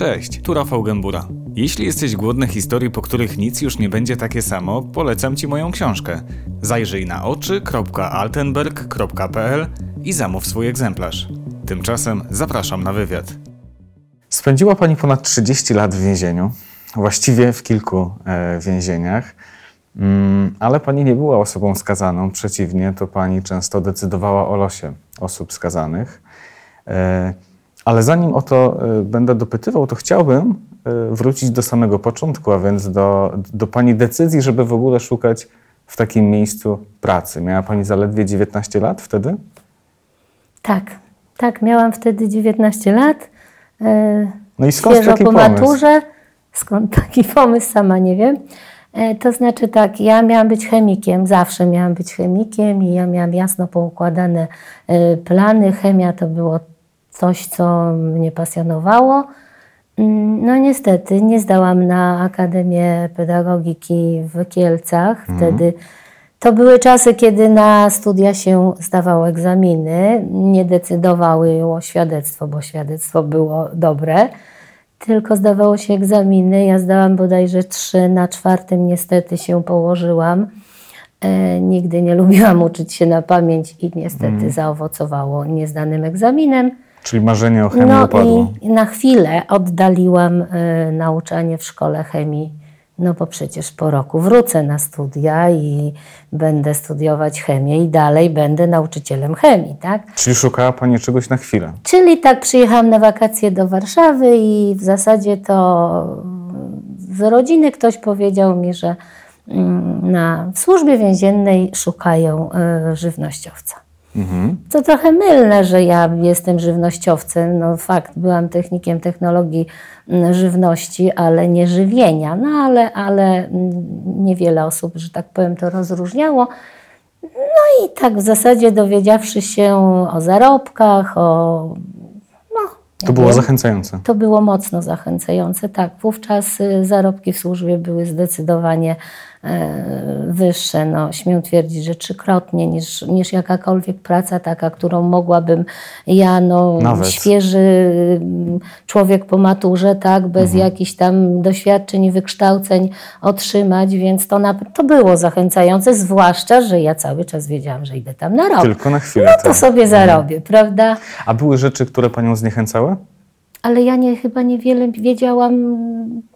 Cześć, 0.00 0.42
tu 0.42 0.54
Rafał 0.54 0.82
Gębura. 0.82 1.26
Jeśli 1.56 1.86
jesteś 1.86 2.16
głodny 2.16 2.46
historii, 2.46 2.90
po 2.90 3.02
których 3.02 3.38
nic 3.38 3.62
już 3.62 3.78
nie 3.78 3.88
będzie 3.88 4.16
takie 4.16 4.42
samo, 4.42 4.82
polecam 4.82 5.36
Ci 5.36 5.48
moją 5.48 5.70
książkę. 5.70 6.20
Zajrzyj 6.62 7.06
na 7.06 7.24
oczy.altenberg.pl 7.24 9.66
i 10.02 10.12
zamów 10.12 10.46
swój 10.46 10.68
egzemplarz. 10.68 11.28
Tymczasem 11.66 12.22
zapraszam 12.30 12.82
na 12.82 12.92
wywiad. 12.92 13.32
Spędziła 14.28 14.74
Pani 14.74 14.96
ponad 14.96 15.22
30 15.22 15.74
lat 15.74 15.94
w 15.94 16.04
więzieniu, 16.04 16.50
właściwie 16.94 17.52
w 17.52 17.62
kilku 17.62 18.10
e, 18.24 18.60
więzieniach, 18.60 19.34
mm, 19.96 20.54
ale 20.58 20.80
Pani 20.80 21.04
nie 21.04 21.14
była 21.14 21.38
osobą 21.38 21.74
skazaną. 21.74 22.30
Przeciwnie, 22.30 22.94
to 22.98 23.06
Pani 23.06 23.42
często 23.42 23.80
decydowała 23.80 24.48
o 24.48 24.56
losie 24.56 24.92
osób 25.20 25.52
skazanych. 25.52 26.22
E, 26.86 27.34
ale 27.90 28.02
zanim 28.02 28.34
o 28.34 28.42
to 28.42 28.78
e, 28.98 29.02
będę 29.02 29.34
dopytywał, 29.34 29.86
to 29.86 29.96
chciałbym 29.96 30.54
e, 30.84 31.14
wrócić 31.14 31.50
do 31.50 31.62
samego 31.62 31.98
początku, 31.98 32.52
a 32.52 32.58
więc 32.58 32.90
do, 32.90 33.32
do 33.52 33.66
Pani 33.66 33.94
decyzji, 33.94 34.42
żeby 34.42 34.64
w 34.64 34.72
ogóle 34.72 35.00
szukać 35.00 35.48
w 35.86 35.96
takim 35.96 36.30
miejscu 36.30 36.78
pracy. 37.00 37.40
Miała 37.40 37.62
Pani 37.62 37.84
zaledwie 37.84 38.24
19 38.24 38.80
lat 38.80 39.02
wtedy? 39.02 39.36
Tak, 40.62 40.82
tak, 41.36 41.62
miałam 41.62 41.92
wtedy 41.92 42.28
19 42.28 42.92
lat. 42.92 43.30
E, 43.80 44.32
no 44.58 44.66
i 44.66 44.72
skąd 44.72 44.96
Świeżo 44.96 45.12
taki 45.12 45.24
po 45.24 45.32
pomysł? 45.32 45.50
maturze. 45.50 46.02
Skąd 46.52 46.94
taki 47.04 47.24
pomysł, 47.24 47.72
sama 47.72 47.98
nie 47.98 48.16
wiem. 48.16 48.36
To 49.20 49.32
znaczy 49.32 49.68
tak, 49.68 50.00
ja 50.00 50.22
miałam 50.22 50.48
być 50.48 50.68
chemikiem, 50.68 51.26
zawsze 51.26 51.66
miałam 51.66 51.94
być 51.94 52.14
chemikiem 52.14 52.82
i 52.82 52.94
ja 52.94 53.06
miałam 53.06 53.34
jasno 53.34 53.66
poukładane 53.66 54.46
plany. 55.24 55.72
Chemia 55.72 56.12
to 56.12 56.26
było 56.26 56.60
coś, 57.20 57.46
co 57.46 57.92
mnie 57.92 58.32
pasjonowało. 58.32 59.24
Mm, 59.96 60.46
no 60.46 60.56
niestety 60.56 61.22
nie 61.22 61.40
zdałam 61.40 61.86
na 61.86 62.20
Akademię 62.20 63.08
Pedagogiki 63.16 64.22
w 64.34 64.48
Kielcach. 64.48 65.30
Mhm. 65.30 65.38
Wtedy 65.38 65.72
to 66.38 66.52
były 66.52 66.78
czasy, 66.78 67.14
kiedy 67.14 67.48
na 67.48 67.90
studia 67.90 68.34
się 68.34 68.72
zdawało 68.78 69.28
egzaminy. 69.28 70.24
Nie 70.30 70.64
decydowały 70.64 71.64
o 71.64 71.80
świadectwo, 71.80 72.46
bo 72.46 72.60
świadectwo 72.60 73.22
było 73.22 73.68
dobre. 73.74 74.28
Tylko 74.98 75.36
zdawało 75.36 75.76
się 75.76 75.94
egzaminy. 75.94 76.64
Ja 76.64 76.78
zdałam 76.78 77.16
bodajże 77.16 77.64
trzy, 77.64 78.08
na 78.08 78.28
czwartym 78.28 78.86
niestety 78.86 79.38
się 79.38 79.62
położyłam. 79.62 80.46
E, 81.20 81.60
nigdy 81.60 82.02
nie 82.02 82.14
lubiłam 82.20 82.62
uczyć 82.62 82.92
się 82.92 83.06
na 83.06 83.22
pamięć 83.22 83.76
i 83.80 83.90
niestety 83.94 84.26
mm. 84.26 84.50
zaowocowało 84.50 85.44
niezdanym 85.44 86.04
egzaminem. 86.04 86.70
Czyli 87.02 87.24
marzenie 87.24 87.66
o 87.66 87.68
chemii 87.68 87.86
no 87.88 88.04
upadło. 88.04 88.52
I 88.60 88.68
na 88.68 88.86
chwilę 88.86 89.42
oddaliłam 89.48 90.42
y, 90.42 90.46
nauczanie 90.92 91.58
w 91.58 91.64
szkole 91.64 92.04
chemii, 92.04 92.52
no 92.98 93.14
bo 93.14 93.26
przecież 93.26 93.72
po 93.72 93.90
roku 93.90 94.20
wrócę 94.20 94.62
na 94.62 94.78
studia 94.78 95.50
i 95.50 95.92
będę 96.32 96.74
studiować 96.74 97.42
chemię 97.42 97.84
i 97.84 97.88
dalej 97.88 98.30
będę 98.30 98.66
nauczycielem 98.66 99.34
chemii, 99.34 99.76
tak? 99.80 100.14
Czyli 100.14 100.36
szukała 100.36 100.72
Pani 100.72 100.98
czegoś 100.98 101.28
na 101.28 101.36
chwilę. 101.36 101.72
Czyli 101.82 102.18
tak 102.18 102.40
przyjechałam 102.40 102.90
na 102.90 102.98
wakacje 102.98 103.50
do 103.50 103.68
Warszawy 103.68 104.36
i 104.36 104.74
w 104.78 104.82
zasadzie 104.82 105.36
to 105.36 106.24
z 106.98 107.20
rodziny 107.20 107.72
ktoś 107.72 107.98
powiedział 107.98 108.56
mi, 108.56 108.74
że 108.74 108.96
mm, 109.48 110.10
na 110.10 110.52
służbie 110.54 110.98
więziennej 110.98 111.70
szukają 111.74 112.50
y, 112.92 112.96
żywnościowca. 112.96 113.89
Mhm. 114.16 114.56
To 114.70 114.82
trochę 114.82 115.12
mylne, 115.12 115.64
że 115.64 115.82
ja 115.82 116.10
jestem 116.22 116.58
żywnościowcem. 116.58 117.58
No 117.58 117.76
fakt, 117.76 118.12
byłam 118.16 118.48
technikiem 118.48 119.00
technologii 119.00 119.66
mm, 120.08 120.34
żywności, 120.34 121.12
ale 121.12 121.48
nie 121.48 121.66
żywienia. 121.66 122.36
No 122.36 122.48
ale, 122.48 122.92
ale 122.92 123.22
mm, 123.22 123.70
niewiele 124.24 124.64
osób, 124.64 124.92
że 124.96 125.10
tak 125.10 125.28
powiem, 125.28 125.56
to 125.56 125.70
rozróżniało. 125.70 126.48
No 127.22 127.84
i 127.84 127.90
tak 128.00 128.16
w 128.16 128.20
zasadzie 128.20 128.72
dowiedziawszy 128.72 129.42
się 129.42 129.74
o 130.12 130.20
zarobkach, 130.20 131.18
o 131.18 131.74
to 133.06 133.12
było 133.12 133.26
wiem, 133.26 133.34
zachęcające. 133.34 133.98
To 134.04 134.14
było 134.14 134.40
mocno 134.40 134.82
zachęcające, 134.82 135.68
tak. 135.68 135.90
Wówczas 136.02 136.60
y, 136.60 136.84
zarobki 136.84 137.32
w 137.32 137.38
służbie 137.38 137.78
były 137.78 138.06
zdecydowanie 138.06 138.96
wyższe. 140.28 140.84
No, 140.86 141.12
śmiem 141.12 141.42
twierdzić, 141.42 141.84
że 141.84 141.94
trzykrotnie 141.94 142.66
niż, 142.66 143.02
niż 143.02 143.32
jakakolwiek 143.32 143.96
praca 143.96 144.40
taka, 144.40 144.70
którą 144.70 145.02
mogłabym 145.02 145.64
ja, 146.06 146.40
no, 146.40 146.78
świeży 147.04 147.58
mm, 148.20 148.58
człowiek 148.86 149.24
po 149.24 149.38
maturze, 149.38 149.94
tak, 149.94 150.28
bez 150.28 150.44
mhm. 150.44 150.60
jakichś 150.60 150.92
tam 150.92 151.42
doświadczeń 151.42 152.04
i 152.04 152.12
wykształceń 152.12 152.90
otrzymać, 153.22 153.94
więc 153.94 154.28
to, 154.28 154.38
na, 154.38 154.54
to 154.74 154.84
było 154.84 155.16
zachęcające, 155.16 155.94
zwłaszcza, 155.94 156.60
że 156.60 156.80
ja 156.80 156.94
cały 156.94 157.24
czas 157.24 157.46
wiedziałam, 157.46 157.84
że 157.84 157.96
idę 157.96 158.14
tam 158.14 158.36
na 158.36 158.48
rok. 158.48 158.62
Tylko 158.62 158.90
na 158.90 158.98
chwilę. 158.98 159.26
No 159.26 159.32
to 159.42 159.48
tak. 159.48 159.56
sobie 159.56 159.82
mhm. 159.82 159.88
zarobię, 159.88 160.40
prawda? 160.40 160.96
A 161.26 161.34
były 161.34 161.58
rzeczy, 161.58 161.86
które 161.86 162.10
Panią 162.10 162.36
zniechęcały? 162.36 162.96
Ale 163.62 163.82
ja 163.82 163.96
nie, 163.96 164.16
chyba 164.16 164.42
niewiele 164.42 164.88
wiedziałam, 164.92 165.54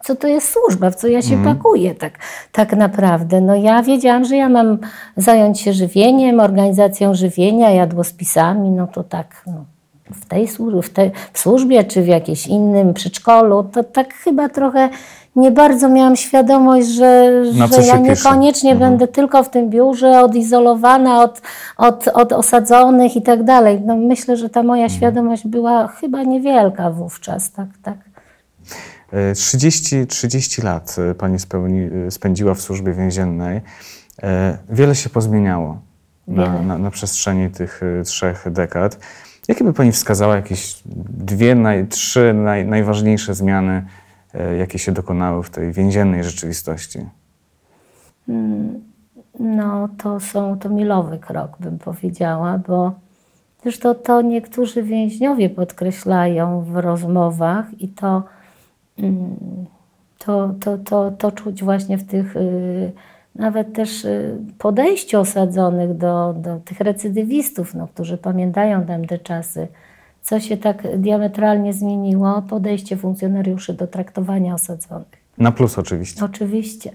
co 0.03 0.15
to 0.15 0.27
jest 0.27 0.53
służba, 0.53 0.91
w 0.91 0.95
co 0.95 1.07
ja 1.07 1.21
się 1.21 1.35
mm. 1.35 1.55
pakuję 1.55 1.95
tak, 1.95 2.19
tak 2.51 2.75
naprawdę. 2.75 3.41
No 3.41 3.55
ja 3.55 3.83
wiedziałam, 3.83 4.25
że 4.25 4.35
ja 4.35 4.49
mam 4.49 4.77
zająć 5.17 5.61
się 5.61 5.73
żywieniem, 5.73 6.39
organizacją 6.39 7.15
żywienia, 7.15 7.69
jadłospisami, 7.69 8.69
no 8.69 8.87
to 8.87 9.03
tak 9.03 9.43
no, 9.47 9.65
w 10.11 10.25
tej 10.25 10.47
służbie, 10.47 10.81
w, 10.81 10.89
tej, 10.89 11.11
w 11.33 11.39
służbie 11.39 11.83
czy 11.83 12.01
w 12.01 12.07
jakimś 12.07 12.47
innym 12.47 12.93
przedszkolu, 12.93 13.63
to 13.63 13.83
tak 13.83 14.13
chyba 14.13 14.49
trochę 14.49 14.89
nie 15.35 15.51
bardzo 15.51 15.89
miałam 15.89 16.15
świadomość, 16.15 16.87
że, 16.87 17.43
że 17.71 17.81
ja 17.81 17.97
niekoniecznie 17.97 18.71
mhm. 18.71 18.91
będę 18.91 19.07
tylko 19.07 19.43
w 19.43 19.49
tym 19.49 19.69
biurze, 19.69 20.21
odizolowana 20.21 21.23
od, 21.23 21.41
od, 21.77 22.07
od 22.07 22.33
osadzonych 22.33 23.15
i 23.15 23.21
tak 23.21 23.43
dalej. 23.43 23.81
No 23.85 23.95
myślę, 23.95 24.37
że 24.37 24.49
ta 24.49 24.63
moja 24.63 24.83
mhm. 24.83 24.97
świadomość 24.97 25.47
była 25.47 25.87
chyba 25.87 26.23
niewielka 26.23 26.91
wówczas, 26.91 27.51
tak, 27.51 27.67
tak. 27.83 27.97
30, 29.35 29.95
e, 29.95 30.05
30 30.05 30.61
lat 30.61 30.95
e, 31.11 31.15
Pani 31.15 31.39
spełni, 31.39 31.89
e, 32.07 32.11
spędziła 32.11 32.53
w 32.53 32.61
służbie 32.61 32.93
więziennej. 32.93 33.61
Wiele 34.69 34.95
się 34.95 35.09
pozmieniało 35.09 35.77
na, 36.27 36.61
na, 36.61 36.77
na, 36.77 36.91
przestrzeni 36.91 37.49
tych 37.49 37.81
trzech 38.05 38.45
dekad. 38.51 38.99
Jakie 39.47 39.63
by 39.63 39.73
Pani 39.73 39.91
wskazała 39.91 40.35
jakieś 40.35 40.81
dwie, 41.09 41.55
naj, 41.55 41.87
trzy 41.87 42.33
naj, 42.33 42.65
najważniejsze 42.65 43.35
zmiany 43.35 43.85
jakie 44.57 44.79
się 44.79 44.91
dokonały 44.91 45.43
w 45.43 45.49
tej 45.49 45.71
więziennej 45.71 46.23
rzeczywistości? 46.23 46.99
Mm, 48.29 48.81
no, 49.39 49.89
to 49.97 50.19
są 50.19 50.59
to 50.59 50.69
milowy 50.69 51.19
krok, 51.19 51.57
bym 51.59 51.79
powiedziała, 51.79 52.57
bo 52.67 52.93
zresztą 53.63 53.95
to 53.95 54.21
niektórzy 54.21 54.83
więźniowie 54.83 55.49
podkreślają 55.49 56.61
w 56.61 56.75
rozmowach 56.75 57.81
i 57.81 57.87
to, 57.87 58.23
mm, 58.99 59.35
to, 60.17 60.53
to, 60.59 60.77
to, 60.77 61.11
to 61.11 61.31
czuć 61.31 61.63
właśnie 61.63 61.97
w 61.97 62.07
tych 62.07 62.35
y, 62.35 62.91
nawet 63.35 63.73
też 63.73 64.05
y, 64.05 64.37
podejściu 64.57 65.19
osadzonych 65.19 65.97
do, 65.97 66.33
do 66.37 66.59
tych 66.59 66.79
recydywistów, 66.79 67.73
no, 67.73 67.87
którzy 67.87 68.17
pamiętają 68.17 68.85
tamte 68.85 69.19
czasy 69.19 69.67
co 70.25 70.39
się 70.39 70.57
tak 70.57 70.97
diametralnie 70.97 71.73
zmieniło? 71.73 72.41
Podejście 72.41 72.97
funkcjonariuszy 72.97 73.73
do 73.73 73.87
traktowania 73.87 74.53
osadzonych. 74.53 75.07
Na 75.37 75.51
plus 75.51 75.77
oczywiście. 75.79 76.25
Oczywiście. 76.25 76.91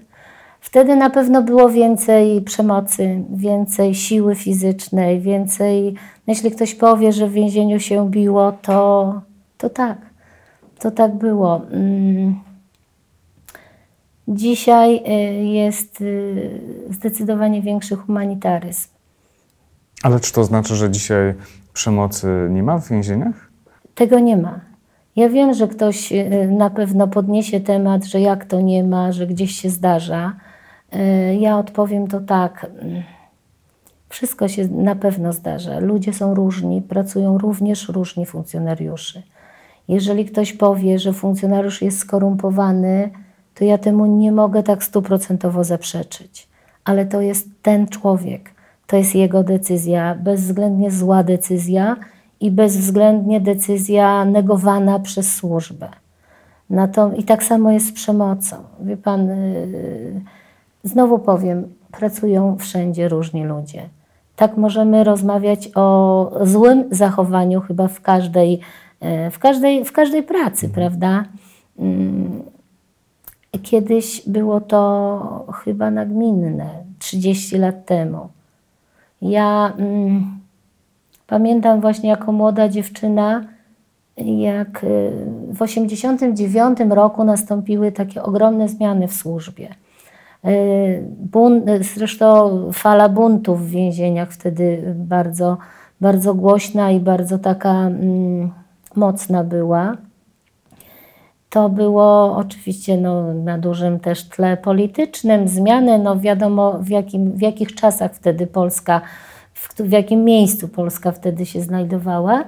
Wtedy 0.61 0.97
na 0.97 1.11
pewno 1.11 1.43
było 1.43 1.69
więcej 1.69 2.43
przemocy, 2.43 3.23
więcej 3.35 3.95
siły 3.95 4.35
fizycznej, 4.35 5.21
więcej. 5.21 5.95
Jeśli 6.27 6.51
ktoś 6.51 6.75
powie, 6.75 7.13
że 7.13 7.29
w 7.29 7.33
więzieniu 7.33 7.81
się 7.81 8.11
biło, 8.11 8.53
to, 8.63 9.15
to 9.59 9.71
tak. 9.71 9.99
To 10.79 10.91
tak 10.91 11.15
było. 11.15 11.63
Mm. 11.71 12.41
Dzisiaj 14.29 14.97
y, 14.97 15.45
jest 15.45 16.01
y, 16.01 16.61
zdecydowanie 16.91 17.63
większy 17.63 17.97
humanitaryzm. 17.97 18.89
Ale 20.03 20.21
czy 20.21 20.33
to 20.33 20.45
znaczy, 20.45 20.77
że 20.77 20.91
dzisiaj 20.91 21.35
przemocy 21.73 22.49
nie 22.51 22.63
ma 22.63 22.79
w 22.79 22.89
więzieniach? 22.89 23.51
Tego 23.95 24.19
nie 24.19 24.37
ma. 24.37 24.61
Ja 25.17 25.29
wiem, 25.29 25.55
że 25.55 25.69
ktoś 25.69 26.13
y, 26.13 26.49
na 26.51 26.71
pewno 26.71 27.09
podniesie 27.09 27.61
temat, 27.61 28.05
że 28.05 28.21
jak 28.21 28.45
to 28.45 28.61
nie 28.61 28.85
ma, 28.85 29.13
że 29.13 29.27
gdzieś 29.27 29.53
się 29.53 29.71
zdarza. 29.71 30.37
Y, 30.95 31.35
ja 31.35 31.59
odpowiem 31.59 32.07
to 32.07 32.21
tak. 32.21 32.67
Wszystko 34.09 34.49
się 34.49 34.69
na 34.69 34.97
pewno 34.97 35.33
zdarza. 35.33 35.79
Ludzie 35.79 36.13
są 36.13 36.35
różni, 36.35 36.83
pracują 36.83 37.39
również 37.39 37.89
różni 37.89 38.27
funkcjonariusze. 38.27 39.23
Jeżeli 39.89 40.25
ktoś 40.25 40.53
powie, 40.53 40.99
że 40.99 41.13
funkcjonariusz 41.13 41.83
jest 41.83 41.99
skorumpowany, 41.99 43.11
to 43.55 43.65
ja 43.65 43.79
temu 43.79 44.07
nie 44.07 44.33
mogę 44.33 44.63
tak 44.63 44.85
stuprocentowo 44.85 45.65
zaprzeczyć. 45.65 46.49
Ale 46.85 47.07
to 47.07 47.21
jest 47.21 47.49
ten 47.63 47.89
człowiek 47.89 48.55
to 48.91 48.97
jest 48.97 49.15
jego 49.15 49.45
decyzja, 49.45 50.15
bezwzględnie 50.15 50.91
zła 50.91 51.23
decyzja 51.23 51.97
i 52.41 52.51
bezwzględnie 52.51 53.41
decyzja 53.41 54.25
negowana 54.25 54.99
przez 54.99 55.35
służbę. 55.35 55.89
I 57.17 57.25
tak 57.25 57.45
samo 57.45 57.71
jest 57.71 57.87
z 57.87 57.93
przemocą. 57.93 58.57
Wie 58.81 58.97
pan, 58.97 59.29
yy, 59.29 60.21
znowu 60.85 61.19
powiem, 61.19 61.75
pracują 61.93 62.57
wszędzie 62.59 63.09
różni 63.09 63.45
ludzie. 63.45 63.89
Tak 64.37 64.57
możemy 64.57 65.05
rozmawiać 65.05 65.71
o 65.75 66.33
złym 66.43 66.85
zachowaniu 66.91 67.61
chyba 67.61 67.89
w 67.89 68.01
każdej, 68.01 68.61
yy, 69.01 69.31
w 69.31 69.39
każdej, 69.39 69.85
w 69.85 69.93
każdej 69.93 70.23
pracy, 70.23 70.67
mhm. 70.67 70.73
prawda? 70.73 71.25
Yy, 71.79 73.59
kiedyś 73.63 74.29
było 74.29 74.61
to 74.61 75.47
chyba 75.65 75.91
nagminne, 75.91 76.69
30 76.99 77.59
lat 77.59 77.87
temu. 77.87 78.29
Ja 79.23 79.73
mm, 79.79 80.41
pamiętam 81.27 81.81
właśnie 81.81 82.09
jako 82.09 82.33
młoda 82.33 82.69
dziewczyna, 82.69 83.45
jak 84.17 84.85
y, 84.85 85.11
w 85.49 85.59
1989 85.59 86.79
roku 86.91 87.25
nastąpiły 87.25 87.93
takie 87.93 88.23
ogromne 88.23 88.69
zmiany 88.69 89.09
w 89.09 89.15
służbie. 89.15 89.69
Y, 90.45 91.05
Bunt, 91.33 91.65
zresztą 91.95 92.61
fala 92.73 93.09
buntów 93.09 93.67
w 93.67 93.71
więzieniach 93.71 94.33
wtedy 94.33 94.95
bardzo, 94.97 95.59
bardzo 96.01 96.35
głośna 96.35 96.91
i 96.91 97.01
bardzo 97.01 97.39
taka 97.39 97.73
mm, 97.73 98.51
mocna 98.97 99.45
była. 99.45 99.97
To 101.51 101.69
było 101.69 102.37
oczywiście 102.37 102.97
no, 102.97 103.35
na 103.35 103.59
dużym 103.59 104.01
też 104.01 104.29
tle 104.29 104.57
politycznym, 104.57 105.49
zmiany, 105.49 105.99
no 105.99 106.21
wiadomo 106.21 106.79
w, 106.79 106.89
jakim, 106.89 107.33
w 107.33 107.41
jakich 107.41 107.75
czasach 107.75 108.15
wtedy 108.15 108.47
Polska, 108.47 109.01
w, 109.55 109.75
w 109.75 109.91
jakim 109.93 110.25
miejscu 110.25 110.69
Polska 110.69 111.13
wtedy 111.13 111.47
się 111.47 111.61
znajdowała. 111.61 112.45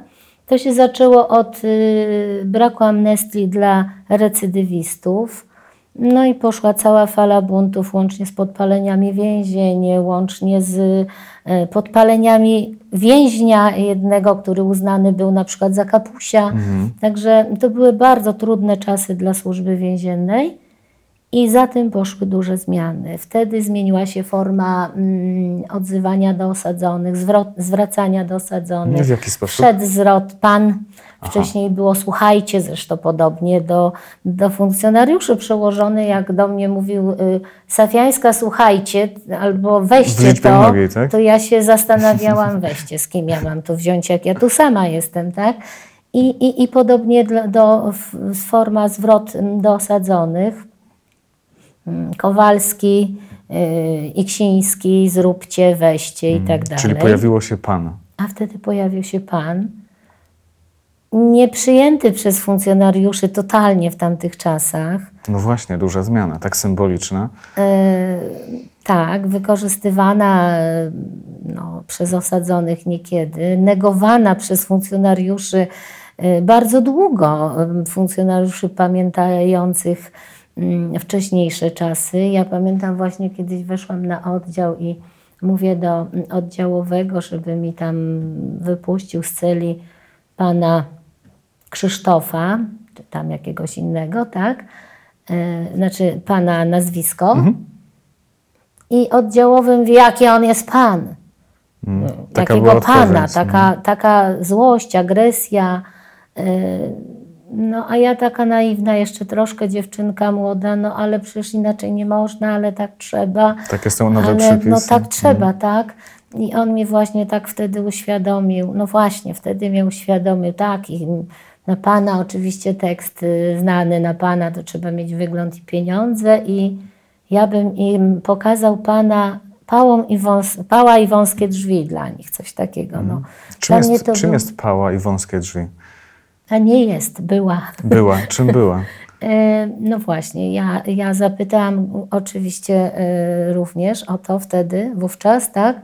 To 0.46 0.58
się 0.58 0.74
zaczęło 0.74 1.28
od 1.28 1.64
y, 1.64 2.42
braku 2.44 2.84
amnestii 2.84 3.48
dla 3.48 3.90
recydywistów. 4.08 5.51
No 5.94 6.24
i 6.24 6.34
poszła 6.34 6.74
cała 6.74 7.06
fala 7.06 7.42
buntów, 7.42 7.94
łącznie 7.94 8.26
z 8.26 8.32
podpaleniami 8.32 9.12
więzień, 9.12 9.98
łącznie 9.98 10.62
z 10.62 10.78
y, 10.78 11.06
podpaleniami 11.70 12.78
więźnia 12.92 13.76
jednego, 13.76 14.36
który 14.36 14.62
uznany 14.62 15.12
był 15.12 15.32
na 15.32 15.44
przykład 15.44 15.74
za 15.74 15.84
kapusia. 15.84 16.44
Mhm. 16.44 16.90
Także 17.00 17.46
to 17.60 17.70
były 17.70 17.92
bardzo 17.92 18.32
trudne 18.32 18.76
czasy 18.76 19.14
dla 19.14 19.34
służby 19.34 19.76
więziennej. 19.76 20.62
I 21.34 21.50
za 21.50 21.66
tym 21.66 21.90
poszły 21.90 22.26
duże 22.26 22.56
zmiany. 22.56 23.18
Wtedy 23.18 23.62
zmieniła 23.62 24.06
się 24.06 24.22
forma 24.22 24.92
mm, 24.96 25.64
odzywania 25.70 26.34
do 26.34 26.48
osadzonych, 26.48 27.16
zwrot, 27.16 27.48
zwracania 27.56 28.24
do 28.24 28.34
osadzonych. 28.34 29.06
W 29.06 29.08
jaki 29.08 29.30
sposób? 29.30 29.54
Wszedł 29.54 29.86
zwrot 29.86 30.32
pan. 30.32 30.78
Wcześniej 31.22 31.66
Aha. 31.66 31.74
było 31.74 31.94
słuchajcie, 31.94 32.60
zresztą 32.60 32.96
podobnie 32.96 33.60
do, 33.60 33.92
do 34.24 34.50
funkcjonariuszy 34.50 35.36
przełożony, 35.36 36.06
jak 36.06 36.32
do 36.32 36.48
mnie 36.48 36.68
mówił 36.68 37.10
y, 37.10 37.40
Safiańska, 37.68 38.32
słuchajcie, 38.32 39.08
albo 39.40 39.80
weźcie 39.80 40.34
to, 40.34 40.62
nogi, 40.62 40.88
tak? 40.94 41.10
to 41.10 41.18
ja 41.18 41.38
się 41.38 41.62
zastanawiałam, 41.62 42.60
weźcie, 42.68 42.98
z 42.98 43.08
kim 43.08 43.28
ja 43.28 43.40
mam 43.40 43.62
to 43.62 43.76
wziąć, 43.76 44.08
jak 44.08 44.26
ja 44.26 44.34
tu 44.34 44.50
sama 44.50 44.86
jestem, 44.86 45.32
tak? 45.32 45.56
I, 46.12 46.28
i, 46.28 46.62
i 46.62 46.68
podobnie 46.68 47.24
do, 47.24 47.48
do 47.48 47.92
forma 48.34 48.88
zwrot 48.88 49.32
do 49.60 49.74
osadzonych 49.74 50.72
Mm, 51.86 52.14
Kowalski, 52.14 53.16
y, 53.50 54.06
Iksiński, 54.06 55.08
zróbcie, 55.08 55.76
weźcie 55.76 56.30
i 56.36 56.40
tak 56.40 56.48
mm, 56.50 56.64
dalej. 56.64 56.82
Czyli 56.82 56.94
pojawiło 56.94 57.40
się 57.40 57.56
Pan. 57.56 57.92
A 58.16 58.28
wtedy 58.28 58.58
pojawił 58.58 59.02
się 59.02 59.20
Pan, 59.20 59.68
nieprzyjęty 61.12 62.12
przez 62.12 62.40
funkcjonariuszy 62.40 63.28
totalnie 63.28 63.90
w 63.90 63.96
tamtych 63.96 64.36
czasach. 64.36 65.00
No 65.28 65.38
właśnie, 65.38 65.78
duża 65.78 66.02
zmiana, 66.02 66.38
tak 66.38 66.56
symboliczna. 66.56 67.28
Yy, 67.56 67.62
tak, 68.84 69.26
wykorzystywana 69.26 70.58
no, 71.44 71.82
przez 71.86 72.14
osadzonych 72.14 72.86
niekiedy, 72.86 73.56
negowana 73.56 74.34
przez 74.34 74.64
funkcjonariuszy 74.64 75.66
yy, 76.18 76.42
bardzo 76.42 76.80
długo, 76.80 77.56
funkcjonariuszy 77.86 78.68
pamiętających 78.68 80.12
Mm, 80.56 80.98
wcześniejsze 81.00 81.70
czasy. 81.70 82.18
Ja 82.18 82.44
pamiętam 82.44 82.96
właśnie 82.96 83.30
kiedyś 83.30 83.64
weszłam 83.64 84.06
na 84.06 84.34
oddział 84.34 84.78
i 84.78 84.96
mówię 85.42 85.76
do 85.76 86.06
oddziałowego, 86.30 87.20
żeby 87.20 87.56
mi 87.56 87.72
tam 87.72 87.96
wypuścił 88.58 89.22
z 89.22 89.32
celi 89.32 89.78
pana 90.36 90.84
Krzysztofa, 91.72 92.58
czy 92.94 93.02
tam 93.10 93.30
jakiegoś 93.30 93.78
innego, 93.78 94.26
tak? 94.26 94.64
E, 95.30 95.66
znaczy 95.76 96.20
pana 96.24 96.64
nazwisko. 96.64 97.32
Mhm. 97.32 97.64
I 98.90 99.10
oddziałowy 99.10 99.76
mówi, 99.76 99.92
jaki 99.92 100.26
on 100.26 100.44
jest 100.44 100.70
pan. 100.70 101.14
Mm, 101.86 102.08
Jakiego 102.36 102.80
pana, 102.80 103.28
taka, 103.28 103.76
taka 103.76 104.34
złość, 104.40 104.96
agresja. 104.96 105.82
E, 106.36 106.42
no 107.50 107.86
a 107.88 107.96
ja 107.96 108.16
taka 108.16 108.44
naiwna, 108.44 108.96
jeszcze 108.96 109.24
troszkę 109.24 109.68
dziewczynka 109.68 110.32
młoda, 110.32 110.76
no 110.76 110.96
ale 110.96 111.20
przecież 111.20 111.54
inaczej 111.54 111.92
nie 111.92 112.06
można, 112.06 112.52
ale 112.52 112.72
tak 112.72 112.90
trzeba. 112.98 113.54
Takie 113.70 113.90
są 113.90 114.10
nowe 114.10 114.26
ale, 114.26 114.36
przepisy. 114.36 114.68
No 114.68 114.78
tak 114.88 115.06
trzeba, 115.06 115.46
mm. 115.46 115.58
tak. 115.58 115.94
I 116.34 116.54
on 116.54 116.74
mi 116.74 116.86
właśnie 116.86 117.26
tak 117.26 117.48
wtedy 117.48 117.82
uświadomił, 117.82 118.72
no 118.74 118.86
właśnie, 118.86 119.34
wtedy 119.34 119.70
mnie 119.70 119.86
uświadomił, 119.86 120.52
tak, 120.52 120.90
i 120.90 121.06
na 121.66 121.76
Pana 121.76 122.20
oczywiście 122.20 122.74
tekst 122.74 123.22
y, 123.22 123.56
znany, 123.60 124.00
na 124.00 124.14
Pana 124.14 124.50
to 124.50 124.62
trzeba 124.62 124.90
mieć 124.90 125.14
wygląd 125.14 125.56
i 125.58 125.60
pieniądze 125.60 126.42
i 126.46 126.78
ja 127.30 127.46
bym 127.46 127.76
im 127.76 128.20
pokazał 128.20 128.76
Pana 128.76 129.40
pałą 129.66 130.04
i 130.04 130.18
wąs, 130.18 130.58
pała 130.68 130.98
i 130.98 131.06
wąskie 131.06 131.48
drzwi 131.48 131.84
dla 131.84 132.08
nich, 132.08 132.30
coś 132.30 132.52
takiego. 132.52 133.02
No. 133.02 133.12
Mm. 133.12 133.24
Czym, 133.58 133.92
jest, 133.92 134.04
czym 134.04 134.22
był... 134.22 134.32
jest 134.32 134.56
pała 134.56 134.92
i 134.92 134.98
wąskie 134.98 135.38
drzwi? 135.38 135.66
A 136.50 136.58
nie 136.58 136.84
jest, 136.84 137.22
była. 137.22 137.72
Była, 137.84 138.18
czym 138.28 138.46
była? 138.58 138.84
E, 139.22 139.66
no 139.80 139.98
właśnie, 139.98 140.54
ja, 140.54 140.82
ja 140.86 141.14
zapytałam 141.14 142.06
oczywiście 142.10 142.96
e, 142.96 143.52
również 143.52 144.02
o 144.02 144.18
to 144.18 144.38
wtedy, 144.38 144.92
wówczas, 144.94 145.52
tak? 145.52 145.76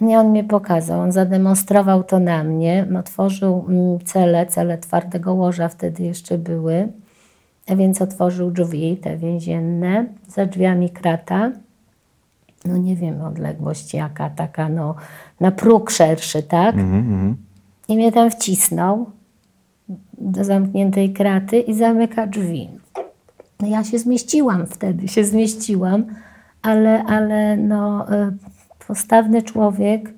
I 0.00 0.16
on 0.16 0.28
mnie 0.28 0.44
pokazał, 0.44 1.00
on 1.00 1.12
zademonstrował 1.12 2.04
to 2.04 2.18
na 2.18 2.44
mnie, 2.44 2.86
otworzył 2.98 3.64
mm, 3.68 3.98
cele, 4.04 4.46
cele 4.46 4.78
twardego 4.78 5.34
łoża 5.34 5.68
wtedy 5.68 6.02
jeszcze 6.02 6.38
były, 6.38 6.88
więc 7.68 8.02
otworzył 8.02 8.50
drzwi, 8.50 8.96
te 8.96 9.16
więzienne, 9.16 10.04
za 10.28 10.46
drzwiami 10.46 10.90
krata, 10.90 11.52
no 12.64 12.76
nie 12.76 12.96
wiem, 12.96 13.22
odległość 13.22 13.94
jaka, 13.94 14.30
taka 14.30 14.68
no, 14.68 14.94
na 15.40 15.50
próg 15.50 15.90
szerszy, 15.90 16.42
tak? 16.42 16.74
Mm 16.74 17.02
-hmm. 17.02 17.34
I 17.88 17.96
mnie 17.96 18.12
tam 18.12 18.30
wcisnął 18.30 19.10
do 20.18 20.44
zamkniętej 20.44 21.12
kraty 21.12 21.60
i 21.60 21.74
zamyka 21.74 22.26
drzwi. 22.26 22.68
No 23.60 23.68
ja 23.68 23.84
się 23.84 23.98
zmieściłam 23.98 24.66
wtedy, 24.66 25.08
się 25.08 25.24
zmieściłam, 25.24 26.04
ale, 26.62 27.04
ale 27.04 27.56
no, 27.56 28.12
e, 28.12 28.32
postawny 28.86 29.42
człowiek 29.42 30.10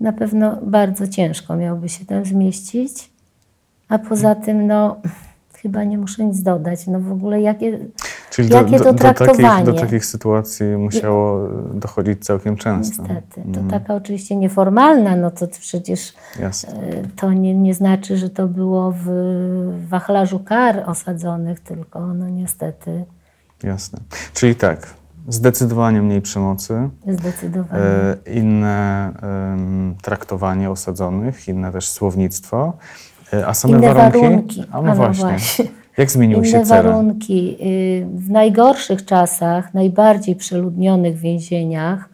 na 0.00 0.12
pewno 0.12 0.58
bardzo 0.62 1.08
ciężko 1.08 1.56
miałby 1.56 1.88
się 1.88 2.04
tam 2.04 2.24
zmieścić, 2.24 3.10
a 3.88 3.98
poza 3.98 4.34
tym 4.34 4.66
no 4.66 4.96
chyba 5.62 5.84
nie 5.84 5.98
muszę 5.98 6.24
nic 6.24 6.42
dodać. 6.42 6.86
No 6.86 7.00
w 7.00 7.12
ogóle 7.12 7.40
jakie, 7.40 7.78
Czyli 8.30 8.48
jakie 8.48 8.78
do, 8.78 8.84
to 8.84 8.94
traktowanie. 8.94 9.64
Do 9.64 9.72
takich, 9.72 9.80
do 9.80 9.80
takich 9.80 10.04
sytuacji 10.04 10.66
musiało 10.66 11.48
dochodzić 11.74 12.24
całkiem 12.24 12.56
często. 12.56 13.02
Niestety. 13.02 13.42
To 13.52 13.60
mm. 13.60 13.70
taka 13.70 13.94
oczywiście 13.94 14.36
nieformalna, 14.36 15.16
no 15.16 15.30
to 15.30 15.46
przecież 15.60 16.14
Jasne. 16.40 16.74
E, 16.74 17.02
to 17.16 17.32
nie, 17.32 17.54
nie 17.54 17.74
znaczy, 17.74 18.16
że 18.16 18.30
to 18.30 18.48
było 18.48 18.94
w 18.96 19.08
wachlarzu 19.88 20.38
kar 20.38 20.82
osadzonych, 20.86 21.60
tylko 21.60 22.14
no 22.14 22.28
niestety. 22.28 23.04
Jasne. 23.62 23.98
Czyli 24.34 24.54
tak, 24.54 24.94
Zdecydowanie 25.28 26.02
mniej 26.02 26.22
przemocy. 26.22 26.90
Zdecydowanie. 27.08 27.82
E, 27.82 28.16
inne 28.34 29.12
traktowanie 30.02 30.70
osadzonych, 30.70 31.48
inne 31.48 31.72
też 31.72 31.88
słownictwo. 31.88 32.72
E, 33.32 33.46
a 33.46 33.54
same 33.54 33.78
inne 33.78 33.94
warunki. 33.94 34.20
warunki. 34.20 34.64
A 34.72 34.82
no, 34.82 34.94
właśnie. 34.94 35.24
właśnie. 35.24 35.64
Jak 35.96 36.10
zmieniły 36.10 36.46
się 36.46 36.62
cele? 36.62 36.82
warunki. 36.82 37.56
Y, 37.60 38.06
w 38.14 38.30
najgorszych 38.30 39.04
czasach, 39.04 39.74
najbardziej 39.74 40.36
przeludnionych 40.36 41.16
więzieniach, 41.16 42.08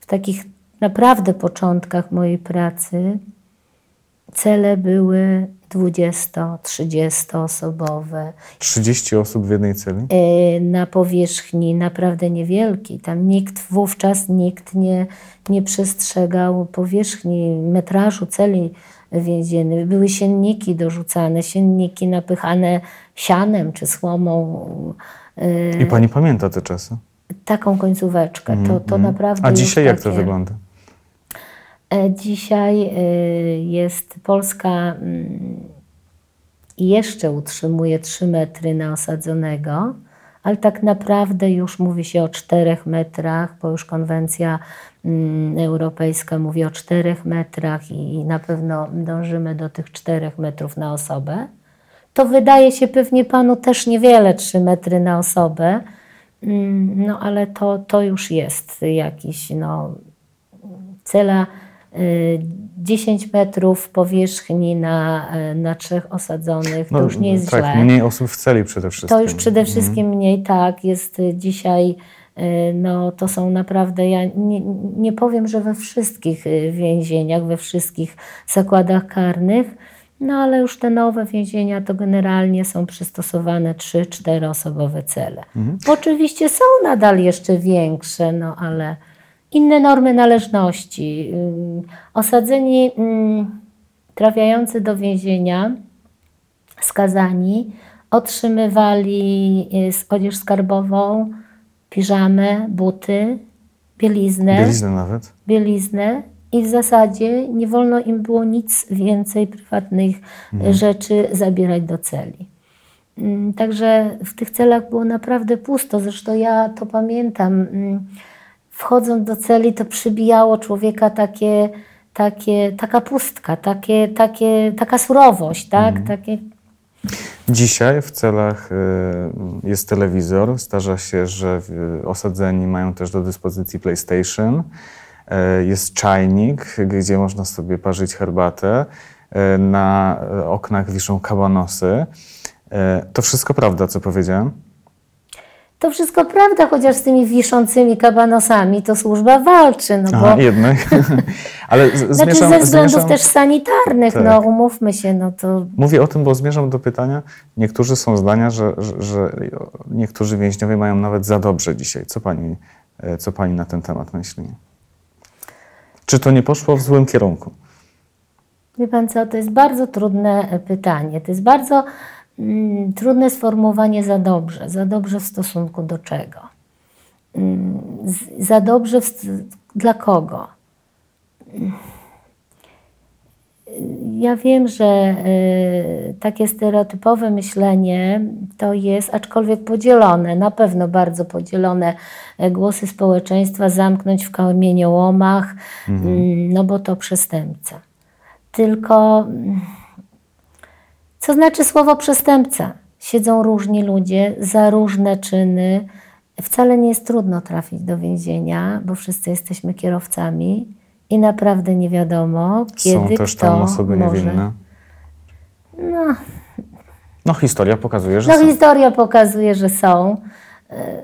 w 0.00 0.06
takich 0.06 0.44
naprawdę 0.80 1.34
początkach 1.34 2.12
mojej 2.12 2.38
pracy, 2.38 3.18
cele 4.32 4.76
były 4.76 5.46
20-30 5.74 7.44
osobowe. 7.44 8.32
30 8.58 9.16
osób 9.16 9.46
w 9.46 9.50
jednej 9.50 9.74
celi? 9.74 10.06
Y, 10.56 10.60
na 10.60 10.86
powierzchni 10.86 11.74
naprawdę 11.74 12.30
niewielkiej. 12.30 13.00
Tam 13.00 13.28
nikt, 13.28 13.62
wówczas 13.70 14.28
nikt 14.28 14.74
nie, 14.74 15.06
nie 15.48 15.62
przestrzegał 15.62 16.66
powierzchni, 16.66 17.56
metrażu 17.56 18.26
celi 18.26 18.72
więziennym. 19.12 19.88
Były 19.88 20.08
sienniki 20.08 20.74
dorzucane, 20.74 21.42
sienniki 21.42 22.08
napychane 22.08 22.80
sianem 23.14 23.72
czy 23.72 23.86
słomą. 23.86 24.66
I 25.80 25.86
pani 25.86 26.08
pamięta 26.08 26.50
te 26.50 26.62
czasy? 26.62 26.96
Taką 27.44 27.78
końcóweczkę. 27.78 28.64
To, 28.66 28.80
to 28.80 28.98
naprawdę. 28.98 29.48
A 29.48 29.52
dzisiaj 29.52 29.84
jak 29.84 29.96
takie... 29.96 30.10
to 30.10 30.16
wygląda? 30.16 30.52
E, 31.92 32.10
dzisiaj 32.10 32.82
e, 32.82 33.02
jest 33.58 34.14
Polska 34.22 34.68
mm, 34.68 35.60
jeszcze 36.78 37.30
utrzymuje 37.30 37.98
3 37.98 38.26
metry 38.26 38.74
na 38.74 38.92
osadzonego, 38.92 39.94
ale 40.42 40.56
tak 40.56 40.82
naprawdę 40.82 41.50
już 41.50 41.78
mówi 41.78 42.04
się 42.04 42.22
o 42.22 42.28
4 42.28 42.76
metrach, 42.86 43.56
bo 43.62 43.70
już 43.70 43.84
konwencja 43.84 44.58
mm, 45.04 45.58
europejska 45.58 46.38
mówi 46.38 46.64
o 46.64 46.70
4 46.70 47.16
metrach 47.24 47.90
i 47.90 48.24
na 48.24 48.38
pewno 48.38 48.88
dążymy 48.92 49.54
do 49.54 49.68
tych 49.68 49.92
4 49.92 50.32
metrów 50.38 50.76
na 50.76 50.92
osobę. 50.92 51.46
To 52.14 52.26
wydaje 52.26 52.72
się 52.72 52.88
pewnie 52.88 53.24
panu 53.24 53.56
też 53.56 53.86
niewiele 53.86 54.34
3 54.34 54.60
metry 54.60 55.00
na 55.00 55.18
osobę, 55.18 55.80
mm, 56.42 57.06
no 57.06 57.20
ale 57.20 57.46
to, 57.46 57.78
to 57.78 58.02
już 58.02 58.30
jest 58.30 58.82
jakiś 58.82 59.50
no, 59.50 59.94
cela 61.04 61.46
10 62.78 63.24
y, 63.24 63.28
metrów 63.32 63.88
powierzchni 63.88 64.76
na, 64.76 65.28
y, 65.52 65.54
na 65.54 65.74
trzech 65.74 66.12
osadzonych, 66.12 66.88
to 66.88 66.94
no, 66.94 67.02
już 67.02 67.18
nie 67.18 67.32
jest 67.32 67.50
tak, 67.50 67.64
źle. 67.64 67.84
mniej 67.84 68.02
osób 68.02 68.28
w 68.28 68.36
celi 68.36 68.64
przede 68.64 68.90
wszystkim. 68.90 69.18
To 69.18 69.22
już 69.22 69.34
przede 69.34 69.60
mhm. 69.60 69.66
wszystkim 69.66 70.06
mhm. 70.06 70.16
mniej, 70.16 70.42
tak. 70.42 70.84
Jest 70.84 71.18
y, 71.18 71.34
dzisiaj, 71.34 71.96
no 72.74 73.12
to 73.12 73.28
są 73.28 73.50
naprawdę, 73.50 74.08
ja 74.08 74.24
nie, 74.36 74.60
nie 74.96 75.12
powiem, 75.12 75.48
że 75.48 75.60
we 75.60 75.74
wszystkich 75.74 76.44
więzieniach, 76.72 77.44
we 77.44 77.56
wszystkich 77.56 78.16
zakładach 78.46 79.06
karnych, 79.06 79.66
no 80.22 80.34
ale 80.34 80.58
już 80.58 80.78
te 80.78 80.90
nowe 80.90 81.24
więzienia 81.24 81.80
to 81.80 81.94
generalnie 81.94 82.64
są 82.64 82.86
przystosowane 82.86 83.74
3-4 83.74 84.50
osobowe 84.50 85.02
cele. 85.02 85.42
Mhm. 85.56 85.78
Oczywiście 85.88 86.48
są 86.48 86.64
nadal 86.82 87.18
jeszcze 87.18 87.58
większe, 87.58 88.32
no 88.32 88.56
ale 88.58 88.96
inne 89.52 89.80
normy 89.80 90.14
należności. 90.14 91.32
Osadzeni 92.14 92.90
trafiający 94.14 94.80
do 94.80 94.96
więzienia, 94.96 95.76
skazani, 96.80 97.72
otrzymywali 98.10 99.68
y, 99.74 100.08
odzież 100.08 100.36
skarbową, 100.36 101.30
piżamę, 101.90 102.66
buty, 102.68 103.38
bieliznę. 103.98 104.58
Bieliznę 104.58 104.90
nawet. 104.90 105.32
Bieliznę. 105.48 106.22
I 106.52 106.62
w 106.62 106.66
zasadzie 106.66 107.48
nie 107.48 107.66
wolno 107.66 108.00
im 108.00 108.22
było 108.22 108.44
nic 108.44 108.86
więcej 108.90 109.46
prywatnych 109.46 110.16
mhm. 110.52 110.74
rzeczy 110.74 111.28
zabierać 111.32 111.82
do 111.82 111.98
celi. 111.98 112.48
Także 113.56 114.18
w 114.24 114.34
tych 114.34 114.50
celach 114.50 114.90
było 114.90 115.04
naprawdę 115.04 115.56
pusto. 115.56 116.00
Zresztą 116.00 116.34
ja 116.34 116.68
to 116.68 116.86
pamiętam 116.86 117.66
wchodząc 118.82 119.26
do 119.26 119.36
celi, 119.36 119.74
to 119.74 119.84
przybijało 119.84 120.58
człowieka 120.58 121.10
takie, 121.10 121.70
takie, 122.14 122.72
taka 122.72 123.00
pustka, 123.00 123.56
takie, 123.56 124.08
takie, 124.08 124.72
taka 124.78 124.98
surowość, 124.98 125.68
tak? 125.68 125.96
Mhm. 125.96 126.06
Takie... 126.06 126.38
Dzisiaj 127.48 128.02
w 128.02 128.10
celach 128.10 128.72
y, 128.72 128.74
jest 129.64 129.88
telewizor. 129.88 130.58
Zdarza 130.58 130.98
się, 130.98 131.26
że 131.26 131.60
osadzeni 132.04 132.66
mają 132.66 132.94
też 132.94 133.10
do 133.10 133.22
dyspozycji 133.22 133.80
PlayStation. 133.80 134.62
Y, 135.60 135.64
jest 135.64 135.94
czajnik, 135.94 136.76
gdzie 136.86 137.18
można 137.18 137.44
sobie 137.44 137.78
parzyć 137.78 138.14
herbatę. 138.14 138.86
Y, 139.54 139.58
na 139.58 140.20
oknach 140.46 140.90
wiszą 140.90 141.20
kabanosy. 141.20 142.06
To 143.12 143.22
wszystko 143.22 143.54
prawda, 143.54 143.88
co 143.88 144.00
powiedziałem? 144.00 144.50
To 145.82 145.90
wszystko 145.90 146.24
prawda, 146.24 146.66
chociaż 146.66 146.96
z 146.96 147.02
tymi 147.02 147.26
wiszącymi 147.26 147.96
kabanosami 147.96 148.82
to 148.82 148.96
służba 148.96 149.38
walczy. 149.38 150.02
No 150.02 150.20
bo... 150.20 150.42
jednak. 150.42 150.76
Ale 151.68 151.90
z, 151.90 152.16
znaczy 152.16 152.34
zmierzam, 152.34 152.50
ze 152.50 152.58
względów 152.58 152.92
zmierzam... 152.92 153.08
też 153.08 153.22
sanitarnych, 153.22 154.14
no, 154.14 154.22
tak. 154.22 154.30
no 154.30 154.40
umówmy 154.40 154.92
się, 154.92 155.14
no 155.14 155.32
to... 155.32 155.66
Mówię 155.76 156.02
o 156.02 156.06
tym, 156.06 156.24
bo 156.24 156.34
zmierzam 156.34 156.70
do 156.70 156.78
pytania. 156.78 157.22
Niektórzy 157.56 157.96
są 157.96 158.16
zdania, 158.16 158.50
że, 158.50 158.72
że, 158.78 159.02
że 159.02 159.36
niektórzy 159.90 160.36
więźniowie 160.36 160.76
mają 160.76 160.96
nawet 160.96 161.26
za 161.26 161.38
dobrze 161.38 161.76
dzisiaj. 161.76 162.06
Co 162.06 162.20
pani, 162.20 162.56
e, 162.98 163.18
co 163.18 163.32
pani 163.32 163.54
na 163.54 163.64
ten 163.64 163.82
temat 163.82 164.14
myśli? 164.14 164.44
Czy 166.06 166.18
to 166.18 166.30
nie 166.30 166.42
poszło 166.42 166.76
w 166.76 166.82
złym 166.82 167.06
kierunku? 167.06 167.52
Wie 168.78 168.88
pan 168.88 169.08
co, 169.08 169.26
to 169.26 169.36
jest 169.36 169.50
bardzo 169.50 169.86
trudne 169.86 170.48
e, 170.50 170.58
pytanie. 170.58 171.20
To 171.20 171.30
jest 171.30 171.42
bardzo 171.42 171.84
trudne 172.96 173.30
sformułowanie 173.30 174.04
za 174.04 174.18
dobrze. 174.18 174.70
Za 174.70 174.86
dobrze 174.86 175.20
w 175.20 175.24
stosunku 175.24 175.82
do 175.82 175.98
czego? 175.98 176.40
Mm, 177.34 177.80
za 178.38 178.60
dobrze 178.60 179.00
w, 179.00 179.10
dla 179.76 179.94
kogo? 179.94 180.48
Ja 184.18 184.36
wiem, 184.36 184.68
że 184.68 185.16
y, 186.10 186.14
takie 186.20 186.48
stereotypowe 186.48 187.30
myślenie 187.30 188.20
to 188.56 188.74
jest, 188.74 189.14
aczkolwiek 189.14 189.64
podzielone, 189.64 190.36
na 190.36 190.50
pewno 190.50 190.88
bardzo 190.88 191.24
podzielone 191.24 191.94
e, 192.38 192.50
głosy 192.50 192.86
społeczeństwa, 192.86 193.68
zamknąć 193.68 194.24
w 194.24 194.30
kamieniołomach, 194.30 195.54
mhm. 195.88 196.14
Mm, 196.14 196.52
no 196.52 196.64
bo 196.64 196.78
to 196.78 196.96
przestępca. 196.96 197.80
Tylko 198.52 199.26
co 201.22 201.34
znaczy 201.34 201.64
słowo 201.64 201.96
przestępca? 201.96 202.72
Siedzą 202.98 203.42
różni 203.42 203.82
ludzie 203.82 204.34
za 204.38 204.70
różne 204.70 205.16
czyny. 205.16 205.88
Wcale 206.42 206.78
nie 206.78 206.88
jest 206.88 207.06
trudno 207.06 207.40
trafić 207.40 207.82
do 207.82 207.98
więzienia, 207.98 208.80
bo 208.84 208.94
wszyscy 208.94 209.30
jesteśmy 209.30 209.74
kierowcami 209.74 210.74
i 211.10 211.18
naprawdę 211.18 211.76
nie 211.76 211.88
wiadomo, 211.88 212.66
kiedy 212.76 213.08
Są 213.08 213.16
też 213.16 213.36
tam 213.36 213.62
osoby 213.62 213.96
może... 213.96 214.16
niewinne. 214.16 214.52
No. 215.78 216.14
no, 217.26 217.34
historia 217.34 217.76
pokazuje, 217.76 218.20
że 218.20 218.32
no, 218.32 218.38
są. 218.38 218.44
No, 218.44 218.50
historia 218.50 218.90
pokazuje, 218.90 219.54
że 219.54 219.68
są. 219.68 220.16
E, 220.70 221.02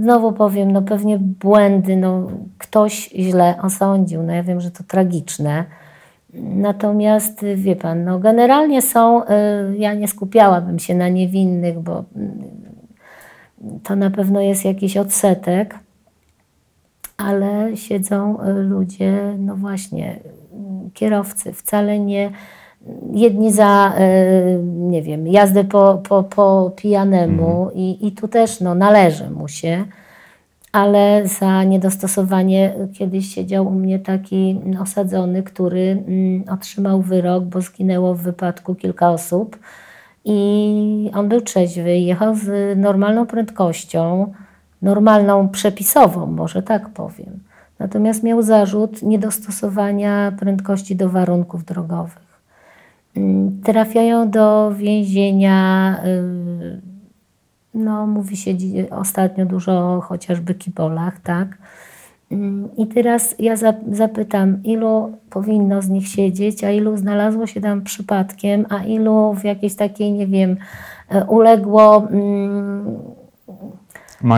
znowu 0.00 0.32
powiem, 0.32 0.72
no 0.72 0.82
pewnie 0.82 1.18
błędy, 1.18 1.96
no 1.96 2.28
ktoś 2.58 3.08
źle 3.08 3.54
osądził. 3.62 4.22
No 4.22 4.32
ja 4.32 4.42
wiem, 4.42 4.60
że 4.60 4.70
to 4.70 4.84
tragiczne 4.84 5.64
Natomiast 6.42 7.44
wie 7.54 7.76
pan, 7.76 8.04
no 8.04 8.18
generalnie 8.18 8.82
są, 8.82 9.22
y, 9.22 9.26
ja 9.78 9.94
nie 9.94 10.08
skupiałabym 10.08 10.78
się 10.78 10.94
na 10.94 11.08
niewinnych, 11.08 11.78
bo 11.78 12.00
y, 12.00 12.04
to 13.82 13.96
na 13.96 14.10
pewno 14.10 14.40
jest 14.40 14.64
jakiś 14.64 14.96
odsetek, 14.96 15.78
ale 17.16 17.76
siedzą 17.76 18.38
y, 18.40 18.52
ludzie, 18.52 19.34
no 19.38 19.56
właśnie, 19.56 20.20
kierowcy, 20.94 21.52
wcale 21.52 21.98
nie 21.98 22.30
jedni 23.12 23.52
za, 23.52 23.92
nie 24.64 25.02
wiem, 25.02 25.26
jazdę 25.26 25.64
po, 25.64 26.02
po, 26.08 26.22
po 26.22 26.72
pijanemu 26.76 27.62
mhm. 27.62 27.76
i, 27.76 28.06
i 28.06 28.12
tu 28.12 28.28
też 28.28 28.60
no, 28.60 28.74
należy 28.74 29.30
mu 29.30 29.48
się 29.48 29.84
ale 30.76 31.28
za 31.28 31.64
niedostosowanie 31.64 32.74
kiedyś 32.94 33.34
siedział 33.34 33.66
u 33.66 33.70
mnie 33.70 33.98
taki 33.98 34.60
osadzony, 34.80 35.42
który 35.42 36.04
mm, 36.08 36.44
otrzymał 36.48 37.02
wyrok, 37.02 37.44
bo 37.44 37.60
zginęło 37.60 38.14
w 38.14 38.22
wypadku 38.22 38.74
kilka 38.74 39.10
osób. 39.10 39.58
I 40.24 41.10
on 41.14 41.28
był 41.28 41.40
trzeźwy, 41.40 41.98
jechał 41.98 42.34
z 42.34 42.78
normalną 42.78 43.26
prędkością, 43.26 44.32
normalną 44.82 45.48
przepisową, 45.48 46.26
może 46.26 46.62
tak 46.62 46.88
powiem. 46.88 47.40
Natomiast 47.78 48.22
miał 48.22 48.42
zarzut 48.42 49.02
niedostosowania 49.02 50.32
prędkości 50.38 50.96
do 50.96 51.08
warunków 51.08 51.64
drogowych. 51.64 52.40
Mm, 53.16 53.62
trafiają 53.62 54.30
do 54.30 54.72
więzienia 54.76 55.96
y, 56.04 56.85
no, 57.76 58.06
mówi 58.06 58.36
się 58.36 58.54
ostatnio 58.90 59.46
dużo 59.46 59.94
o 59.94 60.00
chociażby 60.00 60.54
kibolach, 60.54 61.20
tak? 61.20 61.48
Mm, 62.30 62.68
I 62.76 62.86
teraz 62.86 63.34
ja 63.38 63.54
zapytam, 63.90 64.62
ilu 64.64 65.18
powinno 65.30 65.82
z 65.82 65.88
nich 65.88 66.08
siedzieć, 66.08 66.64
a 66.64 66.70
ilu 66.70 66.96
znalazło 66.96 67.46
się 67.46 67.60
tam 67.60 67.82
przypadkiem, 67.82 68.66
a 68.68 68.84
ilu 68.84 69.34
w 69.34 69.44
jakiejś 69.44 69.74
takiej, 69.74 70.12
nie 70.12 70.26
wiem, 70.26 70.56
e, 71.08 71.24
uległo 71.24 72.08
mm, 72.10 72.98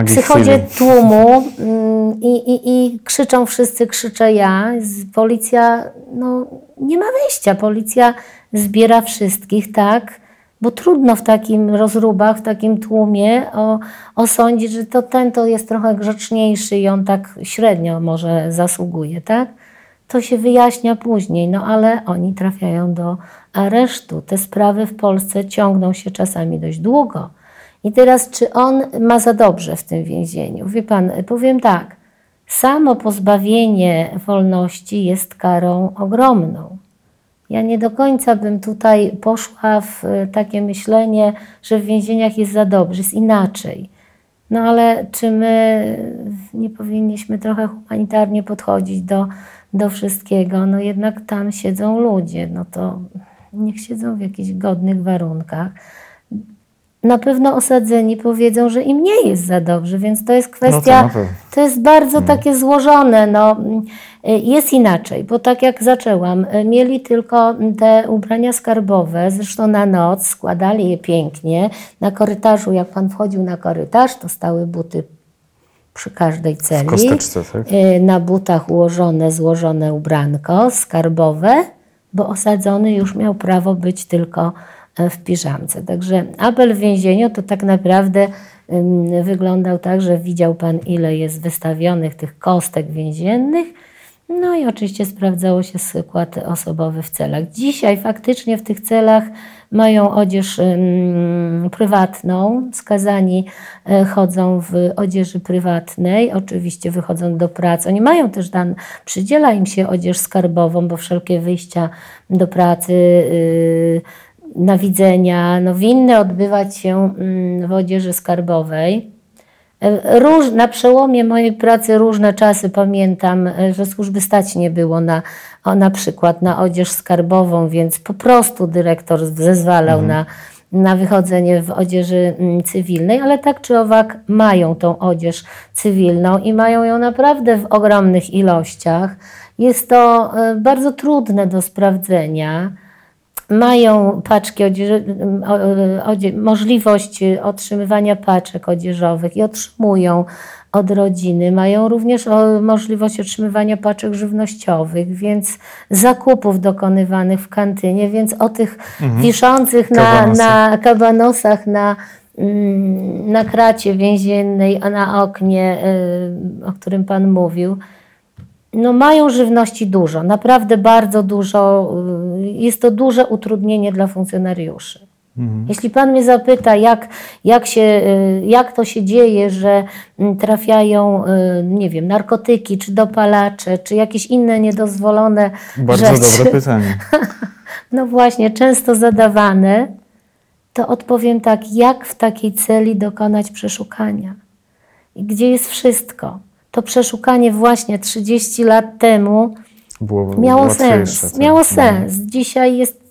przychodzie 0.05 0.59
tłumu 0.77 1.43
mm, 1.59 2.21
i, 2.21 2.35
i, 2.35 2.69
i 2.69 2.99
krzyczą 2.99 3.45
wszyscy, 3.45 3.87
krzyczę 3.87 4.33
ja. 4.33 4.71
Policja, 5.13 5.83
no 6.13 6.47
nie 6.77 6.97
ma 6.97 7.05
wyjścia, 7.21 7.55
policja 7.55 8.13
zbiera 8.53 9.01
wszystkich, 9.01 9.71
tak? 9.71 10.19
Bo 10.61 10.71
trudno 10.71 11.15
w 11.15 11.21
takim 11.21 11.75
rozrubach, 11.75 12.37
w 12.37 12.41
takim 12.41 12.77
tłumie 12.79 13.51
o, 13.51 13.79
osądzić, 14.15 14.71
że 14.71 14.85
to 14.85 15.01
ten 15.01 15.31
to 15.31 15.45
jest 15.45 15.67
trochę 15.67 15.95
grzeczniejszy 15.95 16.77
i 16.77 16.87
on 16.87 17.05
tak 17.05 17.39
średnio 17.43 17.99
może 17.99 18.51
zasługuje, 18.51 19.21
tak? 19.21 19.49
To 20.07 20.21
się 20.21 20.37
wyjaśnia 20.37 20.95
później, 20.95 21.47
no 21.47 21.65
ale 21.65 22.05
oni 22.05 22.33
trafiają 22.33 22.93
do 22.93 23.17
aresztu. 23.53 24.21
Te 24.21 24.37
sprawy 24.37 24.85
w 24.85 24.95
Polsce 24.95 25.45
ciągną 25.45 25.93
się 25.93 26.11
czasami 26.11 26.59
dość 26.59 26.79
długo. 26.79 27.29
I 27.83 27.91
teraz, 27.91 28.29
czy 28.29 28.53
on 28.53 28.83
ma 28.99 29.19
za 29.19 29.33
dobrze 29.33 29.75
w 29.75 29.83
tym 29.83 30.03
więzieniu? 30.03 30.67
Wie 30.67 30.83
pan, 30.83 31.11
powiem 31.27 31.59
tak. 31.59 31.95
Samo 32.47 32.95
pozbawienie 32.95 34.19
wolności 34.25 35.05
jest 35.05 35.35
karą 35.35 35.93
ogromną. 35.95 36.77
Ja 37.49 37.61
nie 37.61 37.77
do 37.77 37.91
końca 37.91 38.35
bym 38.35 38.59
tutaj 38.59 39.11
poszła 39.21 39.81
w 39.81 40.03
takie 40.31 40.61
myślenie, 40.61 41.33
że 41.63 41.79
w 41.79 41.85
więzieniach 41.85 42.37
jest 42.37 42.51
za 42.51 42.65
dobrze, 42.65 43.01
jest 43.01 43.13
inaczej. 43.13 43.89
No 44.49 44.59
ale 44.59 45.05
czy 45.11 45.31
my 45.31 46.13
nie 46.53 46.69
powinniśmy 46.69 47.37
trochę 47.37 47.67
humanitarnie 47.67 48.43
podchodzić 48.43 49.01
do, 49.01 49.27
do 49.73 49.89
wszystkiego? 49.89 50.65
No 50.65 50.79
jednak 50.79 51.21
tam 51.21 51.51
siedzą 51.51 51.99
ludzie, 51.99 52.47
no 52.47 52.65
to 52.71 53.01
niech 53.53 53.81
siedzą 53.81 54.15
w 54.15 54.21
jakichś 54.21 54.53
godnych 54.53 55.03
warunkach. 55.03 55.71
Na 57.03 57.17
pewno 57.17 57.55
osadzeni 57.55 58.17
powiedzą, 58.17 58.69
że 58.69 58.81
im 58.81 59.03
nie 59.03 59.21
jest 59.29 59.45
za 59.45 59.61
dobrze, 59.61 59.97
więc 59.97 60.25
to 60.25 60.33
jest 60.33 60.49
kwestia, 60.49 61.03
No 61.03 61.09
to 61.09 61.19
to 61.55 61.61
jest 61.61 61.81
bardzo 61.81 62.21
takie 62.21 62.55
złożone. 62.55 63.27
No, 63.27 63.55
jest 64.23 64.73
inaczej, 64.73 65.23
bo 65.23 65.39
tak 65.39 65.61
jak 65.61 65.83
zaczęłam, 65.83 66.45
mieli 66.65 66.99
tylko 66.99 67.55
te 67.79 68.03
ubrania 68.07 68.53
skarbowe, 68.53 69.31
zresztą 69.31 69.67
na 69.67 69.85
noc, 69.85 70.27
składali 70.27 70.89
je 70.89 70.97
pięknie. 70.97 71.69
Na 72.01 72.11
korytarzu, 72.11 72.71
jak 72.73 72.87
pan 72.87 73.09
wchodził 73.09 73.43
na 73.43 73.57
korytarz, 73.57 74.15
to 74.15 74.29
stały 74.29 74.67
buty 74.67 75.03
przy 75.93 76.11
każdej 76.11 76.57
celi. 76.57 76.87
kosteczce, 76.89 77.43
tak? 77.53 77.67
Y, 77.73 77.99
Na 78.01 78.19
butach 78.19 78.69
ułożone, 78.69 79.31
złożone 79.31 79.93
ubranko 79.93 80.71
skarbowe, 80.71 81.63
bo 82.13 82.27
osadzony 82.27 82.93
już 82.93 83.15
miał 83.15 83.35
prawo 83.35 83.75
być 83.75 84.05
tylko 84.05 84.53
w 85.09 85.17
piżamce. 85.17 85.83
Także 85.83 86.25
apel 86.37 86.75
w 86.75 86.77
więzieniu 86.77 87.29
to 87.29 87.43
tak 87.43 87.63
naprawdę 87.63 88.27
wyglądał 89.23 89.79
tak, 89.79 90.01
że 90.01 90.17
widział 90.17 90.55
pan 90.55 90.79
ile 90.79 91.17
jest 91.17 91.41
wystawionych 91.41 92.15
tych 92.15 92.39
kostek 92.39 92.91
więziennych, 92.91 93.67
no 94.29 94.55
i 94.55 94.65
oczywiście 94.65 95.05
sprawdzało 95.05 95.63
się 95.63 95.79
skład 95.79 96.37
osobowy 96.37 97.01
w 97.01 97.09
celach. 97.09 97.51
Dzisiaj 97.51 97.97
faktycznie 97.97 98.57
w 98.57 98.63
tych 98.63 98.81
celach 98.81 99.23
mają 99.71 100.11
odzież 100.11 100.61
prywatną. 101.71 102.69
Skazani 102.73 103.45
e, 103.85 104.05
chodzą 104.05 104.59
w 104.59 104.73
odzieży 104.95 105.39
prywatnej, 105.39 106.31
oczywiście 106.31 106.91
wychodzą 106.91 107.37
do 107.37 107.49
pracy. 107.49 107.89
Oni 107.89 108.01
mają 108.01 108.29
też 108.29 108.49
dan, 108.49 108.75
przydziela 109.05 109.51
im 109.51 109.65
się 109.65 109.87
odzież 109.87 110.17
skarbową, 110.17 110.87
bo 110.87 110.97
wszelkie 110.97 111.39
wyjścia 111.39 111.89
do 112.29 112.47
pracy, 112.47 112.93
yy, 112.93 114.01
na 114.59 114.77
widzenia, 114.77 115.59
no 115.59 115.75
winny 115.75 116.19
odbywać 116.19 116.77
się 116.77 117.13
mm, 117.19 117.67
w 117.67 117.71
odzieży 117.71 118.13
skarbowej. 118.13 119.11
E, 119.81 120.19
Róż, 120.19 120.51
na 120.51 120.67
przełomie 120.67 121.23
mojej 121.23 121.53
pracy 121.53 121.97
różne 121.97 122.33
czasy 122.33 122.69
pamiętam, 122.69 123.47
e, 123.47 123.73
że 123.73 123.85
służby 123.85 124.21
stać 124.21 124.55
nie 124.55 124.69
było 124.69 125.01
na, 125.01 125.21
o, 125.63 125.75
na 125.75 125.91
przykład 125.91 126.41
na 126.41 126.61
odzież 126.61 126.89
skarbową, 126.89 127.69
więc 127.69 127.99
po 127.99 128.13
prostu 128.13 128.67
dyrektor 128.67 129.25
zezwalał 129.25 130.01
na, 130.01 130.25
na 130.71 130.95
wychodzenie 130.95 131.61
w 131.61 131.71
odzieży 131.71 132.35
mm, 132.39 132.63
cywilnej, 132.63 133.19
ale 133.19 133.37
tak 133.37 133.61
czy 133.61 133.79
owak 133.79 134.17
mają 134.27 134.75
tą 134.75 134.99
odzież 134.99 135.43
cywilną 135.73 136.37
i 136.37 136.53
mają 136.53 136.83
ją 136.83 136.97
naprawdę 136.97 137.57
w 137.57 137.65
ogromnych 137.65 138.33
ilościach. 138.33 139.15
Jest 139.59 139.89
to 139.89 140.31
e, 140.37 140.55
bardzo 140.55 140.91
trudne 140.91 141.47
do 141.47 141.61
sprawdzenia 141.61 142.71
mają 143.49 144.21
paczki 144.21 144.63
odzieży, 144.63 145.03
odzie, 146.05 146.33
możliwość 146.33 147.23
otrzymywania 147.43 148.15
paczek 148.15 148.69
odzieżowych 148.69 149.37
i 149.37 149.43
otrzymują 149.43 150.25
od 150.71 150.91
rodziny. 150.91 151.51
Mają 151.51 151.89
również 151.89 152.25
możliwość 152.61 153.19
otrzymywania 153.19 153.77
paczek 153.77 154.13
żywnościowych, 154.13 155.15
więc 155.15 155.57
zakupów 155.89 156.59
dokonywanych 156.59 157.39
w 157.39 157.49
kantynie, 157.49 158.09
więc 158.09 158.33
o 158.33 158.49
tych 158.49 158.77
wiszących 159.21 159.91
na, 159.91 159.97
Kabanosach. 159.97 160.71
na 160.71 160.77
kabanosach, 160.77 161.67
na, 161.67 161.95
mm, 162.37 163.31
na 163.31 163.45
kracie 163.45 163.95
więziennej, 163.95 164.79
a 164.81 164.89
na 164.89 165.23
oknie, 165.23 165.77
y, 166.61 166.65
o 166.65 166.71
którym 166.71 167.05
Pan 167.05 167.31
mówił, 167.31 167.77
no 168.73 168.93
mają 168.93 169.29
żywności 169.29 169.87
dużo, 169.87 170.23
naprawdę 170.23 170.77
bardzo 170.77 171.23
dużo. 171.23 171.91
y, 172.37 172.47
Jest 172.47 172.81
to 172.81 172.91
duże 172.91 173.27
utrudnienie 173.27 173.91
dla 173.91 174.07
funkcjonariuszy. 174.07 175.09
Jeśli 175.67 175.89
pan 175.89 176.11
mnie 176.11 176.23
zapyta, 176.23 176.75
jak, 176.75 177.07
jak, 177.43 177.65
się, 177.65 177.81
y, 177.81 178.41
jak 178.45 178.73
to 178.73 178.85
się 178.85 179.03
dzieje, 179.03 179.49
że 179.49 179.83
mm, 180.19 180.37
trafiają, 180.37 181.25
y, 181.25 181.63
nie 181.63 181.89
wiem, 181.89 182.07
narkotyki, 182.07 182.77
czy 182.77 182.91
dopalacze, 182.91 183.77
czy 183.77 183.95
jakieś 183.95 184.25
inne 184.25 184.59
niedozwolone 184.59 185.51
Bardzo 185.77 186.05
rzeczy, 186.05 186.37
dobre 186.37 186.51
pytanie. 186.51 186.97
no 187.91 188.05
właśnie, 188.05 188.51
często 188.51 188.95
zadawane, 188.95 189.87
to 190.73 190.87
odpowiem 190.87 191.41
tak, 191.41 191.73
jak 191.73 192.05
w 192.05 192.15
takiej 192.15 192.53
celi 192.53 192.95
dokonać 192.95 193.51
przeszukania? 193.51 194.35
Gdzie 195.15 195.49
jest 195.51 195.69
wszystko? 195.69 196.39
To 196.71 196.81
przeszukanie 196.81 197.51
właśnie 197.51 197.99
30 197.99 198.63
lat 198.63 198.85
temu 198.99 199.55
Było 200.01 200.35
miało 200.37 200.69
sens. 200.69 201.21
tak. 201.21 201.39
Miało 201.39 201.63
sens. 201.63 202.13
Dzisiaj 202.13 202.77
jest, 202.77 203.01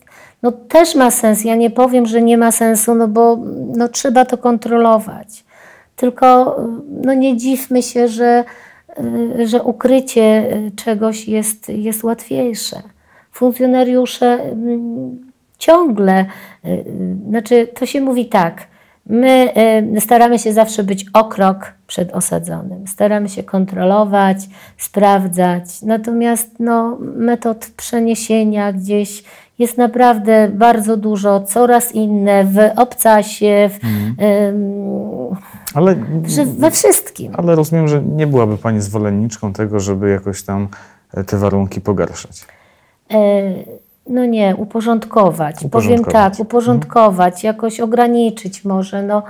no 0.42 0.52
też 0.52 0.94
ma 0.94 1.10
sens. 1.10 1.44
Ja 1.44 1.54
nie 1.54 1.70
powiem, 1.70 2.06
że 2.06 2.22
nie 2.22 2.38
ma 2.38 2.52
sensu, 2.52 2.94
no 2.94 3.08
bo 3.08 3.38
no, 3.76 3.88
trzeba 3.88 4.24
to 4.24 4.38
kontrolować. 4.38 5.44
Tylko 5.96 6.56
no, 7.04 7.14
nie 7.14 7.36
dziwmy 7.36 7.82
się, 7.82 8.08
że, 8.08 8.44
że 9.44 9.62
ukrycie 9.62 10.46
czegoś 10.76 11.28
jest, 11.28 11.68
jest 11.68 12.04
łatwiejsze. 12.04 12.82
Funkcjonariusze 13.32 14.26
mm, 14.26 15.32
ciągle, 15.58 16.26
y, 16.64 16.68
y, 16.68 16.84
znaczy 17.28 17.68
to 17.74 17.86
się 17.86 18.00
mówi 18.00 18.26
tak, 18.26 18.66
my 19.08 19.52
y, 19.96 20.00
staramy 20.00 20.38
się 20.38 20.52
zawsze 20.52 20.84
być 20.84 21.06
o 21.12 21.24
krok 21.24 21.72
przed 21.86 22.12
osadzonym, 22.12 22.86
staramy 22.86 23.28
się 23.28 23.42
kontrolować, 23.42 24.38
sprawdzać, 24.76 25.82
natomiast 25.82 26.50
no, 26.58 26.98
metod 27.00 27.70
przeniesienia 27.76 28.72
gdzieś 28.72 29.24
jest 29.58 29.78
naprawdę 29.78 30.48
bardzo 30.54 30.96
dużo, 30.96 31.40
coraz 31.40 31.94
inne, 31.94 32.44
w 32.44 32.58
obcasie, 32.76 33.70
w, 33.72 33.84
ym, 34.22 35.36
Ale, 35.74 35.96
we 36.58 36.70
wszystkim. 36.70 37.32
ale 37.36 37.54
rozumiem, 37.54 37.88
że 37.88 38.02
nie 38.02 38.26
byłaby 38.26 38.58
Pani 38.58 38.80
zwolenniczką 38.80 39.52
tego, 39.52 39.80
żeby 39.80 40.10
jakoś 40.10 40.42
tam 40.42 40.68
e, 41.14 41.24
te 41.24 41.36
warunki 41.38 41.80
pogarszać. 41.80 42.46
E, 43.10 43.18
No 44.08 44.26
nie, 44.26 44.56
uporządkować. 44.56 45.54
Powiem 45.54 45.66
Uporządkować. 45.68 46.12
tak, 46.12 46.40
uporządkować, 46.40 47.44
jakoś 47.44 47.80
ograniczyć 47.80 48.64
może. 48.64 49.02
No, 49.02 49.22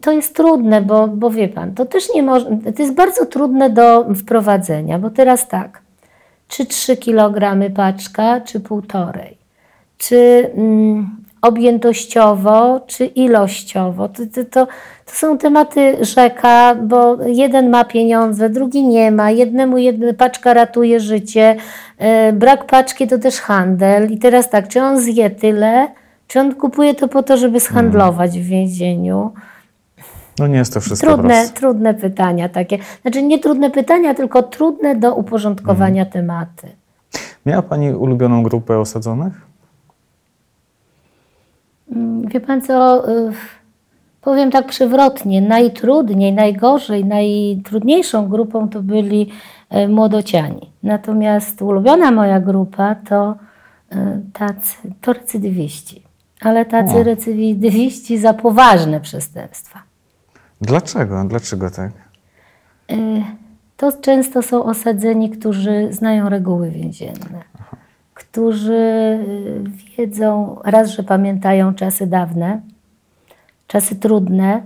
to 0.00 0.12
jest 0.12 0.36
trudne, 0.36 0.82
bo, 0.82 1.08
bo 1.08 1.30
wie 1.30 1.48
pan, 1.48 1.74
to 1.74 1.86
też 1.86 2.14
nie 2.14 2.22
może, 2.22 2.46
to 2.76 2.82
jest 2.82 2.94
bardzo 2.94 3.26
trudne 3.26 3.70
do 3.70 4.04
wprowadzenia, 4.14 4.98
bo 4.98 5.10
teraz 5.10 5.48
tak, 5.48 5.82
czy 6.48 6.66
3 6.66 6.96
kg 6.96 7.70
paczka, 7.74 8.40
czy 8.40 8.60
półtorej, 8.60 9.36
czy 9.98 10.50
mm, 10.56 11.16
objętościowo, 11.42 12.80
czy 12.86 13.06
ilościowo. 13.06 14.08
To, 14.08 14.22
to, 14.34 14.44
to, 14.44 14.66
to 15.06 15.12
są 15.12 15.38
tematy 15.38 16.04
rzeka, 16.04 16.74
bo 16.74 17.16
jeden 17.26 17.70
ma 17.70 17.84
pieniądze, 17.84 18.50
drugi 18.50 18.86
nie 18.86 19.10
ma. 19.10 19.30
Jednemu 19.30 19.78
jedna 19.78 20.12
paczka 20.12 20.54
ratuje 20.54 21.00
życie. 21.00 21.56
E, 21.98 22.32
brak 22.32 22.66
paczki 22.66 23.08
to 23.08 23.18
też 23.18 23.40
handel. 23.40 24.10
I 24.10 24.18
teraz 24.18 24.50
tak, 24.50 24.68
czy 24.68 24.82
on 24.82 25.00
zje 25.00 25.30
tyle, 25.30 25.88
czy 26.26 26.40
on 26.40 26.54
kupuje 26.54 26.94
to 26.94 27.08
po 27.08 27.22
to, 27.22 27.36
żeby 27.36 27.60
zhandlować 27.60 28.38
w 28.38 28.46
więzieniu? 28.46 29.30
No 30.38 30.46
nie 30.46 30.58
jest 30.58 30.74
to 30.74 30.80
wszystko 30.80 31.06
Trudne, 31.06 31.34
proste. 31.34 31.60
trudne 31.60 31.94
pytania 31.94 32.48
takie. 32.48 32.78
Znaczy 33.02 33.22
nie 33.22 33.38
trudne 33.38 33.70
pytania, 33.70 34.14
tylko 34.14 34.42
trudne 34.42 34.96
do 34.96 35.14
uporządkowania 35.14 36.04
tematy. 36.04 36.68
Miała 37.46 37.62
Pani 37.62 37.94
ulubioną 37.94 38.42
grupę 38.42 38.78
osadzonych? 38.78 39.51
Wie 42.26 42.40
pan 42.40 42.60
co, 42.60 43.08
y, 43.10 43.32
powiem 44.20 44.50
tak 44.50 44.66
przewrotnie, 44.66 45.42
najtrudniej, 45.42 46.32
najgorzej, 46.32 47.04
najtrudniejszą 47.04 48.28
grupą 48.28 48.68
to 48.68 48.82
byli 48.82 49.30
y, 49.76 49.88
młodociani. 49.88 50.70
Natomiast 50.82 51.62
ulubiona 51.62 52.10
moja 52.10 52.40
grupa 52.40 52.94
to 52.94 53.36
y, 53.92 53.96
tacy, 54.32 54.76
to 55.00 55.12
recydywiści. 55.12 56.02
Ale 56.40 56.64
tacy 56.64 56.94
O. 56.96 57.02
recydywiści 57.02 58.18
za 58.18 58.34
poważne 58.34 59.00
przestępstwa. 59.00 59.82
Dlaczego? 60.60 61.24
Dlaczego 61.28 61.70
tak? 61.70 61.92
To 63.76 63.92
często 63.92 64.42
są 64.42 64.64
osadzeni, 64.64 65.30
którzy 65.30 65.88
znają 65.90 66.28
reguły 66.28 66.70
więzienne, 66.70 67.42
którzy 68.32 68.72
y, 68.72 69.64
wiedzą, 69.98 70.56
raz, 70.64 70.90
że 70.90 71.02
pamiętają 71.02 71.74
czasy 71.74 72.06
dawne, 72.06 72.60
czasy 73.66 73.96
trudne, 73.96 74.62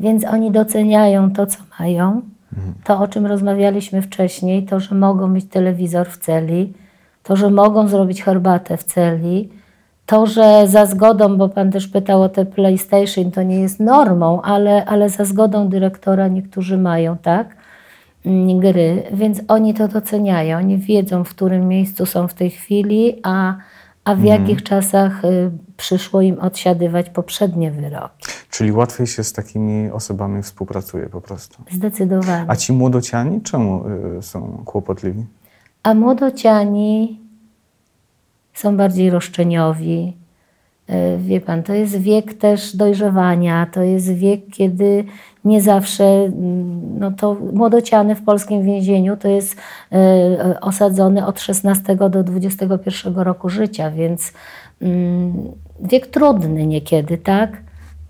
więc 0.00 0.24
oni 0.24 0.50
doceniają 0.50 1.32
to, 1.32 1.46
co 1.46 1.58
mają. 1.80 2.22
To, 2.84 2.98
o 2.98 3.08
czym 3.08 3.26
rozmawialiśmy 3.26 4.02
wcześniej, 4.02 4.66
to, 4.66 4.80
że 4.80 4.94
mogą 4.94 5.28
mieć 5.28 5.44
telewizor 5.44 6.10
w 6.10 6.18
celi, 6.18 6.72
to, 7.22 7.36
że 7.36 7.50
mogą 7.50 7.88
zrobić 7.88 8.22
herbatę 8.22 8.76
w 8.76 8.84
celi, 8.84 9.48
to, 10.06 10.26
że 10.26 10.68
za 10.68 10.86
zgodą, 10.86 11.36
bo 11.36 11.48
Pan 11.48 11.70
też 11.70 11.88
pytał 11.88 12.22
o 12.22 12.28
te 12.28 12.44
PlayStation, 12.44 13.30
to 13.30 13.42
nie 13.42 13.60
jest 13.60 13.80
normą, 13.80 14.42
ale, 14.42 14.84
ale 14.84 15.08
za 15.08 15.24
zgodą 15.24 15.68
dyrektora 15.68 16.28
niektórzy 16.28 16.78
mają, 16.78 17.16
tak? 17.16 17.56
Mm, 18.26 18.60
gry, 18.60 19.02
więc 19.12 19.40
oni 19.48 19.74
to 19.74 19.88
doceniają. 19.88 20.58
Oni 20.58 20.78
wiedzą, 20.78 21.24
w 21.24 21.28
którym 21.28 21.68
miejscu 21.68 22.06
są 22.06 22.28
w 22.28 22.34
tej 22.34 22.50
chwili, 22.50 23.20
a, 23.22 23.56
a 24.04 24.14
w 24.14 24.24
jakich 24.24 24.62
czasach 24.62 25.24
y, 25.24 25.50
przyszło 25.76 26.22
im 26.22 26.38
odsiadywać 26.38 27.10
poprzednie 27.10 27.70
wyroki. 27.70 28.26
Czyli 28.50 28.72
łatwiej 28.72 29.06
się 29.06 29.24
z 29.24 29.32
takimi 29.32 29.90
osobami 29.90 30.42
współpracuje 30.42 31.06
po 31.06 31.20
prostu. 31.20 31.62
Zdecydowanie. 31.70 32.44
A 32.48 32.56
ci 32.56 32.72
młodociani 32.72 33.40
czemu 33.40 33.84
y, 34.18 34.22
są 34.22 34.62
kłopotliwi? 34.64 35.26
A 35.82 35.94
młodociani 35.94 37.20
są 38.54 38.76
bardziej 38.76 39.10
roszczeniowi. 39.10 40.21
E, 40.92 41.18
Wie 41.18 41.40
pan, 41.40 41.62
to 41.62 41.72
jest 41.72 41.98
wiek 41.98 42.34
też 42.34 42.76
dojrzewania, 42.76 43.66
to 43.72 43.82
jest 43.82 44.14
wiek, 44.14 44.40
kiedy 44.52 45.04
nie 45.44 45.62
zawsze, 45.62 46.04
mm, 46.04 46.98
no 46.98 47.10
to 47.10 47.36
młodociany 47.52 48.14
w 48.14 48.24
polskim 48.24 48.62
więzieniu 48.62 49.16
to 49.16 49.28
jest 49.28 49.56
e, 49.92 50.60
osadzony 50.60 51.26
od 51.26 51.40
16 51.40 51.96
do 51.96 52.22
21 52.22 53.18
roku 53.18 53.48
życia, 53.48 53.90
więc 53.90 54.32
mm, 54.82 55.32
wiek 55.80 56.06
trudny 56.06 56.66
niekiedy, 56.66 57.18
tak? 57.18 57.62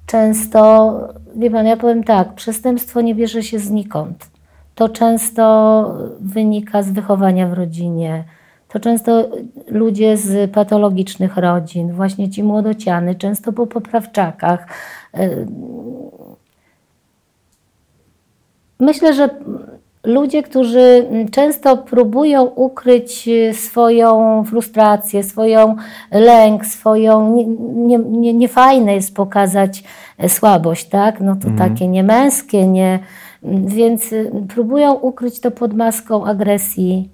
Często, 0.07 0.93
wie 1.37 1.51
pan, 1.51 1.67
ja 1.67 1.77
powiem 1.77 2.05
tak, 2.05 2.35
przestępstwo 2.35 3.01
nie 3.01 3.15
bierze 3.15 3.43
się 3.43 3.59
znikąd. 3.59 4.31
To 4.75 4.89
często 4.89 5.95
wynika 6.21 6.83
z 6.83 6.91
wychowania 6.91 7.49
w 7.49 7.53
rodzinie. 7.53 8.25
To 8.73 8.81
często 8.81 9.29
ludzie 9.69 10.17
z 10.17 10.51
patologicznych 10.51 11.37
rodzin, 11.37 11.93
właśnie 11.93 12.31
ci 12.31 12.43
młodociany, 12.43 13.15
często 13.15 13.53
po 13.53 13.67
poprawczakach. 13.67 14.67
Myślę, 18.81 19.15
że 19.15 19.29
ludzie, 20.05 20.43
którzy 20.43 21.07
często 21.31 21.77
próbują 21.77 22.45
ukryć 22.45 23.29
swoją 23.53 24.45
frustrację, 24.45 25.23
swoją 25.23 25.77
lęk, 26.13 26.67
swoją. 26.67 27.37
Nie, 27.75 27.99
nie, 27.99 28.35
niefajne 28.35 28.95
jest 28.95 29.15
pokazać 29.15 29.85
słabość, 30.29 30.89
tak? 30.89 31.21
No 31.21 31.37
to 31.37 31.49
takie 31.59 31.89
niemęskie, 31.89 32.67
nie. 32.67 32.99
Więc 33.67 34.13
y, 34.13 34.31
próbują 34.55 34.95
ukryć 34.95 35.41
to 35.41 35.51
pod 35.51 35.75
maską 35.75 36.25
agresji 36.25 37.09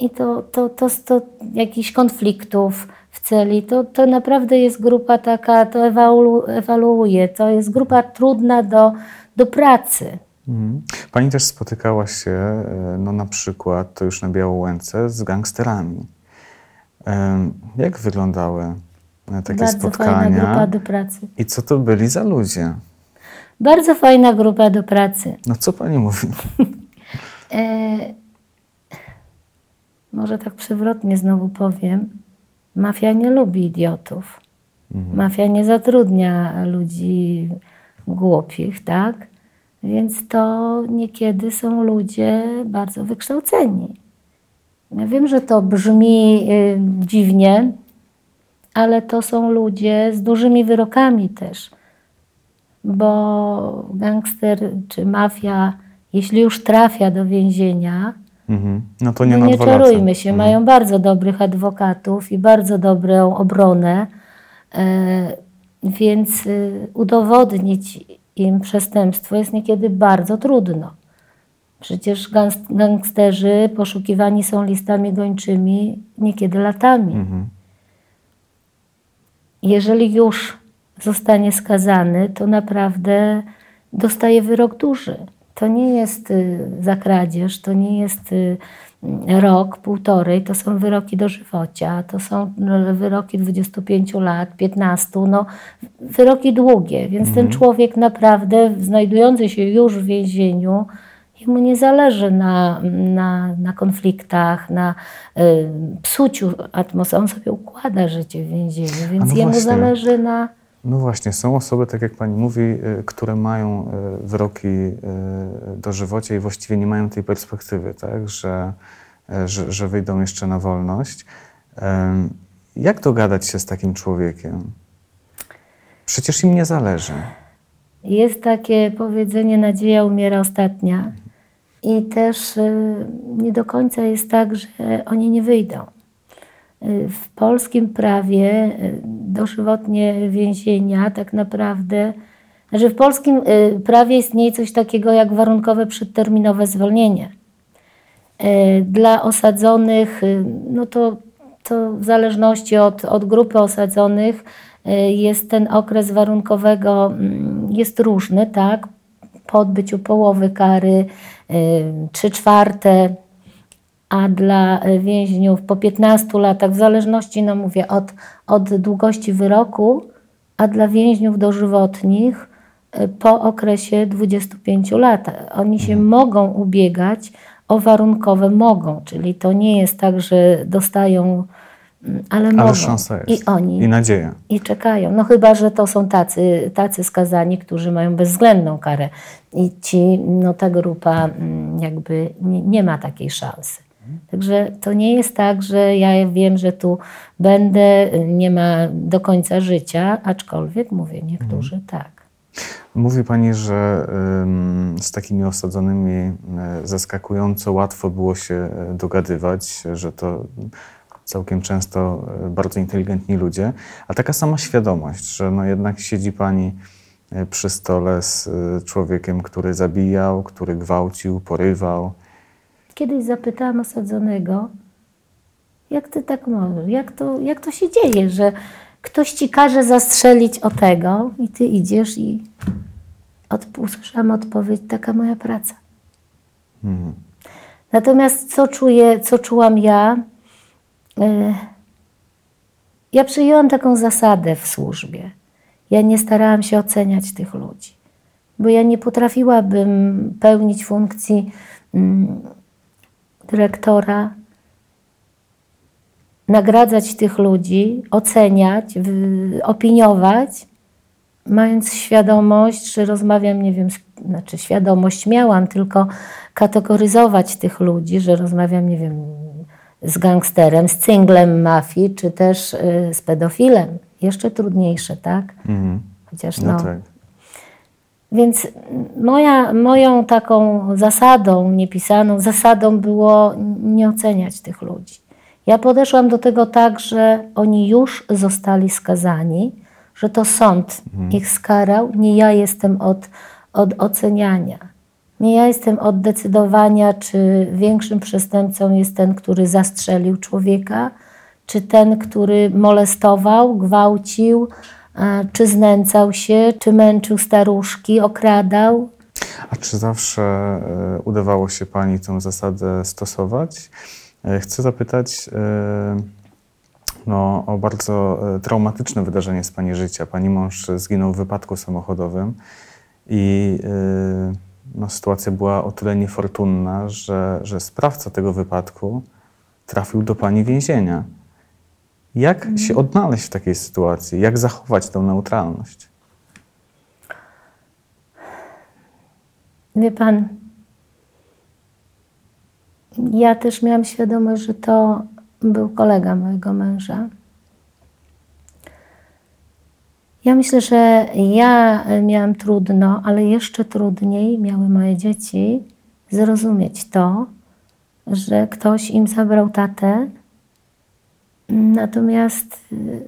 i 0.00 0.10
to, 0.10 0.42
to, 0.42 0.68
to, 0.68 0.88
to 1.04 1.20
jakichś 1.54 1.92
konfliktów 1.92 2.88
w 3.10 3.20
celi. 3.20 3.62
To, 3.62 3.84
to 3.84 4.06
naprawdę 4.06 4.58
jest 4.58 4.82
grupa 4.82 5.18
taka, 5.18 5.66
to 5.66 5.86
ewalu, 5.86 6.46
ewaluuje, 6.46 7.28
to 7.28 7.48
jest 7.48 7.70
grupa 7.70 8.02
trudna 8.02 8.62
do, 8.62 8.92
do 9.36 9.46
pracy. 9.46 10.18
Mhm. 10.48 10.82
Pani 11.12 11.30
też 11.30 11.44
spotykała 11.44 12.06
się, 12.06 12.30
e, 12.30 12.96
no 12.98 13.12
na 13.12 13.26
przykład, 13.26 13.94
to 13.94 14.04
już 14.04 14.22
na 14.22 14.28
Białołęce, 14.28 15.10
z 15.10 15.22
gangsterami. 15.22 16.06
Jak 17.76 17.98
wyglądały 17.98 18.62
e, 19.32 19.42
takie 19.42 19.58
Bardzo 19.58 19.78
fajna 19.78 19.94
spotkania? 19.94 20.44
grupa 20.44 20.66
do 20.66 20.80
pracy. 20.80 21.20
I 21.38 21.44
co 21.44 21.62
to 21.62 21.78
byli 21.78 22.08
za 22.08 22.22
ludzie? 22.22 22.74
Bardzo 23.60 23.94
fajna 23.94 24.32
grupa 24.32 24.70
do 24.70 24.82
pracy. 24.82 25.36
No 25.46 25.54
co 25.54 25.72
pani 25.72 25.98
mówi? 25.98 26.28
Może 30.16 30.38
tak 30.38 30.54
przewrotnie 30.54 31.16
znowu 31.16 31.48
powiem. 31.48 32.08
Mafia 32.76 33.12
nie 33.12 33.30
lubi 33.30 33.64
idiotów. 33.64 34.40
Mafia 35.14 35.46
nie 35.46 35.64
zatrudnia 35.64 36.64
ludzi 36.64 37.48
głupich, 38.08 38.84
tak? 38.84 39.26
Więc 39.82 40.28
to 40.28 40.82
niekiedy 40.88 41.50
są 41.50 41.84
ludzie 41.84 42.44
bardzo 42.64 43.04
wykształceni. 43.04 43.94
Ja 44.96 45.06
wiem, 45.06 45.26
że 45.28 45.40
to 45.40 45.62
brzmi 45.62 46.46
y, 46.50 46.78
dziwnie, 47.06 47.72
ale 48.74 49.02
to 49.02 49.22
są 49.22 49.50
ludzie 49.50 50.10
z 50.14 50.22
dużymi 50.22 50.64
wyrokami 50.64 51.28
też. 51.28 51.70
Bo 52.84 53.88
gangster 53.94 54.58
czy 54.88 55.06
mafia, 55.06 55.76
jeśli 56.12 56.40
już 56.40 56.64
trafia 56.64 57.10
do 57.10 57.26
więzienia, 57.26 58.14
Mhm. 58.48 58.82
No 59.00 59.12
to 59.12 59.24
nie 59.24 59.38
no 59.38 59.46
nie 59.46 59.58
czarujmy 59.58 60.14
się, 60.14 60.32
mają 60.32 60.64
bardzo 60.64 60.98
dobrych 60.98 61.42
adwokatów 61.42 62.32
i 62.32 62.38
bardzo 62.38 62.78
dobrą 62.78 63.36
obronę, 63.36 64.06
e, 64.74 65.36
więc 65.82 66.46
y, 66.46 66.88
udowodnić 66.94 68.04
im 68.36 68.60
przestępstwo 68.60 69.36
jest 69.36 69.52
niekiedy 69.52 69.90
bardzo 69.90 70.38
trudno. 70.38 70.92
Przecież 71.80 72.32
gangst- 72.32 72.76
gangsterzy 72.76 73.70
poszukiwani 73.76 74.42
są 74.42 74.64
listami 74.64 75.12
gończymi 75.12 76.02
niekiedy 76.18 76.58
latami. 76.58 77.14
Mhm. 77.14 77.48
Jeżeli 79.62 80.14
już 80.14 80.58
zostanie 81.00 81.52
skazany, 81.52 82.28
to 82.28 82.46
naprawdę 82.46 83.42
dostaje 83.92 84.42
wyrok 84.42 84.76
duży. 84.76 85.16
To 85.56 85.66
nie 85.66 85.94
jest 85.94 86.30
y, 86.30 86.70
za 86.80 86.96
kradzież, 86.96 87.60
to 87.60 87.72
nie 87.72 88.00
jest 88.00 88.32
y, 88.32 88.56
rok, 89.40 89.78
półtorej, 89.78 90.42
to 90.44 90.54
są 90.54 90.78
wyroki 90.78 91.16
dożywocia, 91.16 92.02
to 92.02 92.20
są 92.20 92.52
no, 92.58 92.94
wyroki 92.94 93.38
25 93.38 94.14
lat, 94.14 94.56
15, 94.56 95.20
no 95.28 95.46
wyroki 96.00 96.52
długie, 96.52 97.08
więc 97.08 97.34
ten 97.34 97.48
człowiek 97.48 97.96
naprawdę 97.96 98.74
znajdujący 98.78 99.48
się 99.48 99.62
już 99.62 99.98
w 99.98 100.04
więzieniu, 100.04 100.86
jemu 101.40 101.58
nie 101.58 101.76
zależy 101.76 102.30
na, 102.30 102.80
na, 102.92 103.56
na 103.62 103.72
konfliktach, 103.72 104.70
na 104.70 104.94
y, 105.38 105.68
psuciu 106.02 106.52
atmosfery. 106.72 107.22
On 107.22 107.28
sobie 107.28 107.52
układa 107.52 108.08
życie 108.08 108.44
w 108.44 108.48
więzieniu, 108.48 109.12
więc 109.12 109.30
no 109.30 109.36
jemu 109.36 109.52
właśnie. 109.52 109.60
zależy 109.60 110.18
na... 110.18 110.48
No 110.86 110.98
właśnie, 110.98 111.32
są 111.32 111.56
osoby, 111.56 111.86
tak 111.86 112.02
jak 112.02 112.14
pani 112.14 112.36
mówi, 112.36 112.60
y, 112.60 113.02
które 113.06 113.36
mają 113.36 113.92
y, 114.22 114.26
wyroki 114.26 114.68
y, 114.68 114.92
dożywocie 115.76 116.36
i 116.36 116.38
właściwie 116.38 116.76
nie 116.76 116.86
mają 116.86 117.10
tej 117.10 117.24
perspektywy, 117.24 117.94
tak, 117.94 118.28
że, 118.28 118.72
że, 119.46 119.72
że 119.72 119.88
wyjdą 119.88 120.20
jeszcze 120.20 120.46
na 120.46 120.58
wolność. 120.58 121.26
Jak 122.76 123.00
dogadać 123.00 123.46
się 123.46 123.58
z 123.58 123.66
takim 123.66 123.94
człowiekiem? 123.94 124.70
Przecież 126.06 126.44
im 126.44 126.54
nie 126.54 126.64
zależy. 126.64 127.12
Jest 128.04 128.42
takie 128.42 128.90
powiedzenie, 128.98 129.58
nadzieja 129.58 130.04
umiera 130.04 130.40
ostatnia. 130.40 131.12
I 131.82 132.02
też 132.02 132.58
nie 133.36 133.52
do 133.52 133.64
końca 133.64 134.02
jest 134.02 134.30
tak, 134.30 134.56
że 134.56 135.04
oni 135.06 135.30
nie 135.30 135.42
wyjdą. 135.42 135.95
Y, 136.82 137.08
W 137.08 137.28
polskim 137.28 137.88
prawie 137.88 138.64
y, 138.64 139.00
dożywotnie 139.04 140.30
więzienia 140.30 141.10
tak 141.10 141.32
naprawdę, 141.32 142.12
że 142.72 142.90
w 142.90 142.94
polskim 142.94 143.36
y, 143.36 143.80
prawie 143.80 144.18
istnieje 144.18 144.52
coś 144.52 144.72
takiego 144.72 145.12
jak 145.12 145.32
warunkowe 145.32 145.86
przedterminowe 145.86 146.66
zwolnienie. 146.66 147.28
Dla 148.82 149.22
osadzonych, 149.22 150.22
no 150.70 150.86
to, 150.86 151.16
to 151.62 151.92
w 151.92 152.04
zależności 152.04 152.76
od, 152.76 153.04
od 153.04 153.24
grupy 153.24 153.58
osadzonych 153.58 154.44
jest 155.08 155.50
ten 155.50 155.68
okres 155.68 156.10
warunkowego, 156.10 157.06
mm, 157.06 157.68
jest 157.70 158.00
różny, 158.00 158.46
tak? 158.46 158.88
Po 159.46 159.58
odbyciu 159.58 159.98
połowy 159.98 160.50
kary, 160.50 161.04
trzy 162.12 162.30
czwarte, 162.30 163.14
a 164.08 164.28
dla 164.28 164.86
y, 164.86 165.00
więźniów 165.00 165.62
po 165.62 165.76
15 165.76 166.38
latach, 166.38 166.72
w 166.72 166.76
zależności, 166.76 167.42
no 167.42 167.54
mówię, 167.54 167.88
od, 167.88 168.14
od 168.46 168.76
długości 168.76 169.32
wyroku, 169.32 170.02
a 170.56 170.68
dla 170.68 170.88
więźniów 170.88 171.38
dożywotnich 171.38 172.48
y, 173.00 173.08
po 173.08 173.40
okresie 173.40 174.06
25 174.06 174.90
lat. 174.90 175.48
Oni 175.54 175.80
się 175.80 175.96
mogą 175.96 176.52
ubiegać 176.52 177.32
o 177.68 177.78
warunkowe 177.78 178.50
mogą, 178.50 179.00
czyli 179.04 179.34
to 179.34 179.52
nie 179.52 179.80
jest 179.80 179.98
tak, 179.98 180.20
że 180.20 180.64
dostają 180.66 181.44
Mm, 182.04 182.24
Ale, 182.30 182.52
mogą. 182.52 182.62
Ale 182.62 182.74
szansa 182.74 183.18
jest. 183.26 183.42
I 183.42 183.46
oni. 183.46 183.78
I 183.78 183.88
nadzieja. 183.88 184.34
I 184.48 184.60
czekają. 184.60 185.12
No 185.12 185.24
chyba, 185.24 185.54
że 185.54 185.70
to 185.70 185.86
są 185.86 186.08
tacy, 186.08 186.70
tacy 186.74 187.04
skazani, 187.04 187.58
którzy 187.58 187.92
mają 187.92 188.16
bezwzględną 188.16 188.78
karę. 188.78 189.08
I 189.52 189.70
ci, 189.80 190.18
no 190.18 190.54
ta 190.54 190.70
grupa 190.70 191.24
mm, 191.24 191.82
jakby 191.82 192.30
nie, 192.40 192.62
nie 192.62 192.82
ma 192.82 192.98
takiej 192.98 193.30
szansy. 193.30 193.85
Także 194.30 194.72
to 194.80 194.92
nie 194.92 195.14
jest 195.14 195.36
tak, 195.36 195.62
że 195.62 195.96
ja 195.96 196.28
wiem, 196.28 196.58
że 196.58 196.72
tu 196.72 196.98
będę, 197.40 198.10
nie 198.26 198.50
ma 198.50 198.76
do 198.92 199.20
końca 199.20 199.60
życia, 199.60 200.18
aczkolwiek 200.22 200.92
mówię, 200.92 201.22
niektórzy 201.22 201.80
tak. 201.86 202.16
Mówi 202.94 203.24
Pani, 203.24 203.54
że 203.54 204.06
z 205.00 205.10
takimi 205.10 205.44
osadzonymi 205.44 206.32
y, 206.82 206.86
zaskakująco 206.86 207.72
łatwo 207.72 208.10
było 208.10 208.34
się 208.34 208.68
y, 208.90 208.94
dogadywać, 208.94 209.82
że 209.92 210.12
to 210.12 210.44
całkiem 211.24 211.62
często 211.62 212.26
y, 212.46 212.50
bardzo 212.50 212.80
inteligentni 212.80 213.36
ludzie, 213.36 213.72
a 214.08 214.14
taka 214.14 214.32
sama 214.32 214.58
świadomość, 214.58 215.36
że 215.36 215.50
no 215.50 215.64
jednak 215.64 216.00
siedzi 216.00 216.32
Pani 216.32 216.74
przy 217.50 217.70
stole 217.70 218.22
z 218.22 218.48
człowiekiem, 218.84 219.42
który 219.42 219.74
zabijał, 219.74 220.42
który 220.42 220.76
gwałcił, 220.76 221.40
porywał. 221.40 222.12
Kiedyś 222.96 223.24
zapytałam 223.24 223.80
osadzonego, 223.80 224.68
jak 225.90 226.08
ty 226.08 226.22
tak 226.22 226.46
możesz, 226.46 226.88
jak 226.88 227.12
to, 227.12 227.40
jak 227.40 227.60
to 227.60 227.70
się 227.70 227.86
dzieje, 227.90 228.30
że 228.30 228.52
ktoś 229.02 229.32
ci 229.32 229.48
każe 229.48 229.84
zastrzelić 229.84 230.58
o 230.58 230.70
tego 230.70 231.30
i 231.38 231.48
ty 231.48 231.64
idziesz 231.64 232.18
i 232.18 232.44
usłyszałam 233.78 234.30
odpowiedź, 234.30 234.80
taka 234.88 235.12
moja 235.12 235.36
praca. 235.36 235.74
Mhm. 236.84 237.12
Natomiast 237.92 238.54
co 238.54 238.68
czuję, 238.68 239.20
co 239.20 239.38
czułam 239.38 239.78
ja? 239.78 240.16
E, 241.20 241.54
Ja 243.12 243.24
przyjęłam 243.24 243.68
taką 243.68 243.96
zasadę 243.96 244.56
w 244.56 244.66
służbie. 244.66 245.30
Ja 245.90 246.00
nie 246.00 246.18
starałam 246.18 246.62
się 246.62 246.78
oceniać 246.78 247.34
tych 247.34 247.54
ludzi, 247.54 247.94
bo 248.58 248.68
ja 248.68 248.82
nie 248.82 248.98
potrafiłabym 248.98 250.34
pełnić 250.40 250.84
funkcji 250.84 251.50
mm, 251.94 252.40
dyrektora, 253.50 254.30
nagradzać 256.48 257.16
tych 257.16 257.38
ludzi, 257.38 258.02
oceniać, 258.10 258.94
opiniować, 259.62 260.66
mając 261.46 261.92
świadomość, 261.92 262.94
że 262.94 263.04
rozmawiam, 263.04 263.62
nie 263.62 263.72
wiem, 263.72 263.88
znaczy 264.26 264.58
świadomość 264.58 265.26
miałam, 265.26 265.66
tylko 265.66 266.06
kategoryzować 266.54 267.56
tych 267.56 267.80
ludzi, 267.80 268.20
że 268.20 268.36
rozmawiam, 268.36 268.88
nie 268.88 268.98
wiem, 268.98 269.24
z 270.02 270.18
gangsterem, 270.18 270.88
z 270.88 270.98
cynglem 270.98 271.62
mafii, 271.62 272.14
czy 272.14 272.30
też 272.30 272.74
y, 272.74 273.10
z 273.12 273.22
pedofilem. 273.22 273.98
Jeszcze 274.22 274.50
trudniejsze, 274.50 275.16
tak? 275.16 275.54
Mhm. 275.68 276.02
Chociaż 276.30 276.58
No 276.58 276.72
no, 276.72 276.80
tak. 276.80 276.98
Więc 278.32 278.66
moja, 279.22 279.72
moją 279.72 280.24
taką 280.24 280.88
zasadą, 280.96 281.70
niepisaną 281.70 282.40
zasadą 282.40 282.98
było 282.98 283.54
nie 283.82 284.08
oceniać 284.08 284.60
tych 284.60 284.82
ludzi. 284.82 285.14
Ja 285.66 285.78
podeszłam 285.78 286.28
do 286.28 286.38
tego 286.38 286.66
tak, 286.66 287.00
że 287.00 287.44
oni 287.54 287.88
już 287.88 288.26
zostali 288.30 288.90
skazani, 288.90 289.72
że 290.14 290.28
to 290.28 290.44
sąd 290.44 291.02
ich 291.30 291.48
skarał, 291.48 292.10
nie 292.14 292.36
ja 292.36 292.52
jestem 292.52 293.00
od, 293.00 293.28
od 293.72 293.94
oceniania. 293.98 294.78
Nie 295.40 295.54
ja 295.54 295.66
jestem 295.66 295.98
od 295.98 296.20
decydowania, 296.20 297.14
czy 297.14 297.66
większym 297.72 298.20
przestępcą 298.20 298.94
jest 298.94 299.16
ten, 299.16 299.34
który 299.34 299.66
zastrzelił 299.66 300.36
człowieka, 300.36 301.10
czy 301.66 301.80
ten, 301.80 302.18
który 302.18 302.70
molestował, 302.70 303.76
gwałcił, 303.76 304.68
czy 305.52 305.66
znęcał 305.66 306.32
się, 306.32 306.72
czy 306.78 306.92
męczył 306.92 307.38
staruszki, 307.38 308.20
okradał. 308.20 309.08
A 309.70 309.76
czy 309.76 309.98
zawsze 309.98 310.42
e, 310.42 311.20
udawało 311.24 311.68
się 311.68 311.86
Pani 311.86 312.20
tę 312.20 312.40
zasadę 312.40 313.04
stosować? 313.04 313.90
E, 314.44 314.60
Chcę 314.60 314.82
zapytać 314.82 315.50
e, 315.52 316.16
no, 317.26 317.64
o 317.66 317.78
bardzo 317.78 318.40
traumatyczne 318.62 319.24
wydarzenie 319.24 319.64
z 319.64 319.70
Pani 319.70 319.94
życia. 319.94 320.26
Pani 320.26 320.50
mąż 320.50 320.86
zginął 320.96 321.32
w 321.32 321.36
wypadku 321.36 321.76
samochodowym 321.76 322.54
i 323.26 323.78
no, 324.94 325.08
sytuacja 325.08 325.52
była 325.52 325.84
o 325.84 325.92
tyle 325.92 326.16
niefortunna, 326.16 327.08
że, 327.08 327.60
że 327.62 327.80
sprawca 327.80 328.30
tego 328.30 328.52
wypadku 328.52 329.22
trafił 329.86 330.22
do 330.22 330.34
Pani 330.34 330.64
więzienia. 330.64 331.24
Jak 332.36 332.68
się 332.76 332.96
odnaleźć 332.96 333.46
w 333.46 333.50
takiej 333.50 333.74
sytuacji? 333.74 334.40
Jak 334.40 334.58
zachować 334.58 335.08
tę 335.08 335.18
neutralność? 335.18 336.08
Wie 339.96 340.10
pan, 340.10 340.48
ja 343.32 343.54
też 343.54 343.82
miałam 343.82 344.04
świadomość, 344.04 344.62
że 344.62 344.74
to 344.74 345.22
był 345.60 345.88
kolega 345.88 346.34
mojego 346.34 346.72
męża. 346.72 347.28
Ja 350.44 350.54
myślę, 350.54 350.80
że 350.80 351.26
ja 351.34 352.04
miałam 352.22 352.54
trudno, 352.54 353.22
ale 353.24 353.44
jeszcze 353.44 353.84
trudniej 353.84 354.58
miały 354.58 354.88
moje 354.88 355.16
dzieci 355.16 355.82
zrozumieć 356.30 357.10
to, 357.10 357.46
że 358.26 358.66
ktoś 358.66 359.10
im 359.10 359.26
zabrał 359.26 359.70
tatę. 359.70 360.28
Natomiast 361.68 362.80
y, 362.92 363.22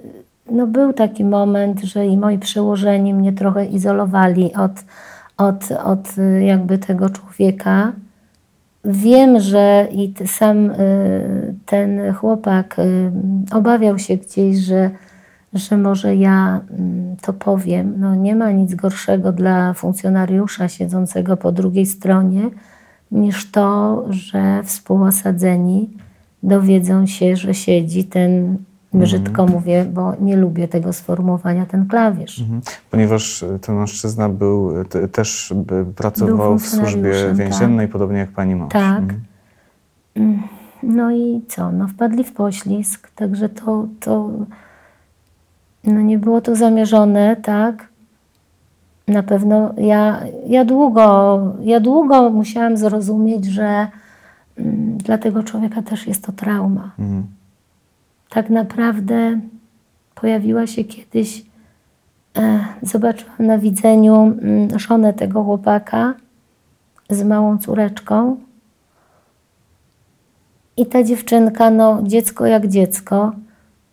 no, 0.50 0.66
był 0.66 0.92
taki 0.92 1.24
moment, 1.24 1.80
że 1.80 2.06
i 2.06 2.16
moi 2.16 2.38
przełożeni 2.38 3.14
mnie 3.14 3.32
trochę 3.32 3.66
izolowali 3.66 4.54
od, 4.54 4.84
od, 5.36 5.72
od 5.84 6.18
y, 6.18 6.44
jakby 6.44 6.78
tego 6.78 7.10
człowieka. 7.10 7.92
Wiem, 8.84 9.40
że 9.40 9.88
i 9.92 10.14
sam 10.26 10.70
y, 10.70 11.54
ten 11.66 12.14
chłopak 12.14 12.76
obawiał 13.52 13.98
się 13.98 14.16
gdzieś, 14.16 14.58
że, 14.58 14.90
że 15.52 15.76
może 15.76 16.16
ja 16.16 16.60
mm, 16.70 17.16
to 17.22 17.32
powiem. 17.32 17.94
No, 17.98 18.14
nie 18.14 18.36
ma 18.36 18.50
nic 18.50 18.74
gorszego 18.74 19.32
dla 19.32 19.74
funkcjonariusza 19.74 20.68
siedzącego 20.68 21.36
po 21.36 21.52
drugiej 21.52 21.86
stronie, 21.86 22.50
niż 23.12 23.50
to, 23.50 24.04
że 24.10 24.62
współosadzeni 24.64 25.90
dowiedzą 26.42 27.06
się, 27.06 27.36
że 27.36 27.54
siedzi 27.54 28.04
ten, 28.04 28.58
brzydko 28.94 29.46
mówię, 29.46 29.84
bo 29.84 30.12
nie 30.20 30.36
lubię 30.36 30.68
tego 30.68 30.92
sformułowania, 30.92 31.66
ten 31.66 31.86
klawisz. 31.86 32.40
Mhm. 32.40 32.60
Ponieważ 32.90 33.42
e, 33.42 33.58
ten 33.58 33.74
mężczyzna 33.74 34.28
był, 34.28 34.80
e, 34.80 34.84
te, 34.84 35.08
też 35.08 35.54
pracował 35.96 36.58
w 36.58 36.66
służbie 36.66 36.92
funkcjonariuszem, 36.92 37.36
więziennej, 37.36 37.88
podobnie 37.88 38.18
jak 38.18 38.30
pani 38.30 38.54
mąż. 38.54 38.72
Tak. 38.72 39.04
Mhm. 40.16 40.48
No 40.82 41.10
i 41.10 41.40
co? 41.48 41.72
No 41.72 41.88
wpadli 41.88 42.24
w 42.24 42.32
poślizg, 42.32 43.10
także 43.10 43.48
to, 43.48 43.86
to 44.00 44.30
no 45.84 46.00
nie 46.00 46.18
było 46.18 46.40
to 46.40 46.56
zamierzone, 46.56 47.36
tak? 47.36 47.88
Na 49.08 49.22
pewno 49.22 49.74
ja, 49.76 50.20
ja 50.46 50.64
długo, 50.64 51.38
ja 51.60 51.80
długo 51.80 52.30
musiałam 52.30 52.76
zrozumieć, 52.76 53.44
że 53.44 53.64
mm, 53.64 53.88
dla 54.98 55.18
tego 55.18 55.42
człowieka 55.42 55.82
też 55.82 56.06
jest 56.06 56.24
to 56.24 56.32
trauma. 56.32 56.90
Mhm. 56.98 57.26
Tak 58.30 58.50
naprawdę 58.50 59.40
pojawiła 60.14 60.66
się 60.66 60.84
kiedyś, 60.84 61.44
e, 62.38 62.58
zobaczyłam 62.82 63.46
na 63.46 63.58
widzeniu 63.58 64.14
mm, 64.14 64.78
żonę 64.78 65.12
tego 65.12 65.44
chłopaka 65.44 66.14
z 67.10 67.22
małą 67.22 67.58
córeczką. 67.58 68.36
I 70.76 70.86
ta 70.86 71.02
dziewczynka, 71.02 71.70
no 71.70 72.02
dziecko 72.02 72.46
jak 72.46 72.66
dziecko, 72.66 73.32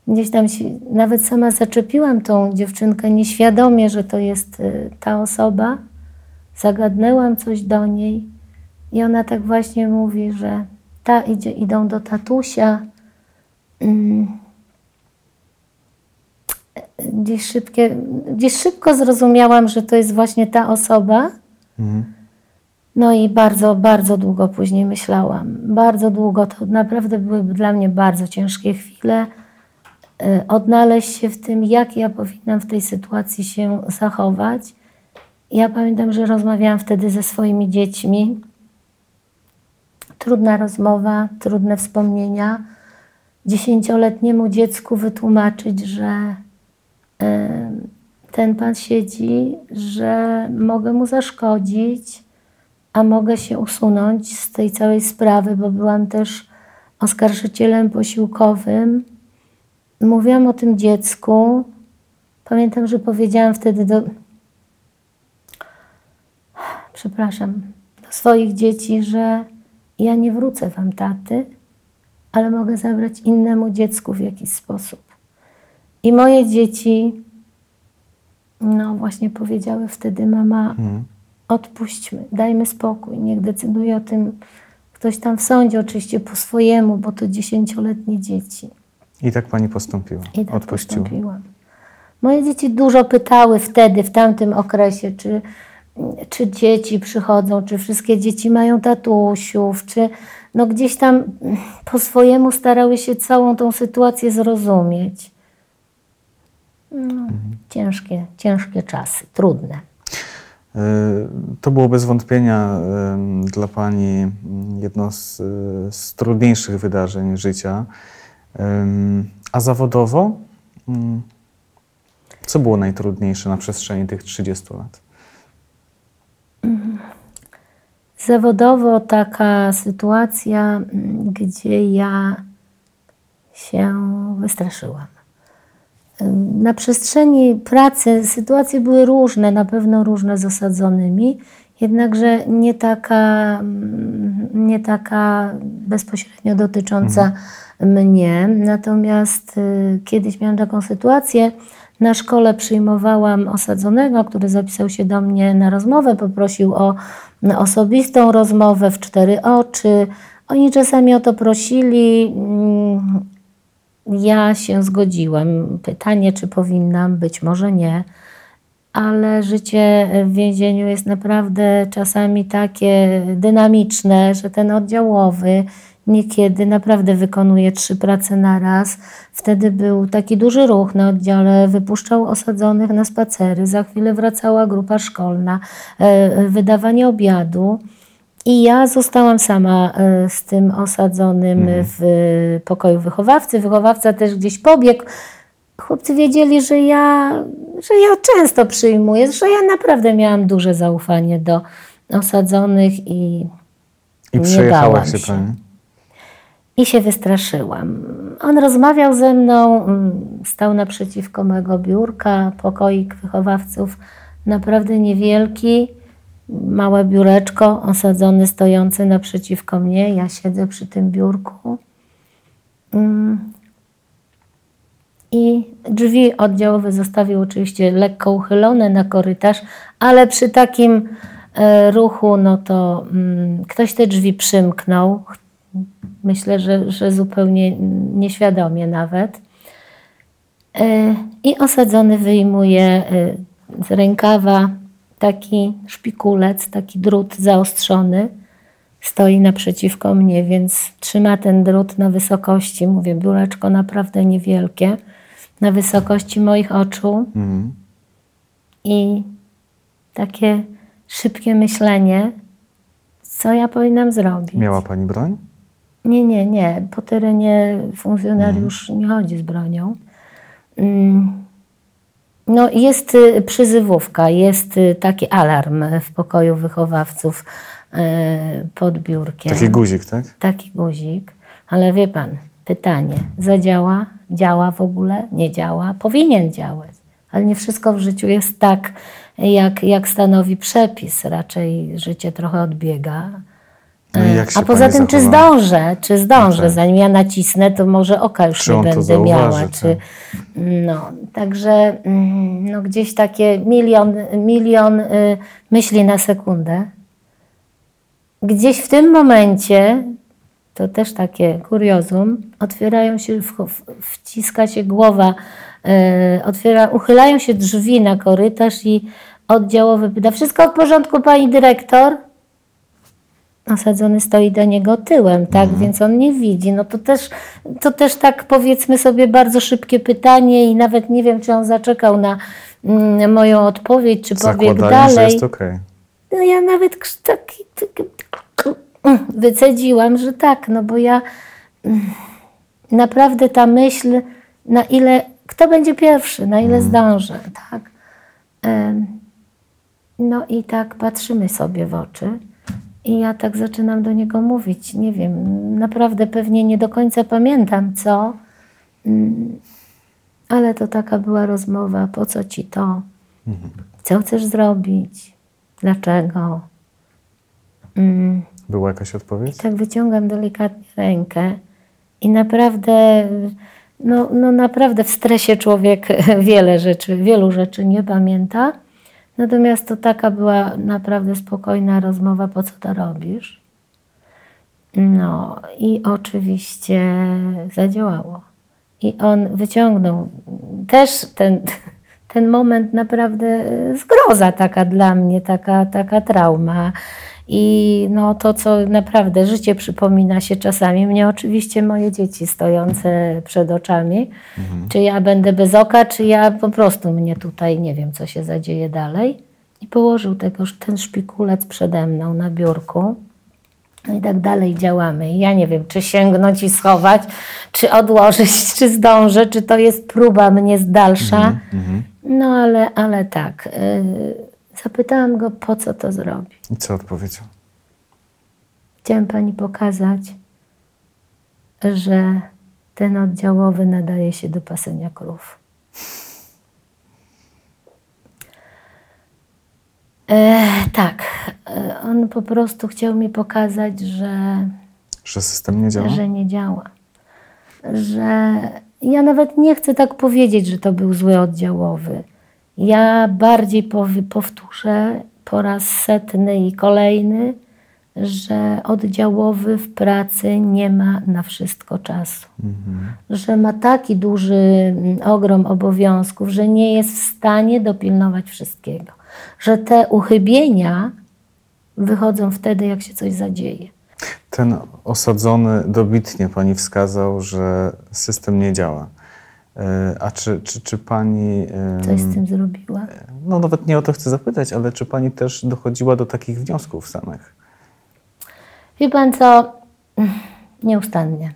gdzieś 0.07 0.31
tam 0.31 0.47
się, 0.47 0.65
nawet 0.91 1.25
sama 1.25 1.51
zaczepiłam 1.51 2.21
tą 2.21 2.53
dziewczynkę 2.53 3.09
nieświadomie, 3.09 3.89
że 3.89 4.03
to 4.03 4.17
jest 4.17 4.59
y, 4.59 4.89
ta 4.99 5.21
osoba. 5.21 5.77
Zagadnęłam 6.55 7.35
coś 7.35 7.61
do 7.61 7.85
niej 7.85 8.34
i 8.95 9.03
ona 9.03 9.23
tak 9.23 9.41
właśnie 9.41 9.87
mówi, 9.87 10.31
że 10.31 10.65
ta 11.03 11.21
idzie, 11.21 11.51
idą 11.51 11.87
do 11.87 11.99
tatusia. 11.99 12.81
Mm. 13.79 14.27
Gdzieś, 17.13 17.45
szybkie, 17.45 17.95
gdzieś 18.31 18.53
szybko 18.57 18.95
zrozumiałam, 18.95 19.67
że 19.67 19.81
to 19.81 19.95
jest 19.95 20.13
właśnie 20.13 20.47
ta 20.47 20.69
osoba. 20.69 21.31
Mhm. 21.79 22.13
No 22.95 23.13
i 23.13 23.29
bardzo, 23.29 23.75
bardzo 23.75 24.17
długo 24.17 24.47
później 24.47 24.85
myślałam. 24.85 25.57
Bardzo 25.61 26.11
długo. 26.11 26.47
To 26.47 26.65
naprawdę 26.65 27.19
były 27.19 27.43
dla 27.43 27.73
mnie 27.73 27.89
bardzo 27.89 28.27
ciężkie 28.27 28.73
chwile. 28.73 29.25
Y, 30.21 30.47
Odnaleźć 30.47 31.15
się 31.15 31.29
w 31.29 31.41
tym, 31.41 31.63
jak 31.63 31.97
ja 31.97 32.09
powinnam 32.09 32.59
w 32.59 32.65
tej 32.65 32.81
sytuacji 32.81 33.43
się 33.43 33.81
zachować. 33.87 34.75
Ja 35.51 35.69
pamiętam, 35.69 36.13
że 36.13 36.25
rozmawiałam 36.25 36.79
wtedy 36.79 37.09
ze 37.09 37.23
swoimi 37.23 37.69
dziećmi. 37.69 38.41
Trudna 40.19 40.57
rozmowa, 40.57 41.29
trudne 41.39 41.77
wspomnienia. 41.77 42.63
dziesięcioletniemu 43.45 44.49
dziecku 44.49 44.95
wytłumaczyć, 44.95 45.85
że 45.85 46.35
ten 48.31 48.55
pan 48.55 48.75
siedzi, 48.75 49.57
że 49.71 50.49
mogę 50.57 50.93
mu 50.93 51.05
zaszkodzić, 51.05 52.23
a 52.93 53.03
mogę 53.03 53.37
się 53.37 53.59
usunąć 53.59 54.39
z 54.39 54.51
tej 54.51 54.71
całej 54.71 55.01
sprawy, 55.01 55.57
bo 55.57 55.71
byłam 55.71 56.07
też 56.07 56.47
oskarżycielem 56.99 57.89
posiłkowym. 57.89 59.05
Mówiłam 60.01 60.47
o 60.47 60.53
tym 60.53 60.77
dziecku. 60.77 61.63
Pamiętam, 62.45 62.87
że 62.87 62.99
powiedziałam 62.99 63.53
wtedy 63.53 63.85
do. 63.85 64.03
Przepraszam, 66.93 67.53
do 68.03 68.11
swoich 68.11 68.53
dzieci, 68.53 69.03
że 69.03 69.45
ja 69.99 70.15
nie 70.15 70.31
wrócę 70.31 70.69
wam 70.69 70.93
taty, 70.93 71.45
ale 72.31 72.51
mogę 72.51 72.77
zabrać 72.77 73.19
innemu 73.19 73.69
dziecku 73.69 74.13
w 74.13 74.19
jakiś 74.19 74.49
sposób. 74.49 74.99
I 76.03 76.13
moje 76.13 76.49
dzieci, 76.49 77.23
no 78.61 78.95
właśnie 78.95 79.29
powiedziały 79.29 79.87
wtedy, 79.87 80.25
mama, 80.27 80.69
Mhm. 80.69 81.03
odpuśćmy, 81.47 82.23
dajmy 82.31 82.65
spokój, 82.65 83.17
niech 83.17 83.41
decyduje 83.41 83.95
o 83.95 83.99
tym 83.99 84.39
ktoś 84.93 85.17
tam 85.17 85.37
w 85.37 85.41
sądzie, 85.41 85.79
oczywiście 85.79 86.19
po 86.19 86.35
swojemu, 86.35 86.97
bo 86.97 87.11
to 87.11 87.27
dziesięcioletnie 87.27 88.19
dzieci. 88.19 88.69
I 89.21 89.31
tak 89.31 89.45
pani 89.45 89.69
postąpiła. 89.69 90.21
I 90.33 90.45
tak 90.45 90.55
Odpuściła. 90.55 91.01
postąpiłam. 91.03 91.41
Moje 92.21 92.43
dzieci 92.43 92.69
dużo 92.69 93.05
pytały 93.05 93.59
wtedy, 93.59 94.03
w 94.03 94.11
tamtym 94.11 94.53
okresie, 94.53 95.11
czy, 95.11 95.41
czy 96.29 96.47
dzieci 96.47 96.99
przychodzą, 96.99 97.63
czy 97.63 97.77
wszystkie 97.77 98.19
dzieci 98.19 98.49
mają 98.49 98.81
tatusiów, 98.81 99.85
czy 99.85 100.09
no 100.55 100.67
gdzieś 100.67 100.97
tam 100.97 101.23
po 101.85 101.99
swojemu 101.99 102.51
starały 102.51 102.97
się 102.97 103.15
całą 103.15 103.55
tą 103.55 103.71
sytuację 103.71 104.31
zrozumieć. 104.31 105.31
No, 106.91 107.27
ciężkie, 107.69 108.25
ciężkie 108.37 108.83
czasy, 108.83 109.25
trudne. 109.33 109.79
Y, 110.75 110.79
To 111.61 111.71
było 111.71 111.89
bez 111.89 112.05
wątpienia 112.05 112.79
y, 113.47 113.51
dla 113.51 113.67
Pani 113.67 114.31
jedno 114.79 115.11
z, 115.11 115.39
y, 115.39 115.43
z 115.91 116.13
trudniejszych 116.13 116.79
wydarzeń 116.79 117.37
życia. 117.37 117.85
Ym, 118.59 119.29
A 119.51 119.59
zawodowo? 119.59 120.31
Co 122.45 122.59
było 122.59 122.77
najtrudniejsze 122.77 123.49
na 123.49 123.57
przestrzeni 123.57 124.07
tych 124.07 124.23
30 124.23 124.73
lat? 124.73 125.04
Zawodowo 128.17 128.99
taka 128.99 129.73
sytuacja, 129.73 130.75
mm, 130.75 131.33
gdzie 131.33 131.91
ja 131.91 132.35
się 133.53 133.93
wystraszyłam. 134.39 135.05
Na 136.53 136.73
przestrzeni 136.73 137.55
pracy 137.55 138.27
sytuacje 138.27 138.81
były 138.81 139.05
różne, 139.05 139.51
na 139.51 139.65
pewno 139.65 140.03
różne 140.03 140.37
z 140.37 140.45
osadzonymi, 140.45 141.37
jednakże 141.81 142.47
nie 142.47 142.73
taka, 142.73 143.57
mm, 143.59 144.49
nie 144.53 144.79
taka 144.79 145.53
bezpośrednio 145.63 146.55
dotycząca 146.55 147.31
mnie. 147.79 148.47
Natomiast 148.47 149.57
y, 149.57 149.99
kiedyś 150.05 150.39
miałam 150.39 150.57
taką 150.57 150.81
sytuację, 150.81 151.51
na 151.99 152.13
szkole 152.13 152.53
przyjmowałam 152.53 153.47
osadzonego, 153.47 154.23
który 154.23 154.49
zapisał 154.49 154.89
się 154.89 155.05
do 155.05 155.21
mnie 155.21 155.53
na 155.53 155.69
rozmowę, 155.69 156.15
poprosił 156.15 156.73
o 156.73 156.95
osobistą 157.57 158.31
rozmowę 158.31 158.91
w 158.91 158.99
cztery 158.99 159.41
oczy. 159.41 160.07
Oni 160.47 160.71
czasami 160.71 161.15
o 161.15 161.19
to 161.19 161.33
prosili. 161.33 162.33
mm, 162.37 163.25
Ja 164.07 164.55
się 164.55 164.83
zgodziłam. 164.83 165.79
Pytanie, 165.83 166.33
czy 166.33 166.47
powinnam, 166.47 167.17
być 167.17 167.41
może 167.43 167.71
nie, 167.71 168.03
ale 168.93 169.43
życie 169.43 170.09
w 170.25 170.33
więzieniu 170.33 170.87
jest 170.87 171.05
naprawdę 171.05 171.87
czasami 171.89 172.45
takie 172.45 173.21
dynamiczne, 173.35 174.35
że 174.35 174.49
ten 174.49 174.71
oddziałowy 174.71 175.63
niekiedy 176.07 176.65
naprawdę 176.65 177.15
wykonuje 177.15 177.71
trzy 177.71 177.95
prace 177.95 178.35
na 178.37 178.59
raz. 178.59 178.97
Wtedy 179.31 179.71
był 179.71 180.07
taki 180.07 180.37
duży 180.37 180.67
ruch 180.67 180.95
na 180.95 181.09
oddziale, 181.09 181.67
wypuszczał 181.67 182.25
osadzonych 182.25 182.89
na 182.89 183.05
spacery, 183.05 183.67
za 183.67 183.83
chwilę 183.83 184.13
wracała 184.13 184.67
grupa 184.67 184.99
szkolna, 184.99 185.59
e, 185.99 186.47
wydawanie 186.47 187.07
obiadu. 187.07 187.79
I 188.45 188.63
ja 188.63 188.87
zostałam 188.87 189.39
sama 189.39 189.91
e, 189.93 190.29
z 190.29 190.43
tym 190.43 190.71
osadzonym 190.71 191.67
w 191.83 192.03
e, 192.03 192.59
pokoju 192.59 192.99
wychowawcy. 192.99 193.59
Wychowawca 193.59 194.13
też 194.13 194.35
gdzieś 194.35 194.59
pobiegł. 194.59 195.03
Chłopcy 195.81 196.15
wiedzieli, 196.15 196.61
że 196.61 196.79
ja, 196.79 197.31
że 197.87 197.93
ja 197.93 198.15
często 198.35 198.65
przyjmuję, 198.65 199.31
że 199.31 199.49
ja 199.49 199.61
naprawdę 199.67 200.13
miałam 200.13 200.47
duże 200.47 200.73
zaufanie 200.73 201.39
do 201.39 201.61
osadzonych 202.09 203.07
i, 203.07 203.47
I 204.33 204.39
Nie 204.39 204.69
dałam 204.69 205.05
się 205.05 205.19
się. 205.19 205.33
Pani? 205.33 205.64
I 206.77 206.85
się 206.85 207.01
wystraszyłam. 207.01 208.03
On 208.41 208.57
rozmawiał 208.57 209.13
ze 209.13 209.33
mną, 209.33 209.85
mm, 209.85 210.11
stał 210.45 210.73
naprzeciwko 210.73 211.43
mego 211.43 211.79
biurka, 211.79 212.51
pokoik 212.61 213.15
wychowawców 213.15 213.97
naprawdę 214.45 214.99
niewielki, 214.99 215.87
małe 216.49 217.05
biureczko, 217.05 217.81
osadzony, 217.81 218.47
stojący 218.47 219.05
naprzeciwko 219.05 219.79
mnie. 219.79 220.15
Ja 220.15 220.29
siedzę 220.29 220.67
przy 220.67 220.87
tym 220.87 221.11
biurku. 221.11 221.77
Mm. 222.93 223.39
I 225.31 225.67
drzwi 225.89 226.37
oddziałowe 226.37 226.91
zostawił 226.91 227.41
oczywiście 227.41 227.91
lekko 227.91 228.31
uchylone 228.31 228.89
na 228.89 229.03
korytarz, 229.03 229.61
ale 229.99 230.27
przy 230.27 230.49
takim 230.49 231.09
e, 231.55 231.91
ruchu, 231.91 232.37
no 232.37 232.57
to 232.57 233.05
mm, 233.11 233.65
ktoś 233.65 233.93
te 233.93 234.07
drzwi 234.07 234.33
przymknął. 234.33 235.23
Myślę, 236.23 236.59
że, 236.59 236.91
że 236.91 237.11
zupełnie 237.11 237.71
nieświadomie 238.15 238.87
nawet. 238.87 239.41
E, 240.79 241.15
I 241.43 241.57
osadzony 241.57 242.17
wyjmuje 242.17 242.81
e, 242.81 243.35
z 243.87 243.91
rękawa 243.91 244.69
taki 245.19 245.73
szpikulec, 245.87 246.69
taki 246.69 246.99
drut 246.99 247.35
zaostrzony. 247.35 248.29
Stoi 249.01 249.39
naprzeciwko 249.39 250.15
mnie, 250.15 250.43
więc 250.43 250.91
trzyma 250.99 251.37
ten 251.37 251.63
drut 251.63 251.97
na 251.97 252.09
wysokości, 252.09 252.87
mówię, 252.87 253.15
biureczko 253.15 253.69
naprawdę 253.69 254.25
niewielkie, 254.25 254.97
na 255.61 255.71
wysokości 255.71 256.39
moich 256.39 256.71
oczu. 256.71 257.25
Mhm. 257.35 257.73
I 258.83 259.23
takie 260.13 260.63
szybkie 261.07 261.55
myślenie, 261.55 262.31
co 263.21 263.53
ja 263.53 263.67
powinnam 263.67 264.11
zrobić. 264.11 264.53
Miała 264.53 264.81
Pani 264.81 265.05
broń? 265.05 265.37
Nie, 266.05 266.23
nie, 266.23 266.45
nie. 266.45 266.87
Po 266.91 267.01
terenie 267.01 267.79
funkcjonariusz 267.95 268.89
nie 268.89 269.07
chodzi 269.07 269.37
z 269.37 269.41
bronią. 269.41 269.95
Mm. 270.77 271.45
No, 272.47 272.69
jest 272.69 273.15
y, 273.15 273.41
przyzywówka, 273.41 274.29
jest 274.29 274.77
y, 274.77 274.95
taki 274.99 275.27
alarm 275.29 275.83
w 276.01 276.11
pokoju 276.11 276.55
wychowawców 276.55 277.45
y, 277.93 277.97
pod 278.75 278.99
biurkiem. 278.99 279.53
Taki 279.53 279.69
guzik, 279.69 280.05
tak? 280.05 280.25
Taki 280.39 280.71
guzik. 280.75 281.33
Ale 281.67 281.93
wie 281.93 282.07
pan, 282.07 282.29
pytanie, 282.65 283.15
zadziała? 283.37 284.05
Działa 284.31 284.71
w 284.71 284.81
ogóle? 284.81 285.27
Nie 285.31 285.51
działa? 285.51 285.95
Powinien 285.99 286.53
działać. 286.53 286.91
Ale 287.31 287.45
nie 287.45 287.55
wszystko 287.55 287.93
w 287.93 287.99
życiu 287.99 288.27
jest 288.27 288.59
tak, 288.59 288.93
jak, 289.37 289.83
jak 289.83 290.07
stanowi 290.07 290.57
przepis. 290.57 291.25
Raczej 291.25 291.99
życie 291.99 292.31
trochę 292.31 292.61
odbiega. 292.61 293.29
No 294.19 294.51
się 294.51 294.59
A 294.59 294.63
poza 294.63 294.89
tym, 294.89 295.07
czy 295.07 295.21
zdążę, 295.21 295.95
czy 296.01 296.17
zdążę, 296.17 296.61
tak. 296.61 296.71
zanim 296.71 296.95
ja 296.95 297.09
nacisnę, 297.09 297.71
to 297.71 297.85
może 297.85 298.21
oka 298.21 298.47
już 298.47 298.67
nie 298.67 298.75
będę 298.75 299.03
zauważy, 299.03 299.33
miała. 299.33 299.61
tak. 299.61 299.71
Czy, 299.71 299.97
no, 300.85 301.01
także 301.33 301.97
mm, 302.03 302.71
no, 302.71 302.81
gdzieś 302.81 303.15
takie 303.15 303.59
milion, 303.59 304.13
milion 304.33 304.99
y, 304.99 305.37
myśli 305.71 306.03
na 306.03 306.17
sekundę. 306.17 306.83
Gdzieś 308.43 308.79
w 308.79 308.87
tym 308.87 309.11
momencie, 309.11 310.03
to 310.73 310.87
też 310.87 311.13
takie 311.13 311.59
kuriozum, 311.69 312.37
otwierają 312.59 313.17
się, 313.17 313.41
w- 313.41 313.81
wciska 314.01 314.67
się 314.67 314.83
głowa, 314.83 315.33
y, 316.39 316.43
otwiera, 316.45 316.87
uchylają 316.87 317.39
się 317.39 317.53
drzwi 317.53 318.01
na 318.01 318.17
korytarz 318.17 318.85
i 318.85 319.05
oddziałowy 319.47 320.09
pyta, 320.09 320.31
wszystko 320.31 320.67
w 320.69 320.73
porządku 320.73 321.21
pani 321.21 321.49
dyrektor? 321.49 322.17
Osadzony 323.73 324.19
stoi 324.19 324.51
do 324.51 324.65
niego 324.65 324.97
tyłem, 324.97 325.47
tak, 325.47 325.69
więc 325.77 326.01
on 326.01 326.17
nie 326.17 326.33
widzi. 326.33 326.73
No 326.73 326.85
to 326.85 326.97
też, 326.97 327.29
to 327.81 327.91
też 327.91 328.15
tak 328.15 328.43
powiedzmy 328.43 328.97
sobie 328.97 329.27
bardzo 329.27 329.59
szybkie 329.59 329.99
pytanie 329.99 330.71
i 330.71 330.75
nawet 330.75 331.09
nie 331.09 331.23
wiem, 331.23 331.41
czy 331.41 331.53
on 331.53 331.65
zaczekał 331.65 332.17
na 332.17 332.37
mm, 332.83 333.33
moją 333.33 333.59
odpowiedź, 333.59 334.27
czy 334.27 334.35
pobiegł 334.35 334.79
Zakładając, 334.79 335.11
że 335.11 335.15
dalej. 335.15 335.33
jest 335.33 335.43
okej. 335.43 335.79
No 336.31 336.41
ja 336.41 336.61
nawet 336.61 337.21
taki, 337.23 337.63
taki, 337.75 338.03
wycedziłam, 339.29 340.17
że 340.17 340.33
tak, 340.33 340.67
no 340.67 340.83
bo 340.83 340.97
ja 340.97 341.21
mm, 341.85 342.01
naprawdę 342.91 343.49
ta 343.49 343.67
myśl, 343.67 344.21
na 344.65 344.83
ile, 344.83 345.25
kto 345.47 345.67
będzie 345.67 345.95
pierwszy, 345.95 346.47
na 346.47 346.61
ile 346.61 346.81
zdążę, 346.81 347.39
tak? 347.71 347.81
No 350.19 350.45
i 350.49 350.63
tak 350.63 350.95
patrzymy 350.95 351.49
sobie 351.49 351.85
w 351.85 351.93
oczy 351.93 352.39
i 353.05 353.19
ja 353.19 353.33
tak 353.33 353.57
zaczynam 353.57 354.03
do 354.03 354.13
niego 354.13 354.41
mówić. 354.41 354.93
Nie 354.93 355.11
wiem, 355.11 355.35
naprawdę 355.79 356.27
pewnie 356.27 356.63
nie 356.63 356.77
do 356.77 356.89
końca 356.89 357.23
pamiętam 357.23 357.93
co, 357.93 358.33
mm, 359.05 359.59
ale 360.49 360.73
to 360.73 360.87
taka 360.87 361.19
była 361.19 361.45
rozmowa, 361.45 362.07
po 362.07 362.25
co 362.25 362.43
ci 362.43 362.63
to, 362.63 363.01
co 364.03 364.19
chcesz 364.19 364.45
zrobić, 364.45 365.33
dlaczego. 365.81 366.61
Mm. 367.95 368.41
Była 368.69 368.89
jakaś 368.89 369.15
odpowiedź? 369.15 369.57
Tak 369.57 369.75
wyciągam 369.75 370.27
delikatnie 370.27 370.83
rękę 370.97 371.53
i 372.21 372.29
naprawdę, 372.29 373.27
no, 373.99 374.29
no 374.33 374.51
naprawdę 374.51 375.03
w 375.03 375.09
stresie 375.09 375.57
człowiek 375.57 376.07
wiele 376.39 376.79
rzeczy, 376.79 377.17
wielu 377.17 377.51
rzeczy 377.51 377.85
nie 377.85 378.03
pamięta. 378.03 378.84
Natomiast 379.37 379.87
to 379.87 379.97
taka 379.97 380.31
była 380.31 380.77
naprawdę 380.77 381.35
spokojna 381.35 381.99
rozmowa, 381.99 382.47
po 382.47 382.63
co 382.63 382.71
to 382.79 382.93
robisz? 382.93 383.61
No 384.95 385.61
i 385.77 386.01
oczywiście 386.03 387.15
zadziałało. 387.73 388.41
I 389.01 389.17
on 389.17 389.55
wyciągnął 389.55 390.29
też 390.87 391.25
ten, 391.35 391.61
ten 392.27 392.47
moment 392.47 392.93
naprawdę 392.93 393.65
zgroza 393.97 394.51
taka 394.51 394.85
dla 394.85 395.15
mnie, 395.15 395.41
taka, 395.41 395.85
taka 395.85 396.21
trauma. 396.21 396.91
I 397.47 398.07
no 398.09 398.35
to, 398.35 398.53
co 398.53 398.79
naprawdę 398.89 399.47
życie 399.47 399.75
przypomina 399.75 400.41
się 400.41 400.55
czasami, 400.55 401.07
mnie 401.07 401.27
oczywiście 401.27 401.81
moje 401.81 402.11
dzieci 402.11 402.47
stojące 402.47 403.41
przed 403.45 403.71
oczami, 403.71 404.29
czy 404.89 404.99
ja 404.99 405.21
będę 405.21 405.53
bez 405.53 405.75
oka, 405.75 406.05
czy 406.05 406.23
ja 406.23 406.51
po 406.51 406.69
prostu 406.69 407.11
mnie 407.11 407.35
tutaj 407.35 407.79
nie 407.79 407.93
wiem, 407.93 408.11
co 408.11 408.25
się 408.25 408.43
zadzieje 408.43 408.89
dalej. 408.89 409.37
I 409.81 409.87
położył 409.87 410.35
tego, 410.35 410.63
ten 410.79 410.97
szpikulec 410.97 411.65
przede 411.65 412.07
mną 412.07 412.33
na 412.33 412.49
biurku. 412.49 413.15
No 414.07 414.13
i 414.13 414.21
tak 414.21 414.39
dalej 414.39 414.75
działamy. 414.75 415.31
I 415.31 415.39
ja 415.39 415.53
nie 415.53 415.67
wiem, 415.67 415.83
czy 415.87 416.01
sięgnąć 416.01 416.63
i 416.63 416.69
schować, 416.69 417.21
czy 417.71 417.91
odłożyć, 417.91 418.51
czy 418.77 418.89
zdążę, 418.89 419.45
czy 419.45 419.61
to 419.61 419.77
jest 419.77 420.07
próba 420.07 420.51
mnie 420.51 420.77
z 420.77 420.91
dalsza. 420.91 421.59
No 422.23 422.45
ale, 422.45 422.93
ale 422.93 423.25
tak. 423.25 423.69
Yy, 423.73 424.54
zapytałam 424.83 425.37
go, 425.37 425.51
po 425.51 425.75
co 425.75 425.93
to 425.93 426.11
zrobi. 426.11 426.55
I 426.71 426.77
co 426.77 426.93
odpowiedział? 426.93 427.43
Chciałem 429.03 429.27
pani 429.27 429.53
pokazać, 429.53 430.21
że 431.93 432.41
ten 432.95 433.17
oddziałowy 433.17 433.85
nadaje 433.85 434.33
się 434.33 434.49
do 434.49 434.61
pasenia 434.61 435.09
krów. 435.09 435.59
E, 440.31 440.65
tak, 440.93 441.23
e, 441.69 441.99
on 442.03 442.29
po 442.29 442.41
prostu 442.41 442.87
chciał 442.87 443.15
mi 443.15 443.29
pokazać, 443.29 443.99
że, 443.99 444.67
Że 445.23 445.41
system 445.41 445.81
nie 445.83 445.89
działa? 445.89 446.09
że 446.09 446.29
nie 446.29 446.47
działa. 446.47 446.83
Że 447.93 448.53
ja 449.01 449.21
nawet 449.21 449.57
nie 449.57 449.75
chcę 449.75 449.93
tak 449.95 450.15
powiedzieć, 450.15 450.67
że 450.67 450.79
to 450.79 450.93
był 450.93 451.13
zły 451.13 451.39
oddziałowy. 451.39 452.23
Ja 452.77 453.27
bardziej 453.27 453.83
powtórzę 454.29 455.21
po 455.45 455.61
raz 455.61 455.83
setny 455.83 456.67
i 456.67 456.73
kolejny, 456.73 457.53
że 458.15 458.81
oddziałowy 458.83 459.77
w 459.77 459.93
pracy 459.93 460.59
nie 460.59 460.89
ma 460.89 461.21
na 461.27 461.43
wszystko 461.43 461.99
czasu. 461.99 462.47
Że 463.29 463.57
ma 463.57 463.73
taki 463.73 464.15
duży 464.15 464.55
mm, 464.55 465.21
ogrom 465.21 465.65
obowiązków, 465.65 466.49
że 466.49 466.67
nie 466.67 466.93
jest 466.93 467.19
w 467.19 467.37
stanie 467.37 467.81
dopilnować 467.81 468.45
wszystkiego. 468.45 469.11
Że 469.59 469.77
te 469.77 470.07
uchybienia 470.07 471.11
wychodzą 471.97 472.51
wtedy, 472.51 472.85
jak 472.85 473.01
się 473.01 473.13
coś 473.13 473.33
zadzieje. 473.33 473.87
Ten 474.49 474.77
osadzony 475.03 475.83
dobitnie 475.87 476.49
pani 476.49 476.75
wskazał, 476.75 477.41
że 477.41 477.95
system 478.11 478.59
nie 478.59 478.73
działa. 478.73 479.07
E, 479.77 480.15
A 480.19 480.31
czy, 480.31 480.61
czy, 480.63 480.81
czy 480.81 480.97
pani. 480.97 481.67
Coś 482.05 482.21
z 482.21 482.33
tym 482.33 482.47
zrobiła. 482.47 483.07
No 483.45 483.59
nawet 483.59 483.87
nie 483.87 483.97
o 483.97 484.01
to 484.01 484.13
chcę 484.13 484.29
zapytać, 484.29 484.73
ale 484.73 484.91
czy 484.91 485.05
pani 485.05 485.31
też 485.31 485.65
dochodziła 485.65 486.15
do 486.15 486.25
takich 486.25 486.59
wniosków 486.59 487.07
samych? 487.07 487.55
Wie 488.99 489.09
pan 489.09 489.33
co? 489.33 489.73
Nieustannie. 490.83 491.53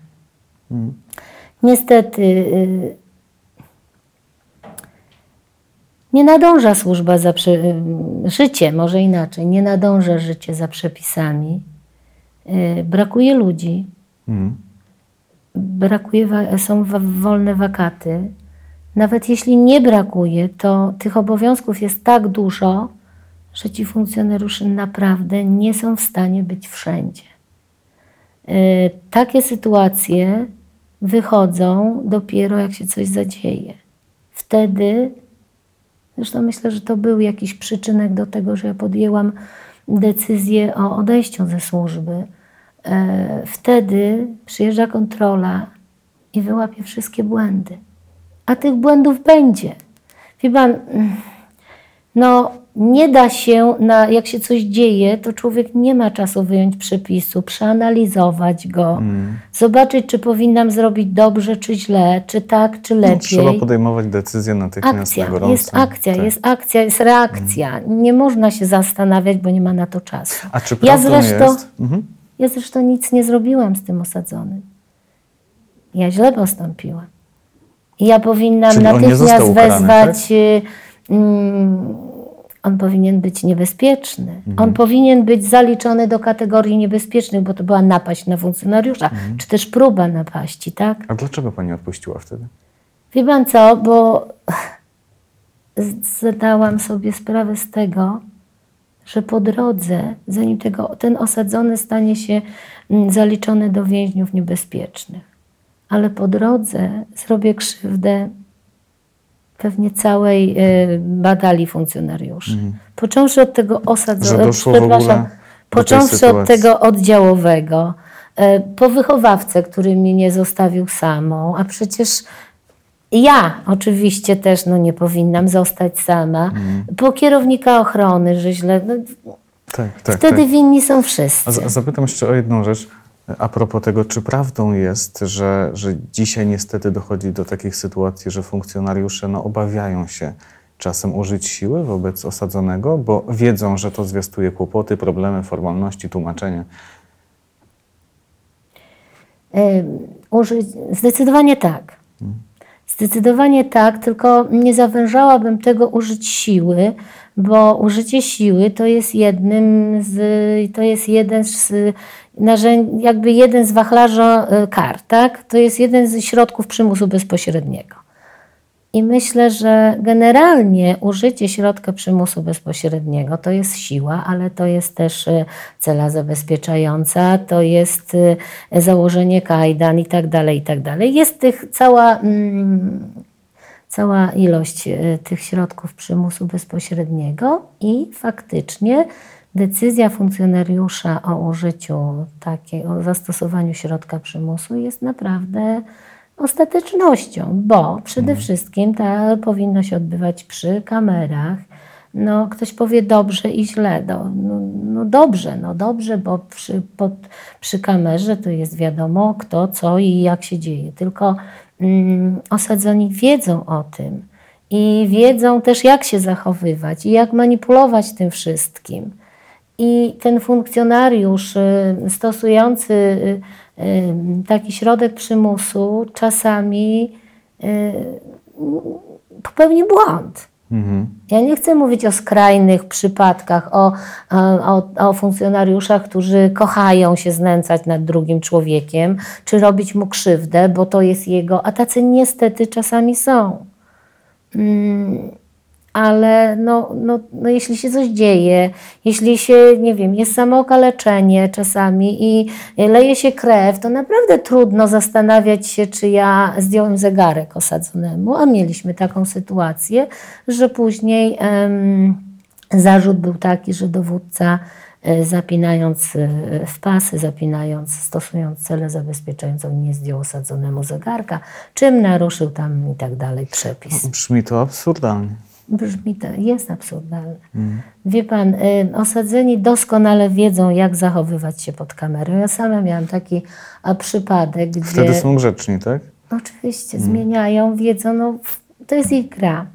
Niestety 1.64 2.22
y, 2.22 2.96
nie 6.14 6.24
nadąża 6.24 6.76
służba 6.76 7.18
za 7.18 7.30
y, 7.30 7.34
życie, 8.26 8.72
może 8.72 9.02
inaczej, 9.02 9.46
nie 9.46 9.62
nadąża 9.62 10.18
życie 10.20 10.56
za 10.56 10.68
przepisami. 10.68 11.64
Y, 12.80 12.84
Brakuje 12.84 13.36
ludzi, 13.36 13.86
Mhm. 14.28 14.58
Brakuje, 15.56 16.28
są 16.58 16.84
wolne 17.00 17.56
wakaty. 17.56 18.32
Nawet 18.96 19.30
jeśli 19.30 19.58
nie 19.58 19.82
brakuje, 19.82 20.50
to 20.50 20.94
tych 21.00 21.18
obowiązków 21.18 21.82
jest 21.82 22.04
tak 22.04 22.28
dużo, 22.28 22.90
że 23.54 23.70
ci 23.70 23.86
funkcjonariusze 23.86 24.66
naprawdę 24.66 25.46
nie 25.46 25.74
są 25.74 25.96
w 25.96 26.02
stanie 26.02 26.44
być 26.44 26.68
wszędzie. 26.68 27.24
Y, 28.50 28.92
Takie 29.10 29.42
sytuacje 29.42 30.46
wychodzą 31.02 32.02
dopiero 32.06 32.58
jak 32.58 32.74
się 32.74 32.88
coś 32.88 33.08
zadzieje. 33.08 33.74
Wtedy, 34.32 35.12
zresztą 36.18 36.42
myślę, 36.42 36.72
że 36.72 36.82
to 36.82 36.98
był 36.98 37.20
jakiś 37.20 37.54
przyczynek 37.54 38.14
do 38.14 38.26
tego, 38.26 38.56
że 38.56 38.68
ja 38.68 38.74
podjęłam 38.74 39.32
decyzję 39.88 40.76
o 40.76 40.96
odejściu 40.98 41.46
ze 41.46 41.60
służby. 41.60 42.24
E, 42.86 43.42
Wtedy 43.46 44.28
przyjeżdża 44.46 44.88
kontrola 44.88 45.66
i 46.34 46.42
wyłapie 46.42 46.84
wszystkie 46.84 47.24
błędy. 47.24 47.78
A 48.46 48.56
tych 48.56 48.74
błędów 48.76 49.24
będzie. 49.24 49.76
Wie 50.44 50.52
pan, 50.52 50.72
mm, 50.72 51.12
no 52.16 52.52
nie 52.76 53.10
da 53.10 53.30
się, 53.30 53.76
na, 53.80 54.10
jak 54.10 54.28
się 54.28 54.40
coś 54.40 54.62
dzieje, 54.62 55.18
to 55.18 55.34
człowiek 55.34 55.76
nie 55.76 55.96
ma 55.96 56.12
czasu 56.12 56.44
wyjąć 56.44 56.76
przepisu, 56.78 57.42
przeanalizować 57.42 58.68
go, 58.68 59.02
zobaczyć, 59.54 60.06
czy 60.06 60.20
powinnam 60.20 60.72
zrobić 60.72 61.08
dobrze, 61.08 61.58
czy 61.58 61.76
źle, 61.76 62.22
czy 62.28 62.42
tak, 62.42 62.82
czy 62.82 62.96
No, 62.96 63.02
lepiej. 63.02 63.20
trzeba 63.20 63.54
podejmować 63.54 64.08
decyzje 64.08 64.54
natychmiast 64.54 64.98
Akcja, 65.00 65.26
na 65.26 65.32
gorąco. 65.32 65.52
jest 65.52 65.70
akcja, 65.74 66.16
Tak. 66.16 66.24
jest 66.24 66.40
akcja, 66.48 66.82
jest 66.84 67.00
reakcja. 67.00 67.80
Nie 67.88 68.14
można 68.14 68.52
się 68.52 68.66
zastanawiać, 68.66 69.38
bo 69.38 69.50
nie 69.50 69.62
ma 69.62 69.74
na 69.74 69.86
to 69.88 70.02
czasu. 70.02 70.48
A 70.52 70.62
czy 70.62 70.76
Ja 70.82 70.98
prawdą 70.98 71.10
zresztą, 71.10 71.46
jest? 71.52 71.68
Mhm. 71.80 72.04
Ja 72.40 72.48
zresztą 72.48 72.82
nic 72.82 73.12
nie 73.12 73.24
zrobiłam 73.24 73.76
z 73.76 73.84
tym 73.84 74.02
osadzonym. 74.02 74.62
Ja 75.94 76.12
źle 76.12 76.34
postąpiłam. 76.34 77.06
I 78.00 78.06
Ja 78.06 78.20
powinnam 78.20 78.74
Czyli 78.74 78.88
on 78.88 78.94
natychmiast 79.02 79.44
ukarany, 79.44 79.54
wezwać. 79.80 80.32
y, 80.32 80.62
mm, 81.10 81.96
on 82.64 82.78
powinien 82.78 83.22
być 83.22 83.44
niebezpieczny. 83.44 84.32
Mhm. 84.48 84.60
On 84.70 84.74
powinien 84.74 85.24
być 85.26 85.46
zaliczony 85.46 86.08
do 86.08 86.20
kategorii 86.20 86.78
niebezpiecznych, 86.78 87.42
bo 87.44 87.54
to 87.54 87.64
była 87.64 87.82
napaść 87.82 88.26
na 88.28 88.38
funkcjonariusza, 88.38 89.06
Mhm. 89.10 89.38
czy 89.38 89.48
też 89.48 89.66
próba 89.66 90.08
napaści, 90.08 90.72
tak? 90.72 90.98
A 91.08 91.16
dlaczego 91.16 91.52
pani 91.52 91.74
odpuściła 91.74 92.20
wtedy? 92.20 92.48
Wie 93.14 93.26
pan 93.26 93.46
co, 93.46 93.78
bo 93.78 94.28
zdałam 96.22 96.80
sobie 96.80 97.14
sprawę 97.14 97.56
z 97.56 97.72
tego, 97.72 98.20
że 99.10 99.22
po 99.22 99.40
drodze, 99.40 100.16
zanim 100.28 100.58
tego, 100.58 100.96
ten 101.00 101.18
osadzony 101.18 101.78
stanie 101.78 102.16
się 102.16 102.42
mm, 102.90 103.12
zaliczony 103.12 103.70
do 103.70 103.86
więźniów 103.86 104.34
niebezpiecznych, 104.34 105.24
ale 105.90 106.10
po 106.10 106.28
drodze 106.28 107.04
zrobię 107.16 107.56
krzywdę 107.56 108.30
pewnie 109.58 109.92
całej 109.92 110.56
e, 110.58 110.64
badali 111.00 111.68
funkcjonariuszy. 111.68 112.58
Począwszy 112.96 113.42
od 113.42 113.54
tego 113.54 113.76
Mhm. 113.76 113.94
Osadzonego, 113.94 114.52
przepraszam, 114.52 115.28
począwszy 115.70 116.28
od 116.28 116.48
tego 116.48 116.80
oddziałowego, 116.80 117.94
e, 118.36 118.60
po 118.60 118.90
wychowawcę, 118.90 119.64
który 119.64 119.96
mnie 119.96 120.14
nie 120.14 120.32
zostawił 120.32 120.88
samą, 120.88 121.58
a 121.58 121.66
przecież 121.66 122.10
ja 123.12 123.62
oczywiście 123.68 124.36
też 124.36 124.66
no, 124.66 124.78
nie 124.78 124.94
powinnam 124.94 125.48
zostać 125.48 126.00
sama, 126.00 126.46
Mhm. 126.46 126.84
po 126.98 127.12
kierownika 127.12 127.80
ochrony, 127.80 128.40
że 128.40 128.54
źle. 128.54 128.82
No, 128.88 128.94
Tak, 129.72 130.02
tak. 130.02 130.18
wtedy 130.18 130.38
tak. 130.42 130.48
winni 130.48 130.82
są 130.82 131.02
wszyscy. 131.02 131.70
Zapytam 131.70 132.02
jeszcze 132.04 132.28
o 132.30 132.34
jedną 132.36 132.64
rzecz. 132.64 132.88
A 133.38 133.50
propos 133.50 133.82
tego, 133.84 134.06
czy 134.06 134.22
prawdą 134.22 134.74
jest, 134.74 135.20
że, 135.20 135.72
że 135.74 135.96
dzisiaj 136.14 136.48
niestety 136.48 136.92
dochodzi 136.92 137.32
do 137.32 137.46
takich 137.46 137.76
sytuacji, 137.76 138.32
że 138.32 138.44
funkcjonariusze 138.44 139.28
no, 139.28 139.44
obawiają 139.44 140.08
się 140.08 140.34
czasem 140.78 141.16
użyć 141.16 141.48
siły 141.48 141.84
wobec 141.84 142.26
osadzonego, 142.26 142.98
bo 142.98 143.24
wiedzą, 143.30 143.78
że 143.78 143.92
to 143.92 144.04
zwiastuje 144.06 144.52
kłopoty, 144.52 144.98
problemy, 144.98 145.44
formalności, 145.44 146.10
tłumaczenie. 146.10 146.64
Użyć, 150.32 150.68
zdecydowanie 150.92 151.58
tak. 151.58 151.96
Zdecydowanie 153.00 153.66
tak, 153.66 153.98
tylko 153.98 154.48
nie 154.52 154.74
zawężałabym 154.74 155.58
tego 155.58 155.88
użyć 155.88 156.28
siły, 156.28 156.94
bo 157.38 157.76
użycie 157.76 158.22
siły 158.22 158.70
to 158.70 158.86
jest 158.86 159.16
jednym 159.16 159.98
z, 160.04 160.16
to 160.76 160.82
jest 160.82 161.10
jeden 161.10 161.44
z 161.44 161.74
narzędzi, 162.38 163.04
jakby 163.04 163.32
jeden 163.32 163.66
z 163.66 163.72
wachlarzy 163.72 164.22
e, 164.22 164.68
kar, 164.68 165.02
tak? 165.02 165.44
To 165.44 165.58
jest 165.58 165.80
jeden 165.80 166.08
z 166.08 166.24
środków 166.24 166.68
przymusu 166.68 167.08
bezpośredniego. 167.08 168.09
I 168.94 169.04
myślę, 169.04 169.52
że 169.52 169.98
generalnie 170.00 170.98
użycie 171.02 171.50
środka 171.50 171.94
przymusu 171.94 172.44
bezpośredniego 172.44 173.38
to 173.38 173.52
jest 173.52 173.78
siła, 173.78 174.24
ale 174.28 174.50
to 174.50 174.66
jest 174.66 174.96
też 174.96 175.28
e, 175.28 175.46
cela 175.80 176.10
zabezpieczająca, 176.10 177.38
to 177.38 177.62
jest 177.62 178.16
e, 178.72 178.82
założenie 178.82 179.42
kajdan 179.42 180.00
i 180.00 180.06
tak 180.06 180.28
dalej, 180.28 180.58
i 180.58 180.62
tak 180.62 180.82
dalej. 180.82 181.14
Jest 181.14 181.40
tych 181.40 181.66
cała, 181.72 182.20
mm, 182.20 183.14
cała 183.88 184.32
ilość 184.32 184.88
e, 184.88 185.18
tych 185.18 185.40
środków 185.40 185.94
przymusu 185.94 186.46
bezpośredniego 186.46 187.62
i 187.82 188.10
faktycznie 188.14 189.06
decyzja 189.56 190.10
funkcjonariusza 190.10 191.22
o 191.22 191.36
użyciu 191.36 192.26
takiej, 192.40 192.86
o 192.86 193.04
zastosowaniu 193.04 193.74
środka 193.74 194.20
przymusu 194.20 194.76
jest 194.76 195.02
naprawdę 195.02 195.82
ostatecznością, 196.40 197.50
bo 197.54 198.02
przede 198.04 198.32
mhm. 198.32 198.38
wszystkim 198.38 198.96
ta 198.96 199.38
powinno 199.38 199.84
się 199.84 199.96
odbywać 199.96 200.44
przy 200.44 200.82
kamerach. 200.82 201.60
No, 202.14 202.48
ktoś 202.48 202.74
powie 202.74 203.02
dobrze 203.02 203.50
i 203.50 203.66
źle. 203.66 204.04
No, 204.08 204.32
no, 204.36 204.60
no 204.84 205.06
dobrze, 205.06 205.58
no 205.62 205.76
dobrze, 205.76 206.18
bo 206.18 206.40
przy, 206.40 206.82
pod, 206.98 207.12
przy 207.60 207.80
kamerze 207.80 208.38
to 208.38 208.50
jest 208.50 208.78
wiadomo 208.78 209.36
kto, 209.40 209.68
co 209.68 210.00
i 210.00 210.22
jak 210.22 210.44
się 210.44 210.60
dzieje. 210.60 210.92
Tylko 210.92 211.36
mm, 211.82 212.42
osadzoni 212.50 213.10
wiedzą 213.10 213.66
o 213.66 213.84
tym 213.84 214.30
i 214.70 215.08
wiedzą 215.10 215.62
też 215.62 215.84
jak 215.84 216.04
się 216.04 216.20
zachowywać 216.20 217.06
i 217.06 217.12
jak 217.12 217.34
manipulować 217.34 218.14
tym 218.14 218.32
wszystkim. 218.32 219.12
I 219.78 220.16
ten 220.22 220.40
funkcjonariusz 220.40 221.56
y, 221.56 221.96
stosujący 222.10 222.94
y, 222.94 223.42
taki 224.48 224.72
środek 224.72 225.14
przymusu 225.14 226.06
czasami 226.14 227.18
popełni 229.44 229.84
błąd. 229.88 230.50
Mhm. 230.72 231.08
Ja 231.32 231.42
nie 231.42 231.56
chcę 231.56 231.76
mówić 231.76 232.06
o 232.06 232.12
skrajnych 232.12 232.86
przypadkach, 232.86 233.76
o, 233.76 233.94
o, 234.32 234.90
o, 234.98 235.14
funkcjonariuszach, 235.14 236.04
którzy 236.04 236.50
kochają 236.50 237.16
się 237.16 237.32
znęcać 237.32 237.86
nad 237.86 238.04
drugim 238.04 238.42
człowiekiem, 238.42 239.18
czy 239.46 239.60
robić 239.60 239.96
mu 239.96 240.08
krzywdę, 240.08 240.70
bo 240.70 240.86
to 240.86 241.02
jest 241.02 241.28
jego, 241.28 241.66
a 241.66 241.72
tacy 241.72 242.04
niestety 242.04 242.68
czasami 242.68 243.16
są. 243.16 243.66
Mm, 244.56 245.32
ale 245.94 246.56
no, 246.56 246.92
no, 246.96 247.20
no 247.34 247.50
jeśli 247.50 247.78
się 247.78 247.92
coś 247.92 248.08
dzieje, 248.08 248.70
jeśli 249.06 249.38
się, 249.38 249.78
nie 249.80 249.96
wiem, 249.96 250.16
jest 250.16 250.34
samookaleczenie 250.34 251.50
czasami 251.50 252.24
i 252.24 252.50
leje 252.78 253.16
się 253.16 253.32
krew, 253.32 253.80
to 253.80 253.90
naprawdę 253.90 254.40
trudno 254.40 254.88
zastanawiać 254.88 255.68
się, 255.68 255.88
czy 255.88 256.10
ja 256.10 256.56
zdjąłem 256.58 256.98
zegarek 256.98 257.58
osadzonemu, 257.58 258.36
a 258.36 258.46
mieliśmy 258.46 258.94
taką 258.94 259.26
sytuację, 259.26 260.08
że 260.48 260.70
później 260.70 261.38
em, 261.40 262.18
zarzut 262.72 263.18
był 263.18 263.34
taki, 263.34 263.74
że 263.74 263.88
dowódca 263.88 264.60
e, 265.04 265.26
zapinając 265.26 266.16
e, 266.16 266.30
w 266.66 266.80
pasy, 266.80 267.20
zapinając, 267.20 267.94
stosując 267.94 268.60
celę 268.60 268.90
zabezpieczającą, 268.90 269.76
nie 269.76 269.94
zdjął 269.94 270.20
osadzonemu 270.20 270.84
zegarka, 270.84 271.40
czym 271.74 272.02
naruszył 272.02 272.50
tam 272.50 272.92
i 272.92 272.96
tak 272.96 273.16
dalej 273.16 273.48
przepis. 273.48 274.08
Brzmi 274.08 274.44
to 274.44 274.62
absurdalnie 274.62 275.49
brzmi 275.70 276.16
to, 276.16 276.28
jest 276.38 276.72
absurdalne. 276.72 277.36
Mm. 277.56 277.82
Wie 278.06 278.24
pan, 278.24 278.54
y, 278.54 278.90
osadzeni 278.94 279.58
doskonale 279.58 280.30
wiedzą, 280.30 280.70
jak 280.70 280.96
zachowywać 280.96 281.62
się 281.62 281.74
pod 281.74 281.94
kamerą. 281.94 282.38
Ja 282.38 282.48
sama 282.48 282.82
miałam 282.82 283.08
taki 283.08 283.42
a, 283.84 283.96
przypadek, 283.96 284.70
gdzie... 284.70 284.82
Wtedy 284.82 285.14
są 285.14 285.36
grzeczni, 285.36 285.80
tak? 285.80 286.02
Oczywiście, 286.32 286.98
mm. 286.98 287.10
zmieniają, 287.10 287.76
wiedzą, 287.76 288.14
no 288.14 288.38
to 288.88 288.96
jest 288.96 289.12
ich 289.12 289.30
gra. 289.30 289.66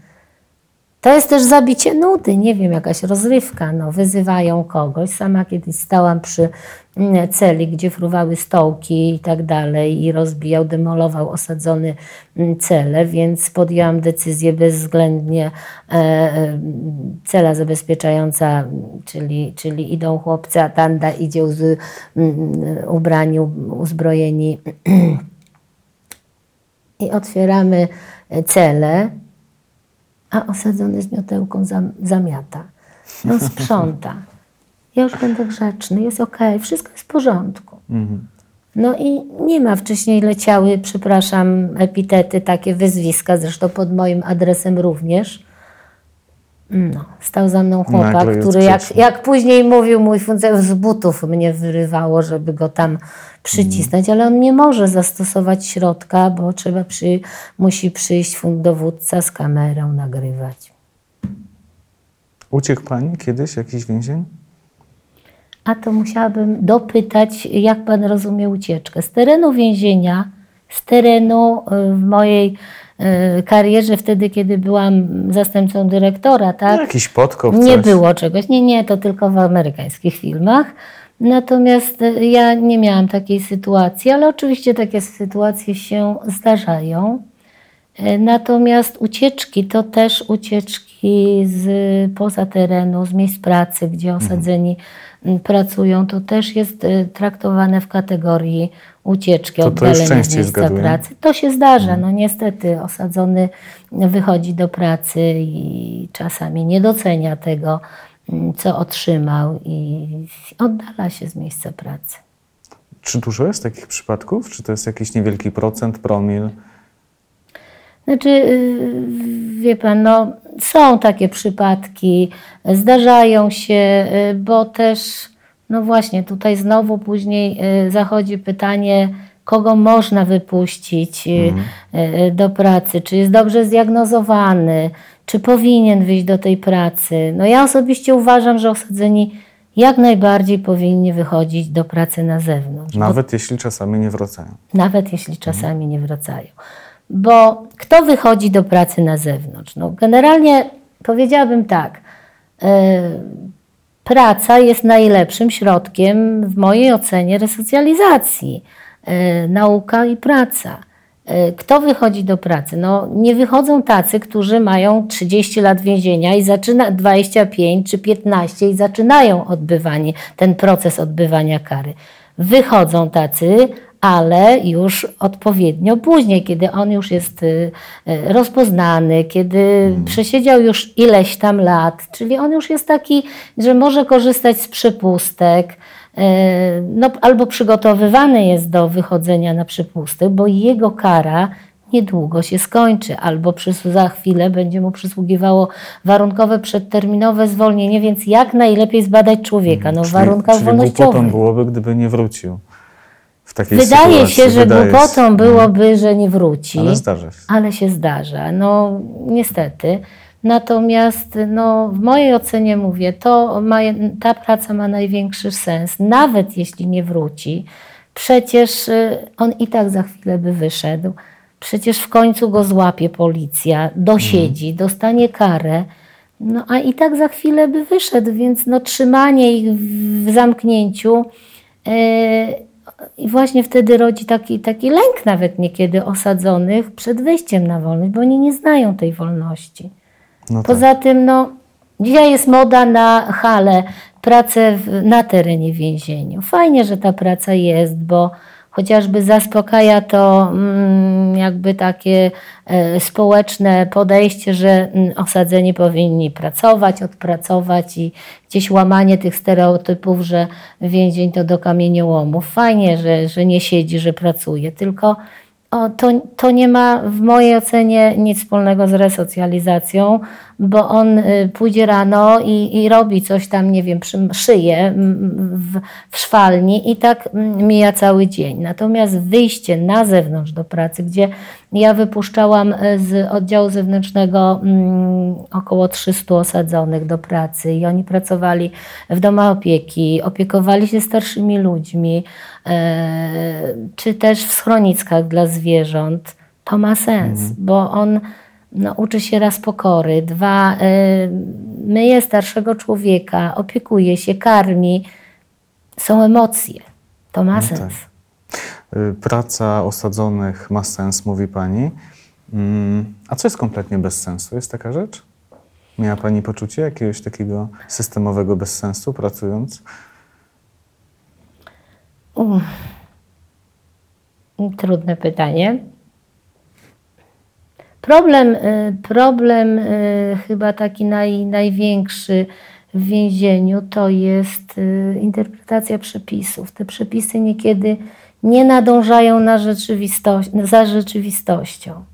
To 1.04 1.14
jest 1.14 1.28
też 1.28 1.42
zabicie 1.42 1.94
nudy, 1.94 2.36
nie 2.36 2.54
wiem, 2.54 2.72
jakaś 2.72 3.02
rozrywka, 3.02 3.72
no, 3.72 3.92
wyzywają 3.92 4.64
kogoś. 4.64 5.10
Sama 5.10 5.44
kiedyś 5.44 5.76
stałam 5.76 6.20
przy 6.20 6.48
mm, 6.96 7.28
celi, 7.28 7.68
gdzie 7.68 7.90
fruwały 7.90 8.36
stołki 8.36 9.14
i 9.14 9.18
tak 9.18 9.42
dalej 9.42 10.04
i 10.04 10.12
rozbijał, 10.12 10.64
demolował 10.64 11.30
osadzony 11.30 11.94
mm, 12.36 12.58
cele, 12.58 13.06
więc 13.06 13.50
podjęłam 13.50 14.00
decyzję 14.00 14.52
bezwzględnie 14.52 15.50
e, 15.92 15.94
e, 15.94 16.58
cela 17.24 17.54
zabezpieczająca, 17.54 18.64
czyli, 19.04 19.52
czyli 19.56 19.94
idą 19.94 20.18
chłopcy, 20.18 20.60
a 20.60 20.68
tanda 20.68 21.10
idzie 21.10 21.44
uz, 21.44 21.56
mm, 22.16 22.52
ubrani, 22.88 23.40
uzbrojeni. 23.70 24.58
I 27.00 27.10
otwieramy 27.10 27.88
cele 28.46 29.23
a 30.34 30.46
osadzony 30.46 31.02
z 31.02 31.12
miotełką 31.12 31.64
zamiata. 32.02 32.64
On 33.30 33.40
sprząta. 33.40 34.14
Ja 34.96 35.02
już 35.02 35.16
będę 35.16 35.44
grzeczny, 35.44 36.02
jest 36.02 36.20
ok, 36.20 36.38
wszystko 36.60 36.92
jest 36.92 37.04
w 37.04 37.06
porządku. 37.06 37.76
Mhm. 37.90 38.26
No 38.76 38.94
i 38.98 39.22
nie 39.40 39.60
ma, 39.60 39.76
wcześniej 39.76 40.20
leciały, 40.20 40.78
przepraszam, 40.78 41.68
epitety, 41.78 42.40
takie 42.40 42.74
wyzwiska, 42.74 43.36
zresztą 43.36 43.68
pod 43.68 43.92
moim 43.92 44.22
adresem 44.26 44.78
również. 44.78 45.44
No, 46.70 47.04
stał 47.20 47.48
za 47.48 47.62
mną 47.62 47.84
chłopak, 47.84 48.40
który 48.40 48.62
jak, 48.62 48.96
jak 48.96 49.22
później 49.22 49.64
mówił 49.64 50.00
mój 50.00 50.18
funkcjonariusz, 50.18 50.66
z 50.66 50.74
butów 50.74 51.22
mnie 51.22 51.52
wyrywało, 51.52 52.22
żeby 52.22 52.52
go 52.52 52.68
tam 52.68 52.98
przycisnąć, 53.42 54.08
ale 54.08 54.26
on 54.26 54.40
nie 54.40 54.52
może 54.52 54.88
zastosować 54.88 55.66
środka, 55.66 56.30
bo 56.30 56.52
trzeba 56.52 56.84
przy, 56.84 57.20
musi 57.58 57.90
przyjść 57.90 58.40
dowódca 58.56 59.22
z 59.22 59.30
kamerą 59.30 59.92
nagrywać. 59.92 60.74
Uciekł 62.50 62.82
Pani 62.82 63.16
kiedyś 63.16 63.56
jakiś 63.56 63.84
więzień? 63.84 64.24
A 65.64 65.74
to 65.74 65.92
musiałabym 65.92 66.66
dopytać, 66.66 67.46
jak 67.46 67.84
Pan 67.84 68.04
rozumie 68.04 68.48
ucieczkę. 68.48 69.02
Z 69.02 69.10
terenu 69.10 69.52
więzienia, 69.52 70.28
z 70.68 70.84
terenu 70.84 71.58
y, 71.58 71.94
w 71.94 72.04
mojej 72.04 72.56
karierze, 73.46 73.96
wtedy 73.96 74.30
kiedy 74.30 74.58
byłam 74.58 75.06
zastępcą 75.32 75.88
dyrektora, 75.88 76.52
tak? 76.52 76.80
Jakiś 76.80 77.08
podkop, 77.08 77.54
Nie 77.54 77.74
coś. 77.74 77.84
było 77.84 78.14
czegoś. 78.14 78.48
Nie, 78.48 78.62
nie, 78.62 78.84
to 78.84 78.96
tylko 78.96 79.30
w 79.30 79.38
amerykańskich 79.38 80.16
filmach. 80.16 80.66
Natomiast 81.20 82.02
e, 82.02 82.24
ja 82.24 82.54
nie 82.54 82.78
miałam 82.78 83.08
takiej 83.08 83.40
sytuacji, 83.40 84.10
ale 84.10 84.28
oczywiście 84.28 84.74
takie 84.74 85.00
sytuacje 85.00 85.74
się 85.74 86.16
zdarzają. 86.26 87.22
E, 87.96 88.18
natomiast 88.18 88.96
ucieczki 89.00 89.64
to 89.64 89.82
też 89.82 90.24
ucieczki 90.28 91.42
z 91.46 91.66
poza 92.14 92.46
terenu, 92.46 93.06
z 93.06 93.12
miejsc 93.12 93.38
pracy, 93.38 93.88
gdzie 93.88 94.10
mhm. 94.10 94.32
osadzeni 94.32 94.70
mhm. 94.70 94.86
Pracują, 95.44 96.06
to 96.06 96.20
też 96.20 96.56
jest 96.56 96.84
e, 96.84 97.04
traktowane 97.04 97.80
w 97.80 97.88
kategorii 97.88 98.72
ucieczki, 99.04 99.62
to 99.62 99.68
oddalenia 99.68 100.06
z 100.06 100.10
miejsca 100.10 100.42
zgaduję. 100.42 100.80
pracy. 100.80 101.14
To 101.20 101.32
się 101.32 101.50
zdarza. 101.52 101.92
Mhm. 101.92 102.00
No 102.00 102.10
niestety 102.10 102.82
osadzony 102.82 103.48
wychodzi 103.92 104.54
do 104.54 104.68
pracy 104.68 105.20
i 105.36 106.08
czasami 106.12 106.64
nie 106.64 106.80
docenia 106.80 107.36
tego, 107.36 107.80
co 108.56 108.78
otrzymał 108.78 109.60
i 109.64 110.08
oddala 110.58 111.10
się 111.10 111.28
z 111.28 111.36
miejsca 111.36 111.72
pracy. 111.72 112.18
Czy 113.00 113.20
dużo 113.20 113.46
jest 113.46 113.62
takich 113.62 113.86
przypadków? 113.86 114.50
Czy 114.50 114.62
to 114.62 114.72
jest 114.72 114.86
jakiś 114.86 115.14
niewielki 115.14 115.50
procent, 115.50 115.98
promil? 115.98 116.50
Znaczy, 118.04 118.28
y, 118.28 119.02
wie 119.60 119.76
pan, 119.76 120.02
no, 120.02 120.32
są 120.60 120.98
takie 120.98 121.28
przypadki, 121.28 122.30
zdarzają 122.64 123.50
się, 123.50 124.06
y, 124.30 124.34
bo 124.34 124.64
też, 124.64 125.28
no 125.70 125.82
właśnie, 125.82 126.22
tutaj 126.22 126.56
znowu 126.56 126.98
później 126.98 127.60
y, 127.86 127.90
zachodzi 127.90 128.38
pytanie, 128.38 129.08
kogo 129.44 129.76
można 129.76 130.24
wypuścić 130.24 131.28
mhm. 131.28 132.36
do 132.36 132.50
pracy, 132.50 133.00
czy 133.00 133.16
jest 133.16 133.30
dobrze 133.30 133.64
zdiagnozowany, 133.64 134.90
czy 135.26 135.40
powinien 135.40 136.04
wyjść 136.04 136.24
do 136.24 136.38
tej 136.38 136.56
pracy. 136.56 137.34
No 137.36 137.46
ja 137.46 137.64
osobiście 137.64 138.14
uważam, 138.14 138.58
że 138.58 138.70
osadzeni 138.70 139.40
jak 139.76 139.98
najbardziej 139.98 140.58
powinni 140.58 141.12
wychodzić 141.12 141.68
do 141.68 141.84
pracy 141.84 142.22
na 142.22 142.40
zewnątrz. 142.40 142.96
Nawet 142.96 143.26
bo, 143.26 143.32
jeśli 143.32 143.58
czasami 143.58 143.98
nie 143.98 144.10
wracają. 144.10 144.48
Nawet 144.74 145.12
jeśli 145.12 145.36
czasami 145.36 145.86
nie 145.86 145.98
wracają. 145.98 146.46
Bo 147.16 147.62
kto 147.76 148.02
wychodzi 148.02 148.50
do 148.50 148.62
pracy 148.64 149.02
na 149.02 149.16
zewnątrz? 149.16 149.76
No 149.76 149.90
generalnie 149.90 150.70
powiedziałabym 151.02 151.64
tak. 151.64 152.00
Yy, 152.62 152.68
praca 154.04 154.58
jest 154.58 154.84
najlepszym 154.84 155.50
środkiem 155.50 156.46
w 156.48 156.56
mojej 156.56 156.92
ocenie 156.92 157.38
resocjalizacji. 157.38 158.64
e, 159.04 159.48
nauka 159.48 160.04
i 160.06 160.16
praca. 160.16 160.78
E, 161.26 161.52
Kto 161.52 161.80
wychodzi 161.80 162.24
do 162.24 162.36
pracy? 162.36 162.76
No, 162.76 163.08
nie 163.14 163.34
wychodzą 163.34 163.82
tacy, 163.82 164.20
którzy 164.20 164.60
mają 164.60 165.06
30 165.08 165.60
lat 165.60 165.80
więzienia 165.80 166.34
i 166.34 166.42
zaczyna 166.42 166.90
25 166.90 167.90
czy 167.90 167.98
15 167.98 168.70
i 168.70 168.74
zaczynają 168.76 169.44
odbywanie, 169.46 170.12
ten 170.36 170.54
proces 170.54 171.00
odbywania 171.00 171.58
kary. 171.58 171.94
Wychodzą 172.38 173.10
tacy, 173.10 173.68
ale 174.04 174.58
już 174.58 175.06
odpowiednio 175.20 175.96
później, 175.96 176.44
kiedy 176.44 176.70
on 176.70 176.92
już 176.92 177.10
jest 177.10 177.42
y, 177.42 177.70
rozpoznany, 178.28 179.24
kiedy 179.24 179.94
przesiedział 180.04 180.62
już 180.62 180.98
ileś 180.98 181.36
tam 181.36 181.60
lat, 181.60 182.02
czyli 182.12 182.38
on 182.38 182.52
już 182.52 182.70
jest 182.70 182.88
taki, 182.88 183.22
że 183.58 183.74
może 183.74 184.04
korzystać 184.04 184.60
z 184.60 184.68
przepustek, 184.68 185.72
y, 185.72 186.20
no, 186.88 187.10
albo 187.20 187.46
przygotowywany 187.46 188.46
jest 188.46 188.70
do 188.70 188.88
wychodzenia 188.88 189.54
na 189.54 189.64
przepustek, 189.64 190.28
bo 190.28 190.46
jego 190.46 190.90
kara 190.90 191.50
niedługo 191.92 192.42
się 192.42 192.58
skończy, 192.58 193.16
albo 193.16 193.54
za 193.84 194.08
chwilę 194.08 194.50
będzie 194.50 194.80
mu 194.80 194.90
przysługiwało 194.90 195.68
warunkowe 196.04 196.58
przedterminowe 196.58 197.48
zwolnienie, 197.48 198.00
więc 198.00 198.26
jak 198.26 198.54
najlepiej 198.54 199.02
zbadać 199.02 199.40
człowieka 199.40 199.92
no, 199.92 200.04
w 200.04 200.10
warunkach 200.10 200.54
czyli 200.54 200.66
wolnościowych. 200.66 201.12
głupotą 201.12 201.30
byłoby, 201.30 201.64
gdyby 201.64 201.96
nie 201.96 202.08
wrócił 202.08 202.58
w 203.44 203.54
takiej 203.54 203.78
Wydaje 203.78 204.12
sytuacji. 204.12 204.34
się, 204.34 204.50
że 204.50 204.60
Wydaje 204.60 204.90
głupotą 204.90 205.36
byłoby, 205.36 205.96
że 205.96 206.14
nie 206.14 206.30
wróci, 206.30 206.78
Ale 206.78 206.96
zdarza 206.96 207.30
się. 207.30 207.38
ale 207.48 207.72
się 207.72 207.90
zdarza. 207.90 208.52
No 208.52 209.00
niestety. 209.26 210.00
Natomiast 210.42 211.38
no, 211.48 211.88
w 211.88 212.00
mojej 212.00 212.34
ocenie 212.34 212.76
mówię, 212.76 213.12
to 213.12 213.60
ma, 213.60 213.78
ta 214.20 214.34
praca 214.34 214.74
ma 214.74 214.88
największy 214.88 215.50
sens, 215.52 215.96
nawet 215.98 216.56
jeśli 216.56 216.86
nie 216.86 217.02
wróci. 217.04 217.64
Przecież 218.14 218.88
y, 218.88 219.18
on 219.36 219.52
i 219.52 219.66
tak 219.68 219.90
za 219.90 220.02
chwilę 220.02 220.38
by 220.38 220.52
wyszedł. 220.52 221.12
Przecież 221.60 221.98
w 221.98 222.08
końcu 222.08 222.50
go 222.50 222.64
złapie 222.64 223.08
policja, 223.08 223.90
dosiedzi, 223.96 224.74
dostanie 224.74 225.28
karę. 225.28 225.84
No 226.40 226.64
a 226.68 226.78
i 226.78 226.94
tak 226.94 227.16
za 227.16 227.28
chwilę 227.28 227.68
by 227.68 227.84
wyszedł, 227.84 228.32
więc 228.32 228.66
no, 228.66 228.80
trzymanie 228.80 229.52
ich 229.52 229.72
w, 229.72 230.24
w 230.24 230.34
zamknięciu 230.34 231.24
yy, 231.86 231.92
i 233.18 233.28
właśnie 233.28 233.62
wtedy 233.62 233.96
rodzi 233.96 234.24
taki, 234.24 234.60
taki 234.60 234.90
lęk 234.90 235.26
nawet 235.26 235.58
niekiedy 235.58 236.04
osadzonych 236.04 236.92
przed 236.92 237.22
wyjściem 237.22 237.66
na 237.66 237.80
wolność, 237.80 238.12
bo 238.12 238.20
oni 238.20 238.38
nie 238.38 238.52
znają 238.52 238.96
tej 238.96 239.12
wolności. 239.12 239.90
No 240.50 240.62
tak. 240.62 240.66
Poza 240.66 240.94
tym, 240.94 241.24
no, 241.24 241.50
dzisiaj 242.00 242.30
jest 242.30 242.48
moda 242.48 242.86
na 242.86 243.32
hale, 243.32 243.82
pracę 244.20 244.76
w, 244.76 245.02
na 245.02 245.22
terenie 245.22 245.72
więzienia. 245.72 246.40
Fajnie, 246.40 246.84
że 246.84 246.96
ta 246.96 247.12
praca 247.12 247.54
jest, 247.54 247.96
bo 247.96 248.30
chociażby 248.74 249.22
zaspokaja 249.22 250.00
to 250.00 250.48
mm, 250.52 251.36
jakby 251.36 251.74
takie 251.74 252.30
e, 252.66 253.00
społeczne 253.00 253.86
podejście, 253.86 254.54
że 254.54 254.68
mm, 254.68 255.12
osadzeni 255.16 255.74
powinni 255.74 256.30
pracować, 256.30 257.02
odpracować 257.02 257.98
i 257.98 258.12
gdzieś 258.48 258.70
łamanie 258.70 259.18
tych 259.18 259.36
stereotypów, 259.36 260.20
że 260.20 260.46
więzień 260.80 261.32
to 261.32 261.44
do 261.44 261.58
kamieniołomów. 261.58 262.46
Fajnie, 262.46 262.98
że, 262.98 263.28
że 263.28 263.46
nie 263.46 263.60
siedzi, 263.60 263.98
że 263.98 264.12
pracuje, 264.12 264.72
tylko 264.72 265.16
o, 265.70 265.88
to, 265.88 266.20
to 266.36 266.50
nie 266.50 266.68
ma 266.68 267.02
w 267.06 267.20
mojej 267.20 267.56
ocenie 267.56 268.14
nic 268.16 268.38
wspólnego 268.38 268.88
z 268.88 268.92
resocjalizacją, 268.92 270.20
bo 270.58 270.88
on 270.88 271.18
y, 271.18 271.50
pójdzie 271.52 271.86
rano 271.86 272.40
i, 272.40 272.76
i 272.76 272.88
robi 272.88 273.22
coś 273.22 273.48
tam, 273.48 273.72
nie 273.72 273.82
wiem, 273.82 274.00
przy, 274.00 274.28
szyje 274.32 274.76
m, 274.76 275.30
w, 275.52 275.80
w 276.10 276.18
szwalni 276.18 276.90
i 276.90 276.96
tak 276.96 277.28
mm, 277.34 277.66
mija 277.66 277.92
cały 277.92 278.26
dzień. 278.26 278.60
Natomiast 278.60 279.20
wyjście 279.20 279.76
na 279.76 280.04
zewnątrz 280.04 280.52
do 280.52 280.64
pracy, 280.64 281.02
gdzie 281.02 281.28
ja 281.72 281.94
wypuszczałam 281.94 282.72
y, 282.72 282.98
z 282.98 283.32
oddziału 283.32 283.70
zewnętrznego 283.70 284.60
mm, 284.62 285.34
około 285.52 285.88
300 285.88 286.34
osadzonych 286.34 287.06
do 287.06 287.18
pracy 287.18 287.72
i 287.72 287.86
oni 287.86 288.04
pracowali 288.04 288.70
w 289.10 289.20
domach 289.20 289.50
opieki, 289.50 290.22
opiekowali 290.22 290.88
się 290.88 291.00
starszymi 291.00 291.58
ludźmi, 291.58 292.24
e, 292.66 293.74
czy 293.96 294.14
też 294.14 294.44
w 294.44 294.52
schroniskach 294.52 295.28
dla 295.28 295.46
zwierząt, 295.46 296.36
to 296.64 296.78
ma 296.78 296.94
sens, 296.94 297.40
bo 297.58 297.90
on 297.90 298.20
no, 298.74 298.92
uczy 298.92 299.20
się 299.20 299.38
raz 299.38 299.58
pokory, 299.58 300.22
dwa, 300.22 300.76
y, 300.76 300.78
myje 301.86 302.22
starszego 302.22 302.74
człowieka, 302.74 303.54
opiekuje 303.54 304.16
się, 304.16 304.34
karmi. 304.34 305.04
Są 305.96 306.22
emocje. 306.22 306.80
To 307.32 307.44
ma 307.44 307.62
sens. 307.62 307.94
Y, 308.96 309.14
Praca 309.20 309.84
osadzonych 309.84 310.70
ma 310.70 310.84
sens, 310.84 311.26
mówi 311.26 311.48
Pani. 311.48 311.90
Mm, 312.52 313.14
A 313.28 313.36
co 313.36 313.48
jest 313.48 313.56
kompletnie 313.56 313.98
bez 313.98 314.22
sensu? 314.22 314.54
Jest 314.54 314.70
taka 314.70 314.92
rzecz? 314.92 315.22
Miała 315.98 316.16
Pani 316.16 316.42
poczucie 316.42 316.82
jakiegoś 316.82 317.20
takiego 317.20 317.68
systemowego 317.88 318.56
bezsensu 318.56 319.12
pracując? 319.12 319.82
Trudne 324.76 325.16
pytanie. 325.16 325.78
Problem, 328.06 328.54
y, 328.54 328.96
problem 329.02 329.78
y, 329.78 330.36
chyba 330.48 330.72
taki 330.72 331.04
naj, 331.04 331.46
największy 331.46 332.46
w 332.94 333.06
więzieniu 333.06 333.82
to 333.90 334.08
jest 334.08 334.78
y, 334.78 335.18
interpretacja 335.20 335.98
przepisów. 335.98 336.72
Te 336.72 336.84
przepisy 336.84 337.40
niekiedy 337.40 337.96
nie 338.42 338.64
nadążają 338.64 339.40
na 339.40 339.58
rzeczywistość, 339.58 340.50
za 340.62 340.86
rzeczywistością. 340.86 342.04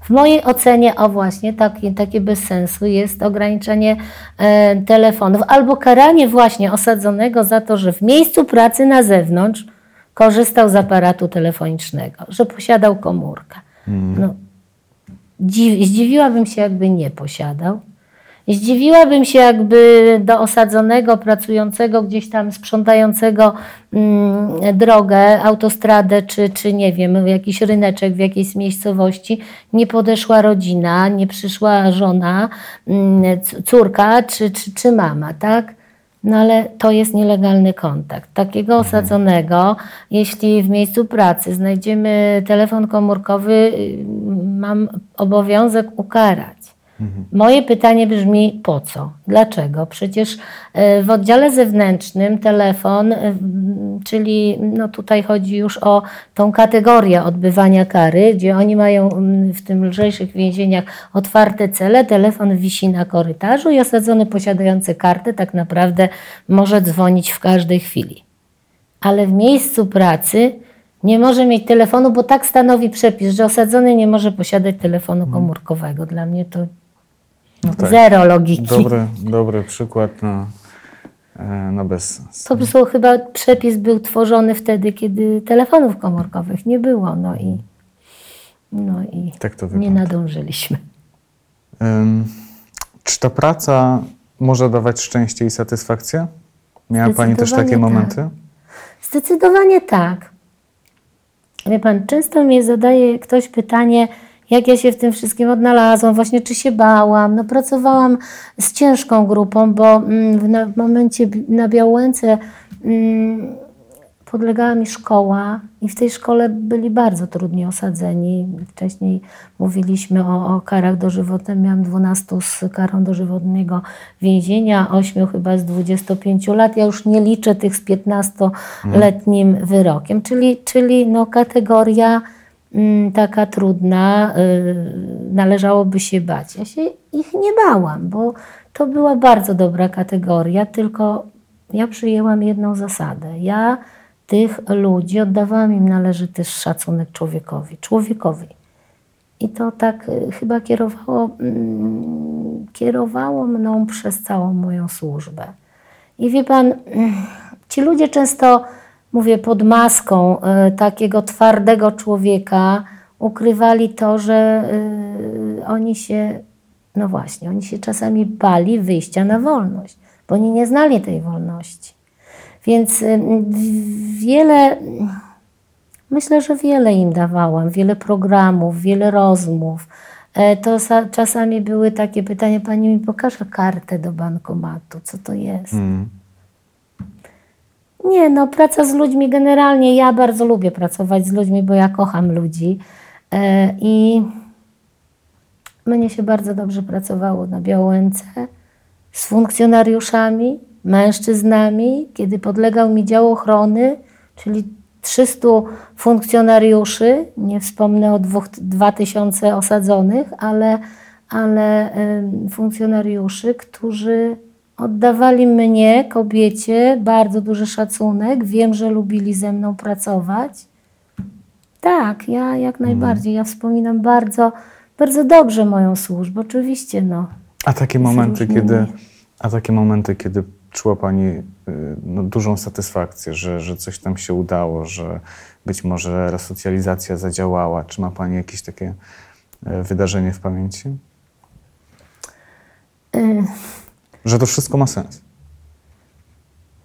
W 0.00 0.10
mojej 0.10 0.44
ocenie, 0.44 0.96
o 0.96 1.08
właśnie, 1.08 1.52
takie, 1.52 1.92
takie 1.92 2.20
bez 2.20 2.44
sensu 2.44 2.86
jest 2.86 3.22
ograniczenie 3.22 3.96
e, 4.38 4.76
telefonów 4.76 5.42
albo 5.48 5.76
karanie 5.76 6.28
właśnie 6.28 6.72
osadzonego 6.72 7.44
za 7.44 7.60
to, 7.60 7.76
że 7.76 7.92
w 7.92 8.02
miejscu 8.02 8.44
pracy 8.44 8.86
na 8.86 9.02
zewnątrz 9.02 9.66
korzystał 10.14 10.68
z 10.68 10.74
aparatu 10.74 11.28
telefonicznego, 11.28 12.24
że 12.28 12.46
posiadał 12.46 12.96
komórkę. 12.96 13.60
No, 14.18 14.26
Dziw, 14.28 14.49
zdziwiłabym 15.80 16.46
się, 16.46 16.62
jakby 16.62 16.90
nie 16.90 17.10
posiadał. 17.10 17.80
Zdziwiłabym 18.48 19.24
się, 19.24 19.38
jakby 19.38 20.20
do 20.24 20.40
osadzonego, 20.40 21.16
pracującego, 21.16 22.02
gdzieś 22.02 22.30
tam 22.30 22.52
sprzątającego 22.52 23.54
mm, 23.92 24.78
drogę, 24.78 25.42
autostradę, 25.42 26.22
czy, 26.22 26.48
czy 26.48 26.72
nie 26.72 26.92
wiem, 26.92 27.26
jakiś 27.26 27.60
ryneczek 27.60 28.14
w 28.14 28.18
jakiejś 28.18 28.54
miejscowości, 28.54 29.40
nie 29.72 29.86
podeszła 29.86 30.42
rodzina, 30.42 31.08
nie 31.08 31.26
przyszła 31.26 31.92
żona, 31.92 32.48
mm, 32.88 33.40
córka 33.64 34.22
czy, 34.22 34.50
czy, 34.50 34.74
czy 34.74 34.92
mama, 34.92 35.34
tak? 35.34 35.79
No 36.24 36.36
ale 36.36 36.64
to 36.78 36.90
jest 36.90 37.14
nielegalny 37.14 37.74
kontakt. 37.74 38.30
Takiego 38.34 38.78
osadzonego, 38.78 39.76
jeśli 40.10 40.62
w 40.62 40.68
miejscu 40.68 41.04
pracy 41.04 41.54
znajdziemy 41.54 42.42
telefon 42.46 42.88
komórkowy, 42.88 43.52
y, 43.52 44.04
mam 44.44 44.88
obowiązek 45.16 45.86
ukarać. 45.96 46.59
Moje 47.32 47.62
pytanie 47.62 48.06
brzmi 48.06 48.60
po 48.62 48.80
co? 48.80 49.12
Dlaczego? 49.28 49.86
Przecież 49.86 50.34
y, 50.34 50.38
w 51.02 51.10
oddziale 51.10 51.50
zewnętrznym 51.50 52.38
telefon, 52.38 53.12
m, 53.12 54.00
czyli 54.04 54.58
no 54.60 54.88
tutaj 54.88 55.22
chodzi 55.22 55.56
już 55.56 55.78
o 55.78 56.02
tą 56.34 56.52
kategorię 56.52 57.22
odbywania 57.22 57.84
kary, 57.84 58.34
gdzie 58.34 58.56
oni 58.56 58.76
mają 58.76 59.08
w 59.54 59.62
tym 59.62 59.84
lżejszych 59.84 60.32
więzieniach 60.32 60.84
otwarte 61.12 61.68
cele, 61.68 62.04
telefon 62.04 62.56
wisi 62.56 62.88
na 62.88 63.04
korytarzu 63.04 63.70
i 63.70 63.80
osadzony 63.80 64.26
posiadający 64.26 64.94
kartę 64.94 65.34
tak 65.34 65.54
naprawdę 65.54 66.08
może 66.48 66.80
dzwonić 66.80 67.30
w 67.30 67.40
każdej 67.40 67.80
chwili. 67.80 68.24
Ale 69.00 69.26
w 69.26 69.32
miejscu 69.32 69.86
pracy 69.86 70.52
nie 71.02 71.18
może 71.18 71.46
mieć 71.46 71.66
telefonu, 71.66 72.12
bo 72.12 72.22
tak 72.22 72.46
stanowi 72.46 72.90
przepis, 72.90 73.34
że 73.34 73.44
osadzony 73.44 73.96
nie 73.96 74.06
może 74.06 74.32
posiadać 74.32 74.76
telefonu 74.82 75.26
komórkowego. 75.26 76.06
Dla 76.06 76.26
mnie 76.26 76.44
to 76.44 76.66
No 77.64 77.74
tak. 77.74 77.90
zero 77.90 78.24
logiki. 78.24 78.62
Dobry, 78.62 79.06
dobry 79.18 79.62
przykład 79.62 80.22
na, 80.22 80.46
e, 81.36 81.44
na 81.72 81.84
bezsens. 81.84 82.44
Po 82.48 82.56
prostu 82.56 82.84
chyba 82.84 83.18
przepis 83.18 83.76
był 83.76 84.00
tworzony 84.00 84.54
wtedy, 84.54 84.92
kiedy 84.92 85.40
telefonów 85.42 85.96
komórkowych 85.98 86.66
nie 86.66 86.78
było. 86.78 87.16
No 87.16 87.36
i, 87.36 87.58
no 88.72 89.02
i 89.02 89.32
Tak 89.38 89.54
to 89.54 89.66
nie 89.66 89.90
nadążyliśmy. 89.90 90.78
Ym, 91.82 92.24
Czy 93.02 93.18
ta 93.20 93.30
praca 93.30 94.02
może 94.40 94.70
dawać 94.70 95.00
szczęście 95.00 95.44
i 95.46 95.50
satysfakcję? 95.50 96.26
Miała 96.90 97.14
Pani 97.14 97.36
też 97.36 97.50
takie 97.50 97.62
Zdecydowanie 97.64 97.94
momenty? 97.94 98.16
tak. 98.16 98.28
Zdecydowanie 99.02 99.80
tak. 99.80 100.30
Wie 101.66 101.78
pan, 101.80 102.06
często 102.06 102.44
mnie 102.44 102.62
zadaje 102.62 103.18
ktoś 103.18 103.48
pytanie, 103.48 104.08
jak 104.50 104.68
ja 104.68 104.76
się 104.76 104.92
w 104.92 104.96
tym 104.96 105.12
wszystkim 105.12 105.50
odnalazłam, 105.50 106.14
właśnie 106.14 106.40
czy 106.40 106.54
się 106.54 106.72
bałam. 106.72 107.36
No, 107.36 107.44
pracowałam 107.44 108.18
z 108.60 108.72
ciężką 108.72 109.26
grupą, 109.26 109.74
bo 109.74 109.96
mm, 109.96 110.38
w, 110.72 110.76
momencie 110.76 111.28
na 111.48 111.68
Białęce 111.68 112.38
mm, 112.84 113.56
podlegała 114.30 114.74
mi 114.74 114.86
szkoła 114.86 115.60
i 115.80 115.88
w 115.88 115.94
tej 115.94 116.10
szkole 116.10 116.48
byli 116.48 116.90
bardzo 116.90 117.26
trudnie 117.26 117.68
osadzeni. 117.68 118.46
Wcześniej 118.68 119.20
mówiliśmy 119.58 120.26
o, 120.26 120.56
o 120.56 120.60
karach 120.60 120.96
dożywotnych. 120.96 121.58
Miałam 121.58 121.82
12 121.82 122.36
z 122.40 122.64
karą 122.72 123.04
dożywotnego 123.04 123.82
więzienia, 124.22 124.90
8 124.90 125.26
chyba 125.26 125.58
z 125.58 125.64
25 125.64 126.48
lat. 126.48 126.76
Ja 126.76 126.84
już 126.84 127.06
nie 127.06 127.20
liczę 127.20 127.54
tych 127.54 127.76
z 127.76 127.84
15-letnim 127.84 129.66
wyrokiem, 129.66 130.22
czyli, 130.22 130.56
czyli 130.64 131.06
no 131.06 131.26
kategoria 131.26 132.22
taka 133.14 133.46
trudna, 133.46 134.34
y, 134.38 134.74
należałoby 135.32 136.00
się 136.00 136.20
bać. 136.20 136.56
Ja 136.56 136.64
się 136.64 136.82
ich 137.12 137.34
nie 137.34 137.50
bałam, 137.66 138.08
bo 138.08 138.34
to 138.72 138.86
była 138.86 139.16
bardzo 139.16 139.54
dobra 139.54 139.88
kategoria, 139.88 140.66
tylko 140.66 141.26
ja 141.72 141.86
przyjęłam 141.86 142.42
jedną 142.42 142.74
zasadę. 142.74 143.38
Ja 143.38 143.78
tych 144.26 144.60
ludzi 144.68 145.20
oddawałam 145.20 145.72
im 145.72 145.88
należyty 145.88 146.44
szacunek 146.44 147.12
człowiekowi. 147.12 147.76
Człowiekowi. 147.80 148.46
I 149.40 149.48
to 149.48 149.72
tak 149.72 150.08
y, 150.08 150.32
chyba 150.32 150.60
kierowało, 150.60 151.30
mm, 151.40 152.66
kierowało 152.72 153.46
mną 153.46 153.86
przez 153.86 154.22
całą 154.22 154.54
moją 154.54 154.88
służbę. 154.88 155.44
I 156.18 156.30
wie 156.30 156.44
pan, 156.44 156.66
mm, 156.66 157.12
ci 157.68 157.80
ludzie 157.80 158.08
często, 158.08 158.64
mówię, 159.12 159.38
pod 159.38 159.62
maską 159.62 160.38
y, 160.38 160.72
takiego 160.72 161.22
twardego 161.22 161.92
człowieka 161.92 162.84
ukrywali 163.18 163.88
to, 163.88 164.18
że 164.18 164.64
y, 165.58 165.66
oni 165.66 165.94
się, 165.96 166.40
no 166.96 167.08
właśnie, 167.08 167.48
oni 167.50 167.62
się 167.62 167.78
czasami 167.78 168.26
bali 168.26 168.80
wyjścia 168.80 169.24
na 169.24 169.38
wolność, 169.38 169.98
bo 170.28 170.34
oni 170.34 170.50
nie 170.50 170.66
znali 170.66 171.00
tej 171.00 171.20
wolności. 171.20 171.94
Więc 172.66 173.02
y, 173.02 173.20
wiele, 174.18 174.76
myślę, 176.10 176.40
że 176.40 176.56
wiele 176.56 176.92
im 176.92 177.12
dawałam, 177.12 177.70
wiele 177.70 177.96
programów, 177.96 178.80
wiele 178.80 179.10
rozmów. 179.10 179.88
E, 180.34 180.56
to 180.56 180.78
czasami 181.10 181.60
były 181.60 181.92
takie 181.92 182.22
pytania, 182.22 182.60
pani 182.60 182.88
mi 182.88 182.98
pokaże 182.98 183.44
kartę 183.44 183.98
do 183.98 184.12
bankomatu, 184.12 185.00
co 185.04 185.18
to 185.18 185.32
jest? 185.32 185.72
Mm. 185.72 186.19
Nie, 188.04 188.30
no 188.30 188.46
praca 188.46 188.84
z 188.84 188.94
ludźmi 188.94 189.28
generalnie, 189.28 189.96
ja 189.96 190.12
bardzo 190.12 190.44
lubię 190.44 190.70
pracować 190.70 191.26
z 191.26 191.32
ludźmi, 191.32 191.62
bo 191.62 191.74
ja 191.74 191.88
kocham 191.88 192.32
ludzi 192.32 192.78
e, 193.32 193.74
i 193.80 194.22
mnie 195.86 196.10
się 196.10 196.22
bardzo 196.22 196.54
dobrze 196.54 196.82
pracowało 196.82 197.46
na 197.46 197.60
Białęce 197.60 198.24
z 199.12 199.26
funkcjonariuszami, 199.26 200.60
mężczyznami, 200.84 202.08
kiedy 202.14 202.38
podlegał 202.38 202.90
mi 202.90 203.04
dział 203.04 203.32
ochrony, 203.32 203.96
czyli 204.36 204.64
300 205.00 205.48
funkcjonariuszy, 205.96 207.26
nie 207.36 207.60
wspomnę 207.60 208.14
o 208.14 208.18
2000 208.58 209.56
osadzonych, 209.56 210.26
ale, 210.38 210.78
ale 211.28 211.90
funkcjonariuszy, 212.50 213.54
którzy 213.54 214.36
oddawali 214.80 215.46
mnie, 215.46 216.04
kobiecie, 216.04 216.98
bardzo 217.00 217.40
duży 217.40 217.66
szacunek. 217.66 218.44
Wiem, 218.44 218.74
że 218.74 218.90
lubili 218.90 219.34
ze 219.34 219.52
mną 219.52 219.76
pracować. 219.76 220.66
Tak, 221.80 222.28
ja 222.28 222.56
jak 222.56 222.80
mhm. 222.80 222.90
najbardziej. 222.90 223.32
Ja 223.34 223.44
wspominam 223.44 224.00
bardzo, 224.02 224.52
bardzo 224.98 225.24
dobrze 225.24 225.64
moją 225.64 225.96
służbę, 225.96 226.40
oczywiście. 226.40 227.02
No, 227.02 227.28
a 227.64 227.72
takie 227.72 227.98
momenty, 227.98 228.46
kiedy, 228.46 228.86
a 229.38 229.50
takie 229.50 229.72
momenty, 229.72 230.16
kiedy 230.16 230.42
czuła 230.70 230.96
Pani 230.96 231.24
y, 231.24 231.42
no, 232.02 232.22
dużą 232.22 232.56
satysfakcję, 232.56 233.34
że, 233.34 233.60
że 233.60 233.76
coś 233.76 233.98
tam 233.98 234.16
się 234.16 234.34
udało, 234.34 234.84
że 234.84 235.20
być 235.66 235.84
może 235.84 236.30
resocjalizacja 236.30 237.16
zadziałała? 237.16 237.84
Czy 237.84 238.00
ma 238.00 238.10
Pani 238.10 238.36
jakieś 238.36 238.62
takie 238.62 238.94
y, 239.66 239.82
wydarzenie 239.82 240.32
w 240.32 240.40
pamięci? 240.40 240.88
Y 243.16 243.44
że 244.24 244.38
to 244.38 244.46
wszystko 244.46 244.78
ma 244.78 244.86
sens? 244.86 245.20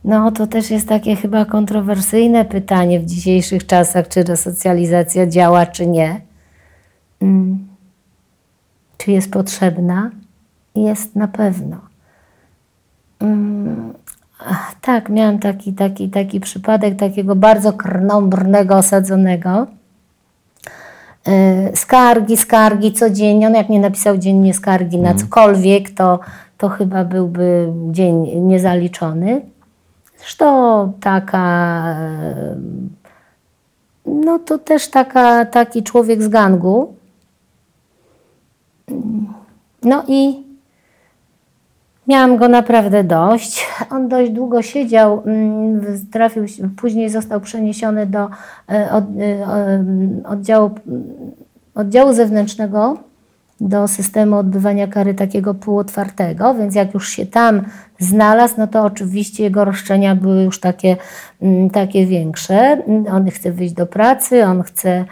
No, 0.04 0.32
to 0.32 0.48
też 0.48 0.72
jest 0.72 0.88
takie 0.88 1.16
chyba 1.16 1.46
kontrowersyjne 1.46 2.46
pytanie 2.46 3.00
w 3.00 3.06
dzisiejszych 3.06 3.66
czasach, 3.66 4.08
czy 4.08 4.24
resocjalizacja 4.24 5.28
działa, 5.28 5.66
czy 5.66 5.88
nie. 5.88 6.22
Hmm. 7.20 7.68
Czy 8.98 9.12
jest 9.12 9.32
potrzebna? 9.32 10.12
Jest 10.76 11.16
na 11.16 11.28
pewno. 11.28 11.78
Mm, 13.20 13.94
tak, 14.82 15.10
miałam 15.10 15.40
taki, 15.40 15.74
taki, 15.74 16.10
taki 16.10 16.40
przypadek 16.40 17.00
takiego 17.00 17.36
bardzo 17.36 17.74
krnąbrnego 17.74 18.76
osadzonego. 18.76 19.68
E, 21.28 21.76
skargi, 21.76 22.38
skargi 22.38 22.94
codziennie. 22.94 23.48
On 23.48 23.54
jak 23.54 23.70
nie 23.70 23.80
napisał 23.80 24.18
dziennie 24.18 24.54
skargi 24.54 24.98
na 24.98 25.10
mhm. 25.12 25.18
cokolwiek, 25.18 25.90
to, 25.92 26.20
to 26.58 26.70
chyba 26.70 27.06
byłby 27.06 27.74
dzień 27.92 28.42
niezaliczony. 28.42 29.42
Zresztą 30.18 30.94
taka, 31.02 31.96
no 34.06 34.40
to 34.40 34.58
też 34.58 34.90
taka, 34.90 35.46
taki 35.46 35.84
człowiek 35.84 36.24
z 36.24 36.28
gangu. 36.28 36.96
No 39.84 40.04
i 40.08 40.46
Miałam 42.08 42.38
go 42.38 42.48
naprawdę 42.48 43.04
dość. 43.04 43.68
On 43.92 44.08
dość 44.08 44.32
długo 44.32 44.62
siedział, 44.62 45.22
mm, 45.26 45.82
trafił, 46.12 46.46
później 46.78 47.10
został 47.10 47.42
przeniesiony 47.42 48.06
do 48.06 48.20
e, 48.20 48.30
e, 48.70 49.02
oddziału, 50.26 50.72
oddziału 51.76 52.14
zewnętrznego 52.14 52.98
do 53.62 53.88
systemu 53.88 54.38
odbywania 54.38 54.88
kary 54.88 55.14
takiego 55.14 55.54
półotwartego, 55.54 56.54
więc 56.54 56.76
jak 56.76 56.94
już 56.94 57.10
się 57.10 57.26
tam 57.26 57.62
znalazł, 58.00 58.56
no 58.58 58.68
to 58.68 58.84
oczywiście 58.84 59.44
jego 59.44 59.66
roszczenia 59.66 60.16
były 60.16 60.44
już 60.44 60.60
takie, 60.60 60.98
mm, 61.42 61.70
takie 61.70 62.06
większe. 62.06 62.78
On 63.12 63.30
chce 63.30 63.52
wyjść 63.52 63.74
do 63.74 63.88
pracy, 63.88 64.46
on 64.46 64.64
chce 64.64 65.06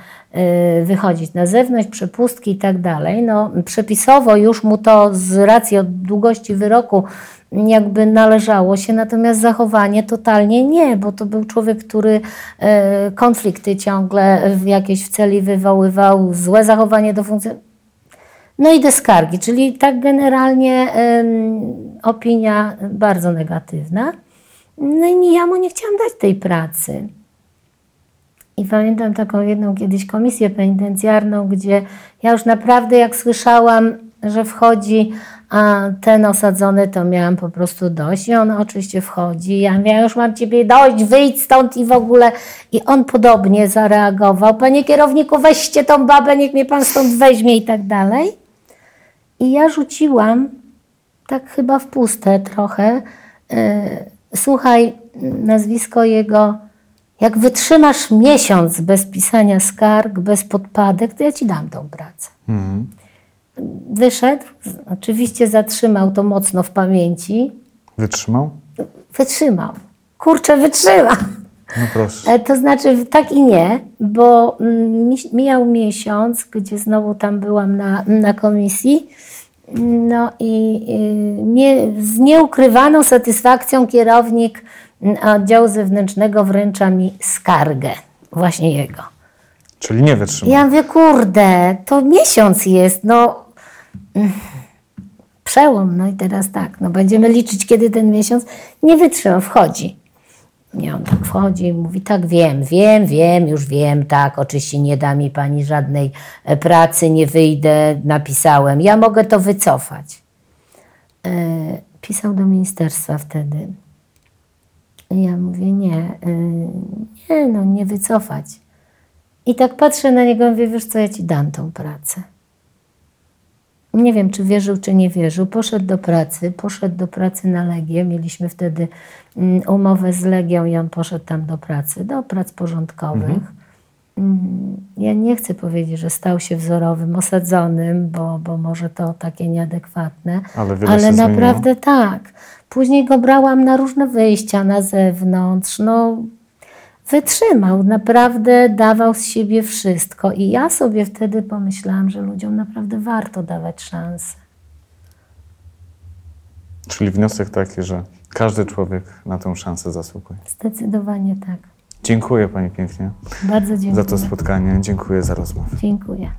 y, 0.82 0.86
wychodzić 0.86 1.34
na 1.34 1.46
zewnątrz, 1.46 1.88
przepustki 1.88 2.52
i 2.52 2.58
tak 2.58 2.82
dalej. 2.82 3.24
No, 3.24 3.52
przepisowo 3.66 4.36
już 4.36 4.64
mu 4.64 4.78
to 4.78 5.10
z 5.14 5.38
racji 5.38 5.78
od 5.78 6.02
długości 6.02 6.56
wyroku 6.56 7.04
jakby 7.68 8.06
należało 8.06 8.78
się, 8.78 8.94
natomiast 8.94 9.42
zachowanie 9.42 10.04
totalnie 10.04 10.64
nie, 10.64 10.98
bo 10.98 11.12
to 11.12 11.26
był 11.26 11.46
człowiek, 11.46 11.88
który 11.88 12.22
y, 13.08 13.12
konflikty 13.12 13.76
ciągle 13.76 14.50
w 14.56 14.66
jakiejś 14.66 15.06
w 15.06 15.10
celi 15.10 15.42
wywoływał, 15.42 16.34
złe 16.34 16.64
zachowanie 16.64 17.14
do 17.14 17.24
funkcji 17.24 17.52
no 18.60 18.74
i 18.74 18.80
deskargi, 18.80 19.40
czyli 19.40 19.74
tak 19.74 20.00
generalnie 20.00 20.88
opinia 22.04 22.78
bardzo 22.92 23.32
negatywna. 23.32 24.14
No 24.78 25.08
i 25.08 25.34
ja 25.34 25.46
mu 25.46 25.56
nie 25.56 25.70
chciałam 25.70 25.98
dać 25.98 26.20
tej 26.20 26.36
pracy. 26.36 27.08
I 28.58 28.66
pamiętam 28.66 29.14
taką 29.14 29.42
jedną 29.42 29.76
kiedyś 29.76 30.06
komisję 30.06 30.50
penitencjarną, 30.50 31.48
gdzie 31.48 31.82
ja 32.24 32.32
już 32.32 32.46
naprawdę 32.46 32.98
jak 32.98 33.16
słyszałam, 33.16 33.94
że 34.24 34.46
wchodzi 34.46 35.12
a 35.50 35.90
ten 36.02 36.26
osadzony, 36.26 36.88
to 36.88 37.04
miałam 37.04 37.36
po 37.36 37.50
prostu 37.50 37.90
dość. 37.90 38.28
I 38.28 38.36
on 38.36 38.52
oczywiście 38.52 39.02
wchodzi. 39.02 39.60
Ja 39.60 39.78
mówię, 39.78 40.02
już 40.02 40.16
mam 40.16 40.36
ciebie 40.36 40.66
dość, 40.66 41.04
wyjdź 41.04 41.42
stąd 41.42 41.78
i 41.78 41.86
w 41.86 41.92
ogóle. 41.92 42.32
I 42.72 42.86
on 42.86 43.06
podobnie 43.06 43.68
zareagował. 43.68 44.56
Panie 44.56 44.84
kierowniku, 44.84 45.38
weźcie 45.38 45.84
tą 45.84 46.06
babę, 46.06 46.38
niech 46.38 46.54
mnie 46.54 46.66
pan 46.66 46.86
stąd 46.86 47.16
weźmie 47.16 47.56
i 47.56 47.62
tak 47.62 47.88
dalej. 47.88 48.43
I 49.44 49.52
ja 49.52 49.70
rzuciłam, 49.70 50.50
tak 51.28 51.50
chyba 51.50 51.80
w 51.80 51.88
puste 51.88 52.40
trochę, 52.40 53.02
e, 53.52 54.06
słuchaj, 54.36 54.94
nazwisko 55.44 56.04
jego, 56.04 56.58
jak 57.22 57.38
wytrzymasz 57.38 58.12
miesiąc 58.12 58.82
bez 58.82 59.06
pisania 59.06 59.60
skarg, 59.60 60.20
bez 60.20 60.44
podpadek, 60.44 61.14
to 61.14 61.24
ja 61.24 61.32
ci 61.32 61.46
dam 61.46 61.70
tą 61.70 61.90
pracę. 61.90 62.30
Mhm. 62.50 62.88
Wyszedł, 63.94 64.44
oczywiście 64.92 65.48
zatrzymał 65.48 66.12
to 66.12 66.24
mocno 66.24 66.64
w 66.64 66.70
pamięci. 66.70 67.52
Wytrzymał? 67.98 68.50
Wytrzymał. 69.18 69.74
Kurczę, 70.18 70.58
wytrzymał. 70.58 71.16
No 71.78 71.86
proszę. 71.94 72.32
E, 72.32 72.40
to 72.40 72.56
znaczy 72.56 73.06
tak 73.06 73.32
i 73.32 73.42
nie, 73.42 73.80
bo 74.00 74.58
mm, 74.60 75.10
mijał 75.34 75.66
miesiąc, 75.66 76.46
gdzie 76.52 76.78
znowu 76.78 77.16
tam 77.16 77.40
byłam 77.40 77.78
na, 77.78 78.04
na 78.08 78.34
komisji. 78.34 79.08
No 79.72 80.32
i 80.40 80.82
nie, 81.44 81.92
z 82.00 82.20
nieukrywaną 82.20 83.04
satysfakcją 83.04 83.88
kierownik 83.88 84.64
oddziału 85.24 85.68
zewnętrznego 85.68 86.44
wręcza 86.44 86.90
mi 86.90 87.14
skargę, 87.20 87.92
właśnie 88.32 88.78
jego. 88.78 89.02
Czyli 89.80 90.04
nie 90.04 90.16
wytrzymał. 90.16 90.54
Ja 90.54 90.66
mówię, 90.66 90.84
kurde, 90.84 91.78
to 91.86 92.02
miesiąc 92.02 92.66
jest, 92.66 93.04
no 93.04 93.46
przełom, 95.44 95.98
no 95.98 96.08
i 96.08 96.14
teraz 96.14 96.52
tak, 96.52 96.82
no 96.82 96.90
będziemy 96.90 97.30
liczyć, 97.30 97.66
kiedy 97.66 97.90
ten 97.90 98.12
miesiąc 98.12 98.46
nie 98.84 98.98
wytrzymał, 98.98 99.42
wchodzi. 99.42 100.03
I 100.80 100.92
on 100.92 101.04
tak 101.04 101.26
wchodzi 101.26 101.68
i 101.68 101.74
mówi, 101.74 102.02
tak 102.02 102.26
wiem, 102.26 102.64
wiem, 102.64 103.06
wiem, 103.06 103.48
już 103.48 103.66
wiem, 103.66 104.06
tak, 104.06 104.40
oczywiście 104.40 104.80
nie 104.80 104.98
da 104.98 105.16
mi 105.16 105.30
pani 105.30 105.66
żadnej 105.66 106.12
e, 106.46 106.58
pracy, 106.58 107.10
nie 107.10 107.28
wyjdę, 107.28 108.02
napisałem. 108.04 108.82
Ja 108.82 108.98
mogę 108.98 109.26
to 109.26 109.40
wycofać. 109.40 110.24
E, 111.26 111.32
pisał 112.02 112.34
do 112.34 112.46
ministerstwa 112.46 113.18
wtedy. 113.18 113.68
I 115.12 115.24
ja 115.24 115.38
mówię, 115.38 115.72
nie, 115.72 115.98
e, 115.98 116.32
nie, 117.30 117.48
no 117.48 117.64
nie 117.64 117.86
wycofać. 117.86 118.46
I 119.46 119.56
tak 119.56 119.76
patrzę 119.76 120.12
na 120.12 120.24
niego 120.24 120.48
i 120.48 120.50
mówię, 120.50 120.68
wiesz 120.68 120.86
co, 120.86 121.00
ja 121.00 121.10
ci 121.10 121.24
dam 121.24 121.52
tą 121.52 121.72
pracę. 121.72 122.24
Nie 123.94 124.14
wiem, 124.14 124.30
czy 124.30 124.44
wierzył, 124.44 124.78
czy 124.78 124.94
nie 124.94 125.10
wierzył. 125.10 125.46
Poszedł 125.46 125.86
do 125.86 125.98
pracy, 125.98 126.52
poszedł 126.52 126.96
do 126.98 127.08
pracy 127.08 127.48
na 127.48 127.64
Legię. 127.64 128.04
Mieliśmy 128.06 128.50
wtedy 128.50 128.88
mm, 129.38 129.62
umowę 129.68 130.14
z 130.14 130.22
Legią 130.26 130.66
i 130.66 130.78
on 130.78 130.90
poszedł 130.90 131.26
tam 131.26 131.46
do 131.46 131.58
pracy, 131.58 132.06
do 132.06 132.24
prac 132.24 132.52
porządkowych. 132.52 133.40
Mm, 134.18 134.78
Ja 134.98 135.14
nie 135.14 135.36
chcę 135.36 135.54
powiedzieć, 135.54 136.00
że 136.00 136.10
stał 136.10 136.40
się 136.40 136.56
wzorowym, 136.58 137.16
osadzonym, 137.16 138.10
bo, 138.10 138.40
bo 138.40 138.58
może 138.58 138.90
to 138.90 139.14
takie 139.20 139.48
nieadekwatne, 139.48 140.42
Ale 140.56 140.70
ale 140.88 141.00
się 141.00 141.14
zmieniło. 141.14 141.28
naprawdę 141.30 141.76
tak. 141.76 142.34
Później 142.70 143.06
go 143.06 143.18
brałam 143.18 143.64
na 143.64 143.78
różne 143.78 144.08
wyjścia 144.08 144.64
na 144.64 144.82
zewnątrz. 144.82 145.80
No, 145.80 146.18
wytrzymał, 147.10 147.84
naprawdę 147.84 148.70
dawał 148.70 149.14
z 149.14 149.24
siebie 149.26 149.64
wszystko. 149.64 150.32
I 150.32 150.50
ja 150.50 150.70
sobie 150.70 151.06
wtedy 151.06 151.42
pomyślałam, 151.42 152.10
że 152.10 152.22
ludziom 152.22 152.56
naprawdę 152.56 153.00
warto 153.00 153.44
dawać 153.44 153.82
szansę. 153.82 154.36
Czyli 156.88 157.12
wniosek 157.12 157.50
taki, 157.50 157.82
że 157.84 158.04
każdy 158.30 158.66
człowiek 158.66 159.04
na 159.26 159.38
tę 159.38 159.56
szansę 159.56 159.92
zasługuje. 159.92 160.40
Zdecydowanie 160.48 161.36
tak. 161.36 161.58
Dziękuję 162.04 162.50
Pani 162.50 162.70
pięknie 162.70 163.12
Bardzo 163.44 163.78
dziękuję. 163.78 163.96
za 164.04 164.10
to 164.10 164.18
spotkanie. 164.18 164.78
Dziękuję 164.82 165.24
za 165.24 165.34
rozmowę. 165.34 165.78
Dziękuję. 165.82 166.32